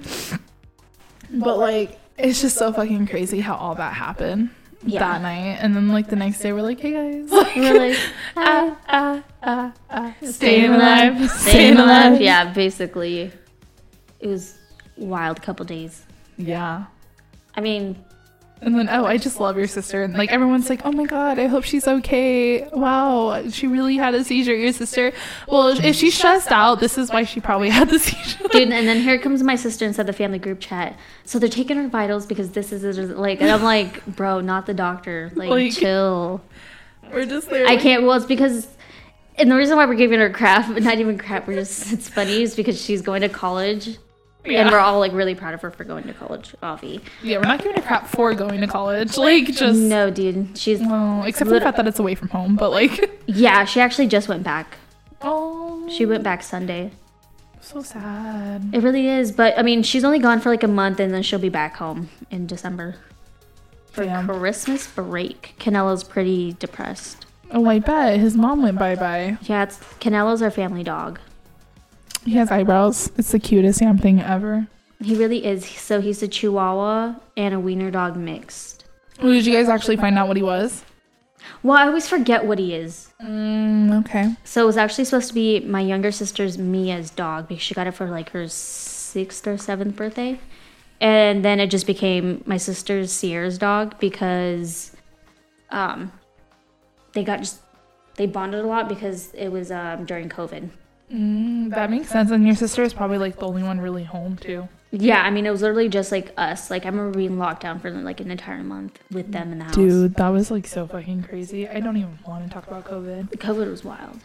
but 1.32 1.58
like, 1.58 2.00
it's 2.18 2.42
just 2.42 2.58
so 2.58 2.72
fucking 2.74 3.08
crazy 3.08 3.40
how 3.40 3.56
all 3.56 3.76
that 3.76 3.94
happened 3.94 4.50
Yeah. 4.86 5.00
that 5.00 5.22
night, 5.22 5.58
and 5.62 5.76
then 5.76 5.88
like 5.90 6.08
the 6.10 6.16
next 6.16 6.40
day 6.40 6.52
we're 6.54 6.62
like, 6.62 6.80
hey 6.80 6.92
guys, 6.92 7.32
like, 7.32 7.56
We're 7.56 7.74
like, 7.80 7.98
ah 8.38 8.78
ah 8.88 9.24
ah 9.42 9.74
ah, 9.90 10.16
staying 10.24 10.72
alive, 10.74 11.30
staying 11.32 11.78
alive. 11.78 12.22
Yeah, 12.22 12.54
basically, 12.54 13.32
it 14.20 14.28
was 14.28 14.58
wild 14.98 15.42
couple 15.42 15.66
days. 15.66 16.06
Yeah. 16.38 16.86
I 17.56 17.62
mean, 17.62 18.04
And 18.62 18.78
then, 18.78 18.88
oh, 18.90 19.06
I 19.06 19.18
just 19.18 19.42
love 19.42 19.58
your 19.58 19.68
sister. 19.68 20.04
And 20.04 20.14
like, 20.14 20.32
everyone's 20.32 20.70
like, 20.70 20.86
oh 20.86 20.92
my 20.94 21.04
God, 21.04 21.38
I 21.38 21.48
hope 21.48 21.66
she's 21.66 21.86
okay. 21.86 22.66
Wow, 22.70 23.50
she 23.50 23.68
really 23.68 23.98
had 23.98 24.16
a 24.16 24.24
seizure, 24.24 24.56
your 24.56 24.72
sister. 24.72 25.12
Well, 25.50 25.68
if 25.84 25.96
she's 25.98 26.16
stressed 26.16 26.50
out, 26.50 26.80
this 26.80 26.98
is 26.98 27.10
why 27.12 27.26
she 27.26 27.42
probably 27.42 27.70
had 27.70 27.90
the 27.90 28.00
seizure. 28.08 28.48
dude, 28.52 28.72
and 28.72 28.88
then 28.88 29.02
here 29.02 29.20
comes 29.20 29.44
my 29.44 29.58
sister 29.58 29.86
inside 29.86 30.08
the 30.08 30.14
family 30.14 30.40
group 30.40 30.62
chat. 30.62 30.98
So 31.26 31.40
they're 31.40 31.50
taking 31.50 31.76
her 31.76 31.90
vitals 31.90 32.26
because 32.26 32.52
this 32.52 32.72
is 32.72 33.10
like, 33.10 33.42
and 33.42 33.50
I'm 33.52 33.64
like, 33.64 34.06
bro, 34.16 34.40
not 34.40 34.66
the 34.66 34.74
doctor. 34.74 35.30
Like, 35.36 35.50
Like- 35.50 35.74
chill. 35.74 36.42
We're 37.12 37.26
just 37.26 37.50
there. 37.50 37.68
I 37.68 37.76
can't. 37.76 38.04
Well, 38.04 38.14
it's 38.14 38.26
because, 38.26 38.66
and 39.36 39.52
the 39.52 39.56
reason 39.58 39.76
why 39.76 39.86
we're 39.86 39.96
giving 39.96 40.20
her 40.20 40.30
crap, 40.30 40.74
but 40.74 40.82
not 40.84 41.00
even 41.00 41.18
crap, 41.18 41.48
we're 41.48 41.56
just 41.56 41.92
it's 41.92 42.08
funny 42.08 42.42
is 42.44 42.56
because 42.56 42.82
she's 42.82 43.02
going 43.02 43.22
to 43.22 43.30
college, 43.30 43.98
Yeah. 44.46 44.62
and 44.62 44.72
we're 44.72 44.80
all 44.80 45.00
like 45.00 45.14
really 45.14 45.36
proud 45.36 45.54
of 45.54 45.62
her 45.62 45.72
for 45.72 45.84
going 45.84 46.04
to 46.06 46.14
college. 46.14 46.54
Avi, 46.62 47.00
Yeah, 47.22 47.38
we're 47.38 47.44
not 47.48 47.60
giving 47.64 47.78
a 47.78 47.82
crap 47.82 48.08
for 48.08 48.34
going 48.34 48.60
to 48.62 48.68
college. 48.68 49.18
Like, 49.18 49.46
just. 49.48 49.80
no, 49.80 50.10
dude, 50.10 50.58
she's 50.58 50.80
Well, 50.82 51.24
except 51.24 51.48
for 51.48 51.54
the 51.54 51.62
fact 51.62 51.78
that 51.78 51.88
it's 51.88 52.00
away 52.00 52.16
from 52.16 52.30
home, 52.30 52.56
but 52.56 52.72
like. 52.72 53.22
yeah, 53.26 53.64
she 53.66 53.80
actually 53.80 54.08
just 54.08 54.28
went 54.28 54.44
back. 54.44 54.78
Oh. 55.22 55.88
She 55.90 56.06
went 56.06 56.24
back 56.24 56.44
Sunday. 56.44 56.92
So 57.62 57.82
sad. 57.82 58.70
It 58.74 58.84
really 58.84 59.08
is, 59.08 59.32
but 59.32 59.58
I 59.58 59.62
mean, 59.62 59.84
she's 59.84 60.04
only 60.04 60.20
gone 60.20 60.42
for 60.42 60.50
like 60.50 60.64
a 60.64 60.68
month, 60.68 61.00
and 61.00 61.14
then 61.14 61.24
she'll 61.24 61.40
be 61.40 61.48
back 61.50 61.78
home 61.78 62.10
in 62.30 62.46
December 62.46 62.98
for 63.92 64.04
Damn. 64.04 64.28
Christmas 64.28 64.88
break. 64.88 65.56
Canelo's 65.60 66.04
pretty 66.04 66.54
depressed. 66.54 67.26
Oh, 67.52 67.66
I 67.68 67.80
bet. 67.80 68.20
His 68.20 68.36
mom 68.36 68.62
went 68.64 68.78
bye 68.78 68.96
bye. 68.96 69.38
Yeah, 69.44 69.64
it's 69.64 69.78
Canelo's 70.02 70.42
our 70.42 70.52
family 70.52 70.84
dog. 70.84 71.20
He 72.26 72.34
has 72.34 72.52
eyebrows. 72.52 73.12
It's 73.18 73.32
the 73.32 73.40
cutest 73.40 73.80
damn 73.80 73.98
thing 73.98 74.22
ever. 74.22 74.68
He 75.02 75.16
really 75.16 75.46
is. 75.46 75.66
So 75.66 76.00
he's 76.00 76.24
a 76.24 76.28
Chihuahua 76.28 77.16
and 77.36 77.54
a 77.54 77.60
Wiener 77.60 77.92
dog 77.92 78.16
mixed. 78.16 78.86
Oh, 79.20 79.32
did 79.32 79.46
you 79.46 79.54
guys 79.54 79.70
actually 79.70 79.98
find 79.98 80.18
out 80.18 80.28
what 80.28 80.38
he 80.38 80.44
was? 80.44 80.84
Well, 81.62 81.78
I 81.78 81.88
always 81.88 82.08
forget 82.08 82.46
what 82.46 82.58
he 82.58 82.74
is. 82.74 83.14
Mm, 83.22 84.00
okay. 84.02 84.36
So 84.44 84.64
it 84.64 84.66
was 84.66 84.78
actually 84.78 85.06
supposed 85.06 85.28
to 85.30 85.34
be 85.34 85.60
my 85.60 85.82
younger 85.82 86.12
sister's 86.12 86.58
Mia's 86.58 87.10
dog 87.10 87.48
because 87.48 87.64
she 87.64 87.74
got 87.74 87.88
it 87.88 87.92
for 87.92 88.10
like 88.10 88.30
her 88.30 88.48
sixth 88.48 89.46
or 89.46 89.58
seventh 89.58 89.96
birthday. 89.96 90.40
And 91.02 91.44
then 91.44 91.60
it 91.60 91.68
just 91.68 91.86
became 91.86 92.44
my 92.46 92.58
sister's 92.58 93.12
Sierra's 93.12 93.58
dog 93.58 94.00
because 94.00 94.96
um 95.70 96.12
they 97.14 97.24
got 97.24 97.40
just 97.40 97.60
they 98.16 98.26
bonded 98.26 98.64
a 98.64 98.68
lot 98.68 98.88
because 98.88 99.34
it 99.34 99.50
was 99.50 99.72
um 99.72 100.06
during 100.06 100.30
COVID. 100.30 100.70
Mm, 101.12 101.70
that 101.72 101.90
makes 101.90 102.10
sense. 102.10 102.32
And 102.32 102.46
your 102.46 102.56
sister 102.56 102.84
is 102.84 102.94
probably 102.94 103.18
like 103.18 103.40
the 103.40 103.48
only 103.48 103.64
one 103.64 103.80
really 103.80 104.04
home 104.04 104.38
too. 104.38 104.68
Yeah, 104.92 105.24
I 105.24 105.32
mean 105.32 105.46
it 105.46 105.52
was 105.52 105.62
literally 105.62 105.90
just 105.90 106.12
like 106.12 106.34
us. 106.38 106.70
Like 106.70 106.86
I 106.86 106.90
remember 106.90 107.18
being 107.18 107.40
locked 107.40 107.64
down 107.64 107.80
for 107.80 107.90
like 107.90 108.20
an 108.20 108.30
entire 108.30 108.64
month 108.64 109.00
with 109.12 109.32
them 109.32 109.52
in 109.52 109.60
the 109.60 109.66
house. 109.66 109.76
Dude, 109.76 110.16
that 110.16 110.30
was 110.30 110.52
like 110.52 110.68
so 110.68 110.86
fucking 110.86 111.24
crazy. 111.24 111.68
I 111.68 111.80
don't 111.80 111.98
even 111.98 112.18
want 112.28 112.46
to 112.48 112.54
talk 112.54 112.68
about 112.68 112.86
COVID. 112.86 113.30
COVID 113.38 113.70
was 113.70 113.84
wild. 113.84 114.20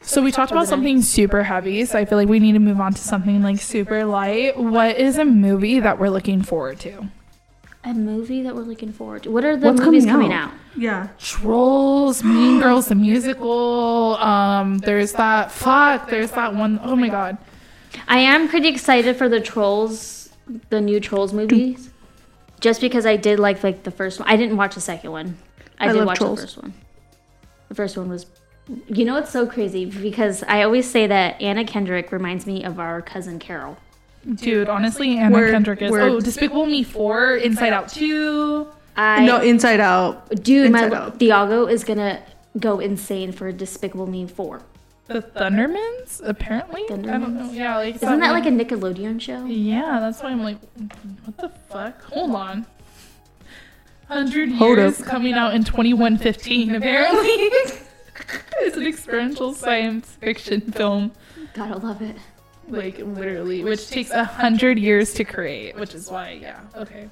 So 0.00 0.22
we 0.22 0.30
talked 0.30 0.52
about 0.52 0.68
something 0.68 1.02
super 1.02 1.42
heavy, 1.42 1.84
so 1.84 1.98
I 1.98 2.04
feel 2.04 2.18
like 2.18 2.28
we 2.28 2.38
need 2.38 2.52
to 2.52 2.60
move 2.60 2.80
on 2.80 2.94
to 2.94 3.00
something 3.00 3.42
like 3.42 3.60
super 3.60 4.04
light. 4.04 4.56
What 4.56 4.96
is 4.96 5.18
a 5.18 5.24
movie 5.24 5.80
that 5.80 5.98
we're 5.98 6.08
looking 6.08 6.42
forward 6.42 6.78
to? 6.80 7.08
A 7.84 7.94
movie 7.94 8.42
that 8.42 8.54
we're 8.54 8.62
looking 8.62 8.92
forward 8.92 9.22
to. 9.22 9.30
What 9.30 9.44
are 9.44 9.56
the 9.56 9.68
What's 9.68 9.80
movies 9.80 10.04
coming 10.04 10.30
coming 10.30 10.32
out? 10.32 10.50
out? 10.50 10.54
Yeah. 10.76 11.08
Trolls, 11.18 12.24
Mean 12.24 12.60
Girls, 12.60 12.88
the 12.88 12.94
musical. 12.96 14.16
Um, 14.16 14.78
there's 14.78 15.12
that. 15.12 15.52
Fuck, 15.52 16.10
there's 16.10 16.32
that 16.32 16.54
one 16.54 16.80
oh 16.82 16.96
my 16.96 17.08
god. 17.08 17.38
I 18.08 18.18
am 18.18 18.48
pretty 18.48 18.68
excited 18.68 19.16
for 19.16 19.28
the 19.28 19.40
Trolls, 19.40 20.28
the 20.70 20.80
new 20.80 20.98
Trolls 21.00 21.32
movies, 21.32 21.90
just 22.60 22.80
because 22.80 23.06
I 23.06 23.16
did 23.16 23.38
like 23.38 23.62
like 23.62 23.84
the 23.84 23.90
first 23.92 24.18
one. 24.18 24.28
I 24.28 24.36
didn't 24.36 24.56
watch 24.56 24.74
the 24.74 24.80
second 24.80 25.12
one. 25.12 25.38
I, 25.78 25.88
I 25.88 25.92
did 25.92 26.04
watch 26.04 26.18
Trolls. 26.18 26.40
the 26.40 26.46
first 26.46 26.56
one. 26.58 26.74
The 27.68 27.74
first 27.74 27.96
one 27.96 28.08
was, 28.08 28.26
you 28.88 29.04
know, 29.04 29.16
it's 29.16 29.30
so 29.30 29.46
crazy 29.46 29.84
because 29.86 30.42
I 30.42 30.62
always 30.62 30.90
say 30.90 31.06
that 31.06 31.40
Anna 31.40 31.64
Kendrick 31.64 32.10
reminds 32.12 32.44
me 32.44 32.64
of 32.64 32.80
our 32.80 33.00
cousin 33.02 33.38
Carol. 33.38 33.76
Dude, 34.34 34.68
honestly, 34.68 35.16
Anna 35.16 35.34
Word, 35.34 35.52
Kendrick 35.52 35.82
is. 35.82 35.90
word. 35.90 36.02
Oh, 36.10 36.20
Despicable 36.20 36.66
Me 36.66 36.82
4, 36.82 37.36
Inside 37.36 37.72
Out 37.72 37.88
2. 37.88 38.66
I 38.96 39.24
no, 39.24 39.40
Inside 39.40 39.80
Out. 39.80 40.28
dude, 40.42 40.72
my 40.72 40.84
Inside 40.84 40.96
Out. 40.96 41.18
Thiago 41.18 41.70
is 41.70 41.84
gonna 41.84 42.20
go 42.58 42.80
insane 42.80 43.30
for 43.32 43.52
Despicable 43.52 44.06
Me 44.06 44.26
four. 44.26 44.62
The 45.06 45.22
Thundermans, 45.22 46.20
apparently? 46.22 46.82
I 46.84 46.96
don't 46.96 47.34
know. 47.34 47.50
Yeah, 47.50 47.78
like. 47.78 47.94
Isn't 47.94 48.20
that 48.20 48.32
like 48.32 48.44
a 48.44 48.50
Nickelodeon 48.50 49.20
show? 49.20 49.44
Yeah, 49.46 50.00
that's 50.00 50.22
why 50.22 50.30
I'm 50.30 50.42
like, 50.42 50.58
what 51.24 51.36
the 51.38 51.48
fuck? 51.70 52.02
Hold 52.02 52.34
on. 52.34 52.66
100 54.08 54.52
Hold 54.52 54.78
years 54.78 55.00
up. 55.00 55.06
coming 55.06 55.34
out 55.34 55.54
in 55.54 55.64
2115, 55.64 56.74
apparently. 56.74 57.28
it's 58.58 58.76
an 58.76 58.86
experiential 58.86 59.54
science 59.54 60.10
fiction 60.20 60.60
film. 60.72 61.12
Gotta 61.54 61.78
love 61.78 62.02
it. 62.02 62.16
Like, 62.68 62.98
literally, 62.98 63.64
which 63.64 63.88
takes 63.88 64.10
a 64.10 64.18
100 64.18 64.78
years 64.78 65.14
to 65.14 65.24
create, 65.24 65.76
which 65.76 65.94
is 65.94 66.10
why, 66.10 66.32
yeah, 66.32 66.60
okay. 66.76 67.08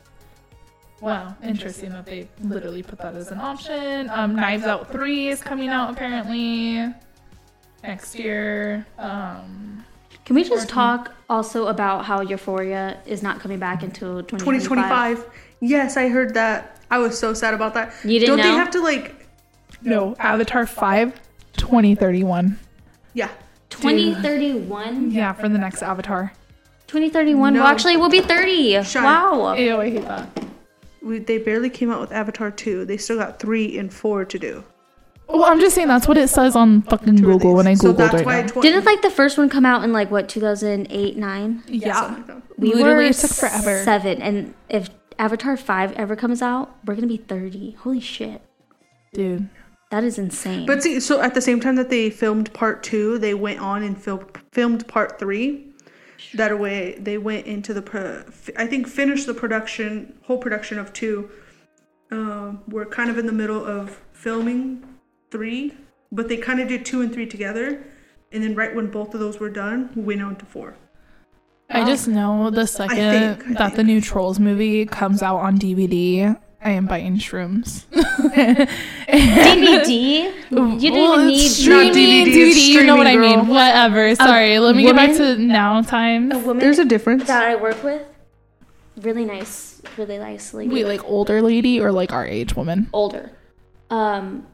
Wow, 1.01 1.37
interesting 1.43 1.91
that 1.91 2.07
they 2.07 2.29
literally 2.41 2.83
put 2.83 2.99
that 3.01 3.15
as 3.15 3.31
an 3.31 3.39
option. 3.39 4.09
Um, 4.11 4.35
Knives 4.35 4.65
Out 4.65 4.91
3 4.91 5.29
is 5.29 5.43
coming 5.43 5.69
out 5.69 5.91
apparently 5.91 6.93
next 7.83 8.19
year. 8.19 8.87
Um, 8.99 9.85
Can 10.25 10.37
we 10.37 10.45
just 10.45 10.69
talk 10.69 11.15
also 11.29 11.67
about 11.67 12.05
how 12.05 12.23
Euphoria 12.23 12.99
is 13.07 13.23
not 13.23 13.41
coming 13.41 13.59
back 13.59 13.83
until 13.83 14.23
2025? 14.23 15.19
2025. 15.19 15.43
Yes, 15.61 15.97
I 15.97 16.09
heard 16.09 16.35
that. 16.35 16.81
I 16.91 16.99
was 16.99 17.19
so 17.19 17.35
sad 17.35 17.53
about 17.53 17.75
that. 17.75 17.93
You 18.05 18.19
didn't 18.19 18.37
Don't 18.37 18.39
know? 18.39 18.53
they 18.53 18.59
have 18.59 18.71
to 18.71 18.81
like? 18.81 19.27
no, 19.83 20.17
Avatar 20.19 20.67
5, 20.67 21.13
2031. 21.57 22.59
Yeah. 23.15 23.29
2031? 23.81 25.11
Yeah, 25.11 25.33
for 25.33 25.49
the 25.49 25.59
next 25.59 25.83
Avatar. 25.83 26.33
2031? 26.87 27.55
No. 27.55 27.61
Well, 27.61 27.69
actually, 27.69 27.97
we'll 27.97 28.09
be 28.11 28.21
30. 28.21 28.83
Shut 28.85 29.03
Wow. 29.05 29.55
Ew, 29.55 29.77
I 29.81 29.91
hate 29.91 30.03
that. 30.05 30.29
We, 31.03 31.19
they 31.19 31.39
barely 31.39 31.71
came 31.71 31.91
out 31.91 32.01
with 32.01 32.13
Avatar 32.13 32.51
2. 32.51 32.85
They 32.85 32.97
still 32.97 33.19
got 33.19 33.39
3 33.39 33.79
and 33.79 33.93
4 33.93 34.25
to 34.25 34.39
do. 34.39 34.65
Well, 35.29 35.45
I'm 35.45 35.59
just 35.59 35.75
saying 35.75 35.89
that's 35.89 36.07
what 36.07 36.17
it 36.17 36.29
says 36.29 36.55
on 36.55 36.83
fucking 36.83 37.17
Two 37.17 37.25
Google 37.25 37.55
when 37.55 37.67
I 37.67 37.71
release. 37.71 37.81
so 37.81 37.93
googled 37.93 37.97
that's 37.97 38.15
right 38.15 38.27
why 38.27 38.41
now. 38.43 38.47
tw- 38.47 38.63
Didn't 38.63 38.85
like 38.85 39.03
the 39.03 39.11
first 39.11 39.37
one 39.37 39.49
come 39.49 39.67
out 39.67 39.83
in 39.83 39.93
like 39.93 40.09
what 40.11 40.29
2008 40.29 41.17
9? 41.17 41.63
yeah, 41.67 41.87
Yeah, 41.89 41.95
something 41.95 42.17
like 42.19 42.27
that. 42.29 42.43
We 42.59 42.73
literally 42.75 42.95
were 42.95 43.11
it 43.11 43.17
took 43.17 43.33
forever. 43.33 43.83
seven, 43.83 44.23
and 44.23 44.55
if 44.69 44.89
Avatar 45.19 45.57
five 45.57 45.91
ever 45.95 46.15
comes 46.15 46.43
out, 46.43 46.77
we're 46.87 46.95
gonna 46.95 47.09
be 47.09 47.17
30. 47.17 47.73
Holy 47.81 47.99
shit, 47.99 48.41
Dude, 49.15 49.49
that 49.91 50.05
is 50.05 50.19
insane. 50.19 50.67
But 50.67 50.83
see, 50.83 51.01
so 51.01 51.21
at 51.21 51.35
the 51.35 51.41
same 51.41 51.61
time 51.61 51.77
that 51.77 51.91
they 51.91 52.11
filmed 52.11 52.53
part 52.53 52.83
two, 52.83 53.19
they 53.19 53.35
went 53.35 53.61
on 53.61 53.83
and 53.83 54.01
filmed 54.01 54.27
filmed 54.53 54.87
part 54.89 55.19
three. 55.19 55.65
That 56.35 56.59
way, 56.59 56.97
they 56.99 57.19
went 57.19 57.47
into 57.47 57.73
the 57.75 57.83
pro- 57.83 58.25
I 58.57 58.67
think 58.67 58.89
finished 58.89 59.27
the 59.27 59.35
production 59.35 60.19
whole 60.25 60.39
production 60.39 60.79
of 60.79 60.93
two. 60.93 61.31
Um, 62.11 62.63
we're 62.69 62.87
kind 62.87 63.11
of 63.11 63.19
in 63.19 63.27
the 63.27 63.33
middle 63.33 63.65
of 63.65 64.01
filming 64.13 64.83
three, 65.31 65.75
but 66.13 66.29
they 66.29 66.37
kind 66.37 66.61
of 66.61 66.69
did 66.69 66.85
two 66.87 67.01
and 67.03 67.13
three 67.13 67.27
together, 67.27 67.85
and 68.33 68.43
then 68.43 68.55
right 68.55 68.75
when 68.75 68.91
both 68.91 69.13
of 69.15 69.21
those 69.21 69.39
were 69.41 69.51
done, 69.51 69.91
we 69.95 70.03
went 70.03 70.23
on 70.23 70.37
to 70.37 70.45
four. 70.47 70.77
I 71.69 71.85
just 71.85 72.07
know 72.07 72.49
the 72.51 72.67
second 72.67 72.97
think- 72.97 73.45
I 73.51 73.53
that 73.55 73.75
the 73.77 73.83
new 73.85 74.01
Trolls 74.01 74.39
movie 74.39 74.87
comes 74.87 75.21
out 75.23 75.39
on 75.39 75.59
DVD, 75.59 76.39
I 76.63 76.71
am 76.71 76.87
buying 76.87 77.17
shrooms. 77.19 77.85
DVD, 79.07 80.33
you 80.51 80.81
didn't 80.81 80.95
Well, 80.99 81.25
need 81.27 81.45
it's 81.45 81.57
streaming, 81.57 81.93
DVD, 81.93 82.25
DVD, 82.27 82.49
it's 82.49 82.67
you 82.69 82.83
know 82.85 82.97
what 82.97 83.07
I 83.07 83.17
mean. 83.17 83.47
Whatever. 83.47 84.15
Sorry, 84.15 84.59
let 84.59 84.75
me 84.75 84.83
get 84.83 84.97
back 84.97 85.17
to 85.17 85.37
now 85.39 85.83
times. 85.83 86.35
a 86.35 86.39
woman 86.39 86.59
There's 86.59 86.79
a 86.79 86.85
difference. 86.85 87.27
that 87.27 87.45
I 87.45 87.57
work 87.57 87.83
with. 87.85 88.03
Really 89.03 89.25
nice, 89.27 89.81
really 89.99 90.19
nice 90.19 90.55
lady. 90.55 90.73
Wait, 90.73 90.87
like 90.87 91.05
older 91.05 91.43
lady 91.43 91.81
or 91.81 91.93
like 91.93 92.13
our 92.13 92.27
age 92.27 92.57
woman? 92.57 92.89
older. 92.93 93.31
Um, 93.91 94.47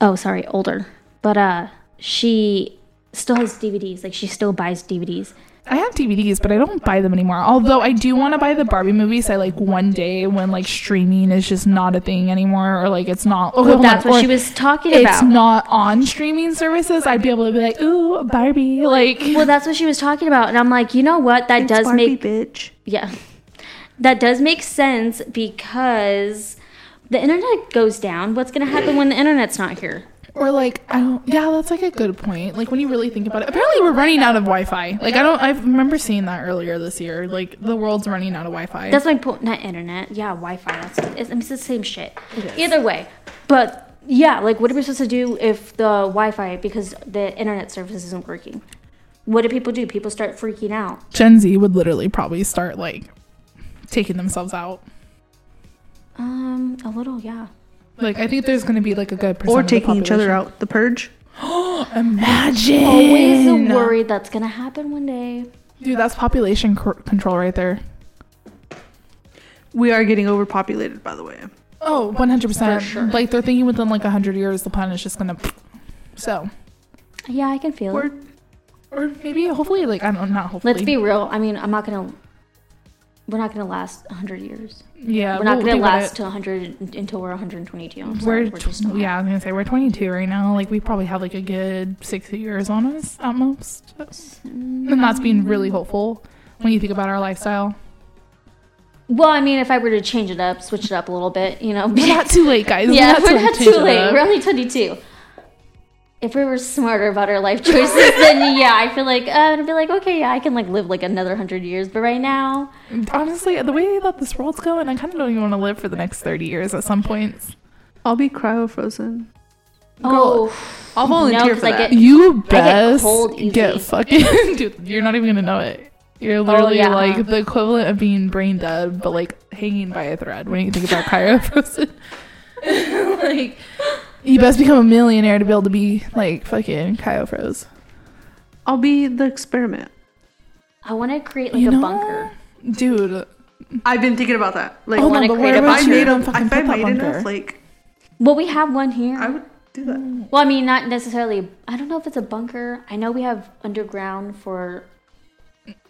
oh, 0.00 0.14
sorry, 0.16 0.46
older. 0.48 0.86
But 1.22 1.36
uh, 1.36 1.68
she 1.98 2.78
still 3.12 3.36
has 3.36 3.54
DVDs. 3.54 4.04
Like 4.04 4.14
she 4.14 4.26
still 4.26 4.52
buys 4.52 4.82
DVDs. 4.82 5.32
I 5.66 5.76
have 5.76 5.94
DVDs, 5.94 6.40
but 6.40 6.50
I 6.50 6.56
don't 6.56 6.84
buy 6.84 7.00
them 7.00 7.12
anymore. 7.12 7.36
Although 7.36 7.80
I 7.80 7.92
do 7.92 8.16
want 8.16 8.34
to 8.34 8.38
buy 8.38 8.54
the 8.54 8.64
Barbie 8.64 8.92
movies. 8.92 9.30
I 9.30 9.36
like 9.36 9.54
one 9.54 9.90
day 9.92 10.26
when 10.26 10.50
like 10.50 10.66
streaming 10.66 11.30
is 11.30 11.48
just 11.48 11.66
not 11.66 11.94
a 11.94 12.00
thing 12.00 12.30
anymore, 12.30 12.82
or 12.82 12.88
like 12.88 13.08
it's 13.08 13.24
not. 13.26 13.52
Oh, 13.54 13.60
okay, 13.62 13.70
Well, 13.70 13.82
that's 13.82 14.04
on, 14.04 14.12
what 14.12 14.20
she 14.20 14.26
was 14.26 14.50
talking 14.52 14.92
It's 14.92 15.00
about. 15.02 15.14
It's 15.14 15.22
not 15.22 15.66
on 15.68 16.04
streaming 16.06 16.54
services. 16.54 17.06
I'd 17.06 17.22
be 17.22 17.28
able 17.30 17.46
to 17.46 17.52
be 17.52 17.60
like, 17.60 17.80
ooh, 17.80 18.24
Barbie, 18.24 18.86
like. 18.86 19.20
well, 19.34 19.46
that's 19.46 19.66
what 19.66 19.76
she 19.76 19.86
was 19.86 19.98
talking 19.98 20.28
about, 20.28 20.48
and 20.48 20.58
I'm 20.58 20.70
like, 20.70 20.94
you 20.94 21.02
know 21.02 21.18
what? 21.18 21.46
That 21.48 21.68
does 21.68 21.84
Barbie, 21.84 22.06
make 22.08 22.22
bitch. 22.22 22.70
yeah, 22.84 23.12
that 23.98 24.18
does 24.18 24.40
make 24.40 24.62
sense 24.62 25.22
because 25.30 26.56
the 27.10 27.20
internet 27.20 27.70
goes 27.72 27.98
down. 28.00 28.34
What's 28.34 28.50
gonna 28.50 28.66
happen 28.66 28.96
when 28.96 29.10
the 29.10 29.16
internet's 29.16 29.58
not 29.58 29.78
here? 29.78 30.04
Or 30.34 30.50
like 30.50 30.82
I 30.88 31.00
don't. 31.00 31.26
Yeah, 31.26 31.50
that's 31.50 31.70
like 31.70 31.82
a 31.82 31.90
good 31.90 32.16
point. 32.16 32.56
Like 32.56 32.70
when 32.70 32.80
you 32.80 32.88
really 32.88 33.10
think 33.10 33.26
about 33.26 33.42
it, 33.42 33.48
apparently 33.48 33.80
we're 33.82 33.92
running 33.92 34.20
out 34.20 34.36
of 34.36 34.44
Wi-Fi. 34.44 34.98
Like 35.00 35.14
I 35.14 35.22
don't. 35.22 35.40
I 35.42 35.50
remember 35.50 35.98
seeing 35.98 36.26
that 36.26 36.44
earlier 36.46 36.78
this 36.78 37.00
year. 37.00 37.26
Like 37.26 37.60
the 37.60 37.76
world's 37.76 38.06
running 38.06 38.34
out 38.34 38.46
of 38.46 38.52
Wi-Fi. 38.52 38.90
That's 38.90 39.04
my 39.04 39.16
point. 39.16 39.42
Not 39.42 39.60
internet. 39.60 40.12
Yeah, 40.12 40.30
Wi-Fi. 40.30 40.72
That's 40.72 40.98
it's, 40.98 41.30
it's 41.30 41.48
the 41.48 41.56
same 41.56 41.82
shit. 41.82 42.16
Either 42.56 42.80
way, 42.80 43.08
but 43.48 43.96
yeah, 44.06 44.40
like 44.40 44.60
what 44.60 44.70
are 44.70 44.74
we 44.74 44.82
supposed 44.82 44.98
to 45.00 45.06
do 45.06 45.36
if 45.40 45.76
the 45.76 45.84
Wi-Fi 45.84 46.56
because 46.56 46.94
the 47.06 47.36
internet 47.36 47.70
service 47.70 48.04
isn't 48.04 48.26
working? 48.26 48.62
What 49.24 49.42
do 49.42 49.48
people 49.48 49.72
do? 49.72 49.86
People 49.86 50.10
start 50.10 50.36
freaking 50.36 50.70
out. 50.72 51.10
Gen 51.10 51.38
Z 51.40 51.56
would 51.56 51.74
literally 51.74 52.08
probably 52.08 52.42
start 52.44 52.78
like 52.78 53.04
taking 53.88 54.16
themselves 54.16 54.54
out. 54.54 54.82
Um, 56.16 56.76
a 56.84 56.88
little, 56.88 57.20
yeah. 57.20 57.48
Like 58.00 58.18
I 58.18 58.26
think 58.26 58.46
there's 58.46 58.64
gonna 58.64 58.80
be 58.80 58.94
like 58.94 59.12
a 59.12 59.16
good 59.16 59.38
percent 59.38 59.56
Or 59.56 59.60
of 59.60 59.66
the 59.66 59.70
taking 59.70 59.96
each 59.96 60.10
other 60.10 60.30
out. 60.30 60.58
The 60.58 60.66
purge. 60.66 61.10
Imagine. 61.94 62.84
Always 62.84 63.70
worried 63.72 64.08
that's 64.08 64.30
gonna 64.30 64.46
happen 64.48 64.90
one 64.90 65.06
day. 65.06 65.46
Dude, 65.82 65.98
that's 65.98 66.14
population 66.14 66.76
c- 66.76 66.82
control 67.06 67.38
right 67.38 67.54
there. 67.54 67.80
We 69.72 69.92
are 69.92 70.04
getting 70.04 70.28
overpopulated, 70.28 71.02
by 71.02 71.14
the 71.14 71.22
way. 71.22 71.38
Oh, 71.80 72.14
100%. 72.18 72.74
For 72.74 72.80
sure. 72.84 73.06
Like 73.06 73.30
they're 73.30 73.40
thinking 73.40 73.64
within 73.66 73.88
like 73.88 74.02
100 74.02 74.36
years 74.36 74.62
the 74.62 74.70
planet's 74.70 75.02
just 75.02 75.18
gonna. 75.18 75.36
So, 76.16 76.50
Yeah, 77.28 77.48
I 77.48 77.58
can 77.58 77.72
feel 77.72 77.96
it. 77.96 78.04
Or 78.06 78.12
or 78.92 79.08
maybe 79.22 79.46
hopefully 79.46 79.86
like 79.86 80.02
I 80.02 80.10
don't 80.10 80.32
not 80.32 80.46
hopefully. 80.50 80.74
Let's 80.74 80.84
be 80.84 80.96
real. 80.96 81.28
I 81.30 81.38
mean, 81.38 81.56
I'm 81.56 81.70
not 81.70 81.84
gonna. 81.86 82.12
We're 83.28 83.38
not 83.38 83.52
gonna 83.54 83.66
last 83.66 84.04
100 84.10 84.40
years. 84.40 84.82
Yeah, 85.02 85.38
we're 85.38 85.44
not 85.44 85.58
we'll 85.58 85.66
gonna 85.66 85.80
last 85.80 86.12
it. 86.12 86.16
to 86.16 86.22
100 86.24 86.94
until 86.94 87.20
we're 87.22 87.30
122. 87.30 88.00
I'm 88.02 88.18
We're, 88.18 88.50
we're 88.50 88.58
just 88.58 88.84
not. 88.84 88.96
yeah, 88.96 89.16
I 89.16 89.22
was 89.22 89.28
gonna 89.28 89.40
say 89.40 89.52
we're 89.52 89.64
22 89.64 90.10
right 90.10 90.28
now. 90.28 90.54
Like 90.54 90.70
we 90.70 90.78
probably 90.78 91.06
have 91.06 91.22
like 91.22 91.34
a 91.34 91.40
good 91.40 91.96
60 92.04 92.38
years 92.38 92.68
on 92.68 92.84
us 92.86 93.16
at 93.20 93.34
most, 93.34 93.94
and 94.44 95.02
that's 95.02 95.20
being 95.20 95.44
really 95.44 95.70
hopeful 95.70 96.22
when 96.58 96.72
you 96.72 96.80
think 96.80 96.92
about 96.92 97.08
our 97.08 97.18
lifestyle. 97.18 97.74
Well, 99.08 99.28
I 99.30 99.40
mean, 99.40 99.58
if 99.58 99.70
I 99.70 99.78
were 99.78 99.90
to 99.90 100.00
change 100.00 100.30
it 100.30 100.38
up, 100.38 100.62
switch 100.62 100.84
it 100.84 100.92
up 100.92 101.08
a 101.08 101.12
little 101.12 101.30
bit, 101.30 101.60
you 101.62 101.74
know. 101.74 101.88
We're 101.88 102.06
not 102.06 102.28
too 102.28 102.46
late, 102.46 102.66
guys. 102.66 102.88
yeah, 102.92 103.18
we're 103.20 103.40
not 103.40 103.54
to 103.54 103.58
too 103.58 103.64
change 103.64 103.76
it 103.76 103.82
late. 103.82 104.12
We're 104.12 104.20
only 104.20 104.40
22. 104.40 104.96
If 106.22 106.34
we 106.34 106.44
were 106.44 106.58
smarter 106.58 107.08
about 107.08 107.30
our 107.30 107.40
life 107.40 107.62
choices, 107.64 107.94
then 107.94 108.58
yeah, 108.58 108.72
I 108.74 108.94
feel 108.94 109.06
like 109.06 109.26
uh, 109.26 109.30
I'd 109.58 109.66
be 109.66 109.72
like, 109.72 109.88
okay, 109.88 110.20
yeah, 110.20 110.30
I 110.30 110.38
can 110.38 110.52
like 110.54 110.68
live 110.68 110.86
like 110.86 111.02
another 111.02 111.34
hundred 111.34 111.62
years. 111.62 111.88
But 111.88 112.00
right 112.00 112.20
now, 112.20 112.70
Honestly, 113.10 113.60
the 113.62 113.72
way 113.72 113.98
that 114.00 114.18
this 114.18 114.36
world's 114.36 114.60
going, 114.60 114.88
I 114.88 114.96
kind 114.96 115.12
of 115.14 115.18
don't 115.18 115.30
even 115.30 115.40
want 115.42 115.52
to 115.54 115.56
live 115.56 115.78
for 115.78 115.88
the 115.88 115.96
next 115.96 116.20
30 116.22 116.44
years 116.46 116.74
at 116.74 116.84
some 116.84 117.02
points. 117.02 117.56
I'll 118.04 118.16
be 118.16 118.28
cryo 118.28 118.68
frozen. 118.68 119.32
oh, 120.04 120.52
I'll 120.96 121.06
volunteer 121.06 121.40
No, 121.40 121.48
'cause 121.52 121.60
for 121.60 121.66
I 121.66 121.70
that. 121.72 121.90
get- 121.90 121.98
You 121.98 122.34
get 122.42 122.48
best 122.50 123.02
cold 123.02 123.38
get 123.52 123.80
fucking 123.80 124.20
dude. 124.56 124.76
You're 124.88 125.02
not 125.02 125.14
even 125.14 125.28
gonna 125.30 125.42
know 125.42 125.58
it. 125.60 125.90
You're 126.18 126.42
literally 126.42 126.76
yeah. 126.76 126.94
like 126.94 127.24
the 127.26 127.38
equivalent 127.38 127.88
of 127.88 127.98
being 127.98 128.28
brain 128.28 128.58
dead, 128.58 129.00
but 129.00 129.10
like 129.10 129.36
hanging 129.54 129.88
by 129.88 130.02
a 130.02 130.16
thread 130.18 130.50
when 130.50 130.66
you 130.66 130.70
think 130.70 130.84
about 130.86 131.04
cryofrozen. 131.10 131.90
like 133.22 133.56
you 134.24 134.38
best 134.38 134.58
become 134.58 134.78
a 134.78 134.82
millionaire 134.84 135.38
to 135.38 135.44
be 135.44 135.50
able 135.50 135.62
to 135.62 135.70
be 135.70 136.04
like 136.14 136.46
fucking 136.46 136.96
cryofroze. 136.98 137.66
I'll 138.66 138.76
be 138.76 139.06
the 139.06 139.24
experiment. 139.24 139.90
I 140.84 140.92
want 140.94 141.10
to 141.12 141.20
create 141.20 141.52
like 141.52 141.62
You 141.62 141.68
a 141.68 141.72
know? 141.72 141.80
bunker. 141.80 142.30
Dude, 142.70 143.26
I've 143.86 144.00
been 144.00 144.16
thinking 144.16 144.36
about 144.36 144.54
that. 144.54 144.80
Like, 144.86 145.00
hold 145.00 145.12
wanna 145.12 145.28
but 145.28 145.34
create 145.34 145.52
where 145.52 145.58
a 145.58 145.62
would 145.62 145.68
if 145.70 145.74
I 145.74 145.76
bunker. 145.78 145.90
made, 145.90 146.00
even 146.02 146.20
a, 146.20 146.24
fucking 146.24 146.46
if 146.46 146.52
I 146.52 146.60
put 146.60 146.66
that 146.66 146.76
made 146.76 146.82
bunker? 146.82 147.06
enough, 147.06 147.24
like, 147.24 147.60
Well, 148.18 148.34
we 148.34 148.46
have 148.48 148.74
one 148.74 148.90
here. 148.92 149.18
I 149.18 149.28
would 149.28 149.42
do 149.72 149.84
that. 149.86 150.28
Well, 150.30 150.42
I 150.42 150.44
mean, 150.44 150.66
not 150.66 150.88
necessarily. 150.88 151.48
I 151.68 151.76
don't 151.76 151.88
know 151.88 151.98
if 151.98 152.06
it's 152.06 152.16
a 152.16 152.22
bunker. 152.22 152.84
I 152.90 152.96
know 152.96 153.10
we 153.12 153.22
have 153.22 153.48
underground 153.64 154.36
for. 154.36 154.84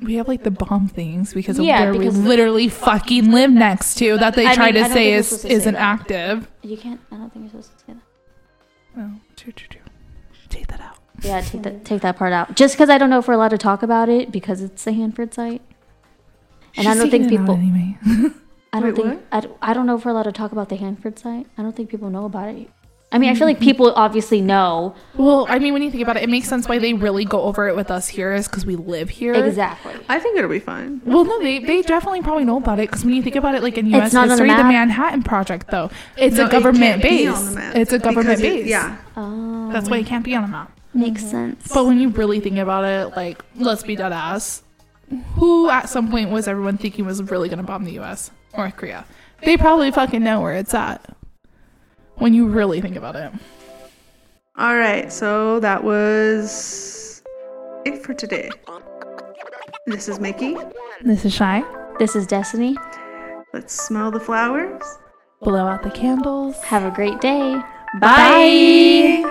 We 0.01 0.15
have 0.17 0.29
like 0.29 0.43
the 0.43 0.51
bomb 0.51 0.89
things 0.89 1.33
because 1.33 1.59
of 1.59 1.65
Yeah, 1.65 1.83
where 1.83 1.93
we 1.93 1.99
because 2.01 2.21
the- 2.21 2.29
literally 2.29 2.69
fucking 2.69 3.31
live 3.33 3.51
next 3.51 3.95
to 3.97 4.19
that 4.19 4.35
they 4.35 4.47
I 4.47 4.55
try 4.55 4.67
mean, 4.73 4.77
I 4.77 4.79
to 4.79 4.81
don't 4.81 4.89
say 4.91 4.95
think 4.95 5.11
you're 5.11 5.19
is 5.21 5.27
supposed 5.29 5.43
to 5.43 5.49
say 5.49 5.55
isn't 5.55 5.75
that. 5.75 5.81
active. 5.81 6.49
You 6.63 6.77
can't. 6.77 7.01
I 7.11 7.17
don't 7.17 7.33
think 7.33 7.45
you're 7.53 7.63
supposed 7.63 7.79
to 7.79 7.85
say 7.87 7.93
that. 7.95 8.03
Take 10.49 10.67
that 10.69 10.81
out. 10.81 10.99
Yeah, 11.23 11.41
take 11.41 11.63
that 11.63 11.85
take 11.91 12.03
that 12.03 12.17
part 12.17 12.33
out. 12.33 12.57
Just 12.57 12.75
because 12.75 12.91
I 12.91 12.99
don't 12.99 13.11
know 13.11 13.19
if 13.19 13.29
we're 13.29 13.35
allowed 13.35 13.49
to 13.49 13.59
talk 13.59 13.83
about 13.83 14.09
it 14.09 14.33
because 14.33 14.63
it's 14.63 14.85
the 14.85 14.93
Hanford 14.93 15.33
site. 15.35 15.63
And 16.77 16.87
I 16.89 16.95
don't 16.95 17.11
think 17.11 17.25
taking 17.29 17.39
it 17.39 17.41
out 17.41 17.47
people. 17.47 17.55
anyway. 17.57 17.99
I 18.73 18.81
don't 18.81 18.97
Wait, 18.97 19.03
think 19.05 19.23
I, 19.33 19.71
I 19.71 19.75
don't 19.75 19.87
know 19.87 19.97
if 19.97 20.05
we're 20.05 20.13
allowed 20.13 20.25
to 20.25 20.33
talk 20.33 20.53
about 20.53 20.69
the 20.69 20.77
Hanford 20.77 21.19
site. 21.19 21.47
I 21.59 21.63
don't 21.63 21.75
think 21.75 21.91
people 21.91 22.11
know 22.11 22.25
about 22.25 22.49
it. 22.55 22.71
I 23.13 23.19
mean, 23.19 23.31
I 23.31 23.35
feel 23.35 23.47
like 23.47 23.57
mm-hmm. 23.57 23.65
people 23.65 23.93
obviously 23.97 24.41
know 24.41 24.95
Well, 25.17 25.47
I 25.49 25.59
mean, 25.59 25.73
when 25.73 25.83
you 25.83 25.91
think 25.91 26.03
about 26.03 26.17
it, 26.17 26.23
it 26.23 26.29
makes 26.29 26.49
sense 26.49 26.69
why 26.69 26.79
they 26.79 26.95
really 26.95 27.25
go 27.25 27.43
over 27.43 27.67
it 27.67 27.75
with 27.75 27.91
us 27.91 28.07
here 28.07 28.33
is 28.33 28.47
because 28.47 28.65
we 28.65 28.77
live 28.77 29.11
here. 29.11 29.35
exactly. 29.35 29.95
I 30.09 30.21
think 30.21 30.39
it'll 30.39 30.49
be 30.51 30.61
fine. 30.61 31.01
Well, 31.05 31.25
no, 31.25 31.41
they, 31.41 31.59
they 31.59 31.83
definitely 31.83 32.23
probably 32.23 32.45
know 32.45 32.59
about 32.59 32.79
it 32.79 32.89
because 32.89 33.05
when 33.05 33.15
you 33.15 33.23
think 33.23 33.35
about 33.35 33.57
it, 33.57 33.63
like 33.63 33.77
in 33.77 33.87
U.S. 33.87 34.07
It's 34.07 34.15
not 34.15 34.23
on 34.23 34.29
the 34.29 34.35
history, 34.35 34.51
the, 34.51 34.63
map? 34.63 34.73
Manhattan 34.73 35.23
Project, 35.25 35.71
though, 35.71 35.91
it's 36.17 36.37
No, 36.37 36.45
a 36.45 36.47
it 36.47 36.53
government 36.53 36.83
can't 36.83 37.03
be 37.03 37.27
base. 37.27 37.49
the 37.49 37.55
map 37.57 37.77
It's 37.77 37.93
a 37.93 37.99
government 37.99 38.27
because 38.27 38.41
it- 38.41 38.61
base. 38.63 38.67
yeah. 38.69 38.99
Oh, 39.17 39.73
that's 39.73 39.89
why 39.91 39.99
it 39.99 40.07
can't 40.07 40.25
be 40.25 40.37
on 40.37 40.45
a 40.45 40.49
map. 40.49 40.73
makes 40.95 41.23
mm-hmm. 41.23 41.31
sense. 41.31 41.69
But 41.73 41.87
when 41.87 41.99
you 41.99 42.11
really 42.11 42.39
think 42.39 42.59
about 42.59 42.85
it, 42.85 43.17
like 43.17 43.43
let's 43.57 43.83
be 43.83 43.97
dead 43.97 44.13
ass, 44.13 44.63
who 45.35 45.69
at 45.69 45.89
some 45.89 46.11
point 46.11 46.31
was 46.31 46.47
everyone 46.47 46.79
thinking 46.79 47.05
was 47.07 47.21
really 47.25 47.49
gonna 47.49 47.65
bomb 47.65 47.85
the 47.85 47.93
U.S. 47.95 48.31
North 48.57 48.77
Korea? 48.77 49.05
They 49.43 49.57
probably 49.57 49.91
fucking 49.91 50.23
know 50.23 50.41
where 50.41 50.55
it's 50.55 50.75
at. 50.75 51.17
When 52.21 52.35
you 52.35 52.47
really 52.49 52.83
think 52.83 52.97
about 52.97 53.17
it. 53.17 53.33
All 54.59 54.77
right, 54.77 55.11
so 55.11 55.59
that 55.61 55.83
was 55.83 57.23
it 57.87 58.05
for 58.05 58.13
today. 58.13 58.51
This 59.87 60.07
is 60.07 60.21
Mickey. 60.21 60.55
This 61.03 61.25
is 61.25 61.35
Chey. 61.35 61.65
This 61.99 62.15
is 62.15 62.27
Destiny. 62.27 62.77
Let's 63.55 63.73
smell 63.73 64.11
the 64.11 64.21
flowers. 64.21 64.83
Blow 65.41 65.67
out 65.67 65.83
the 65.83 65.91
candles. 65.91 66.57
Have 66.63 66.85
a 66.85 66.95
great 66.95 67.23
day. 67.23 67.59
Bye. 68.01 69.25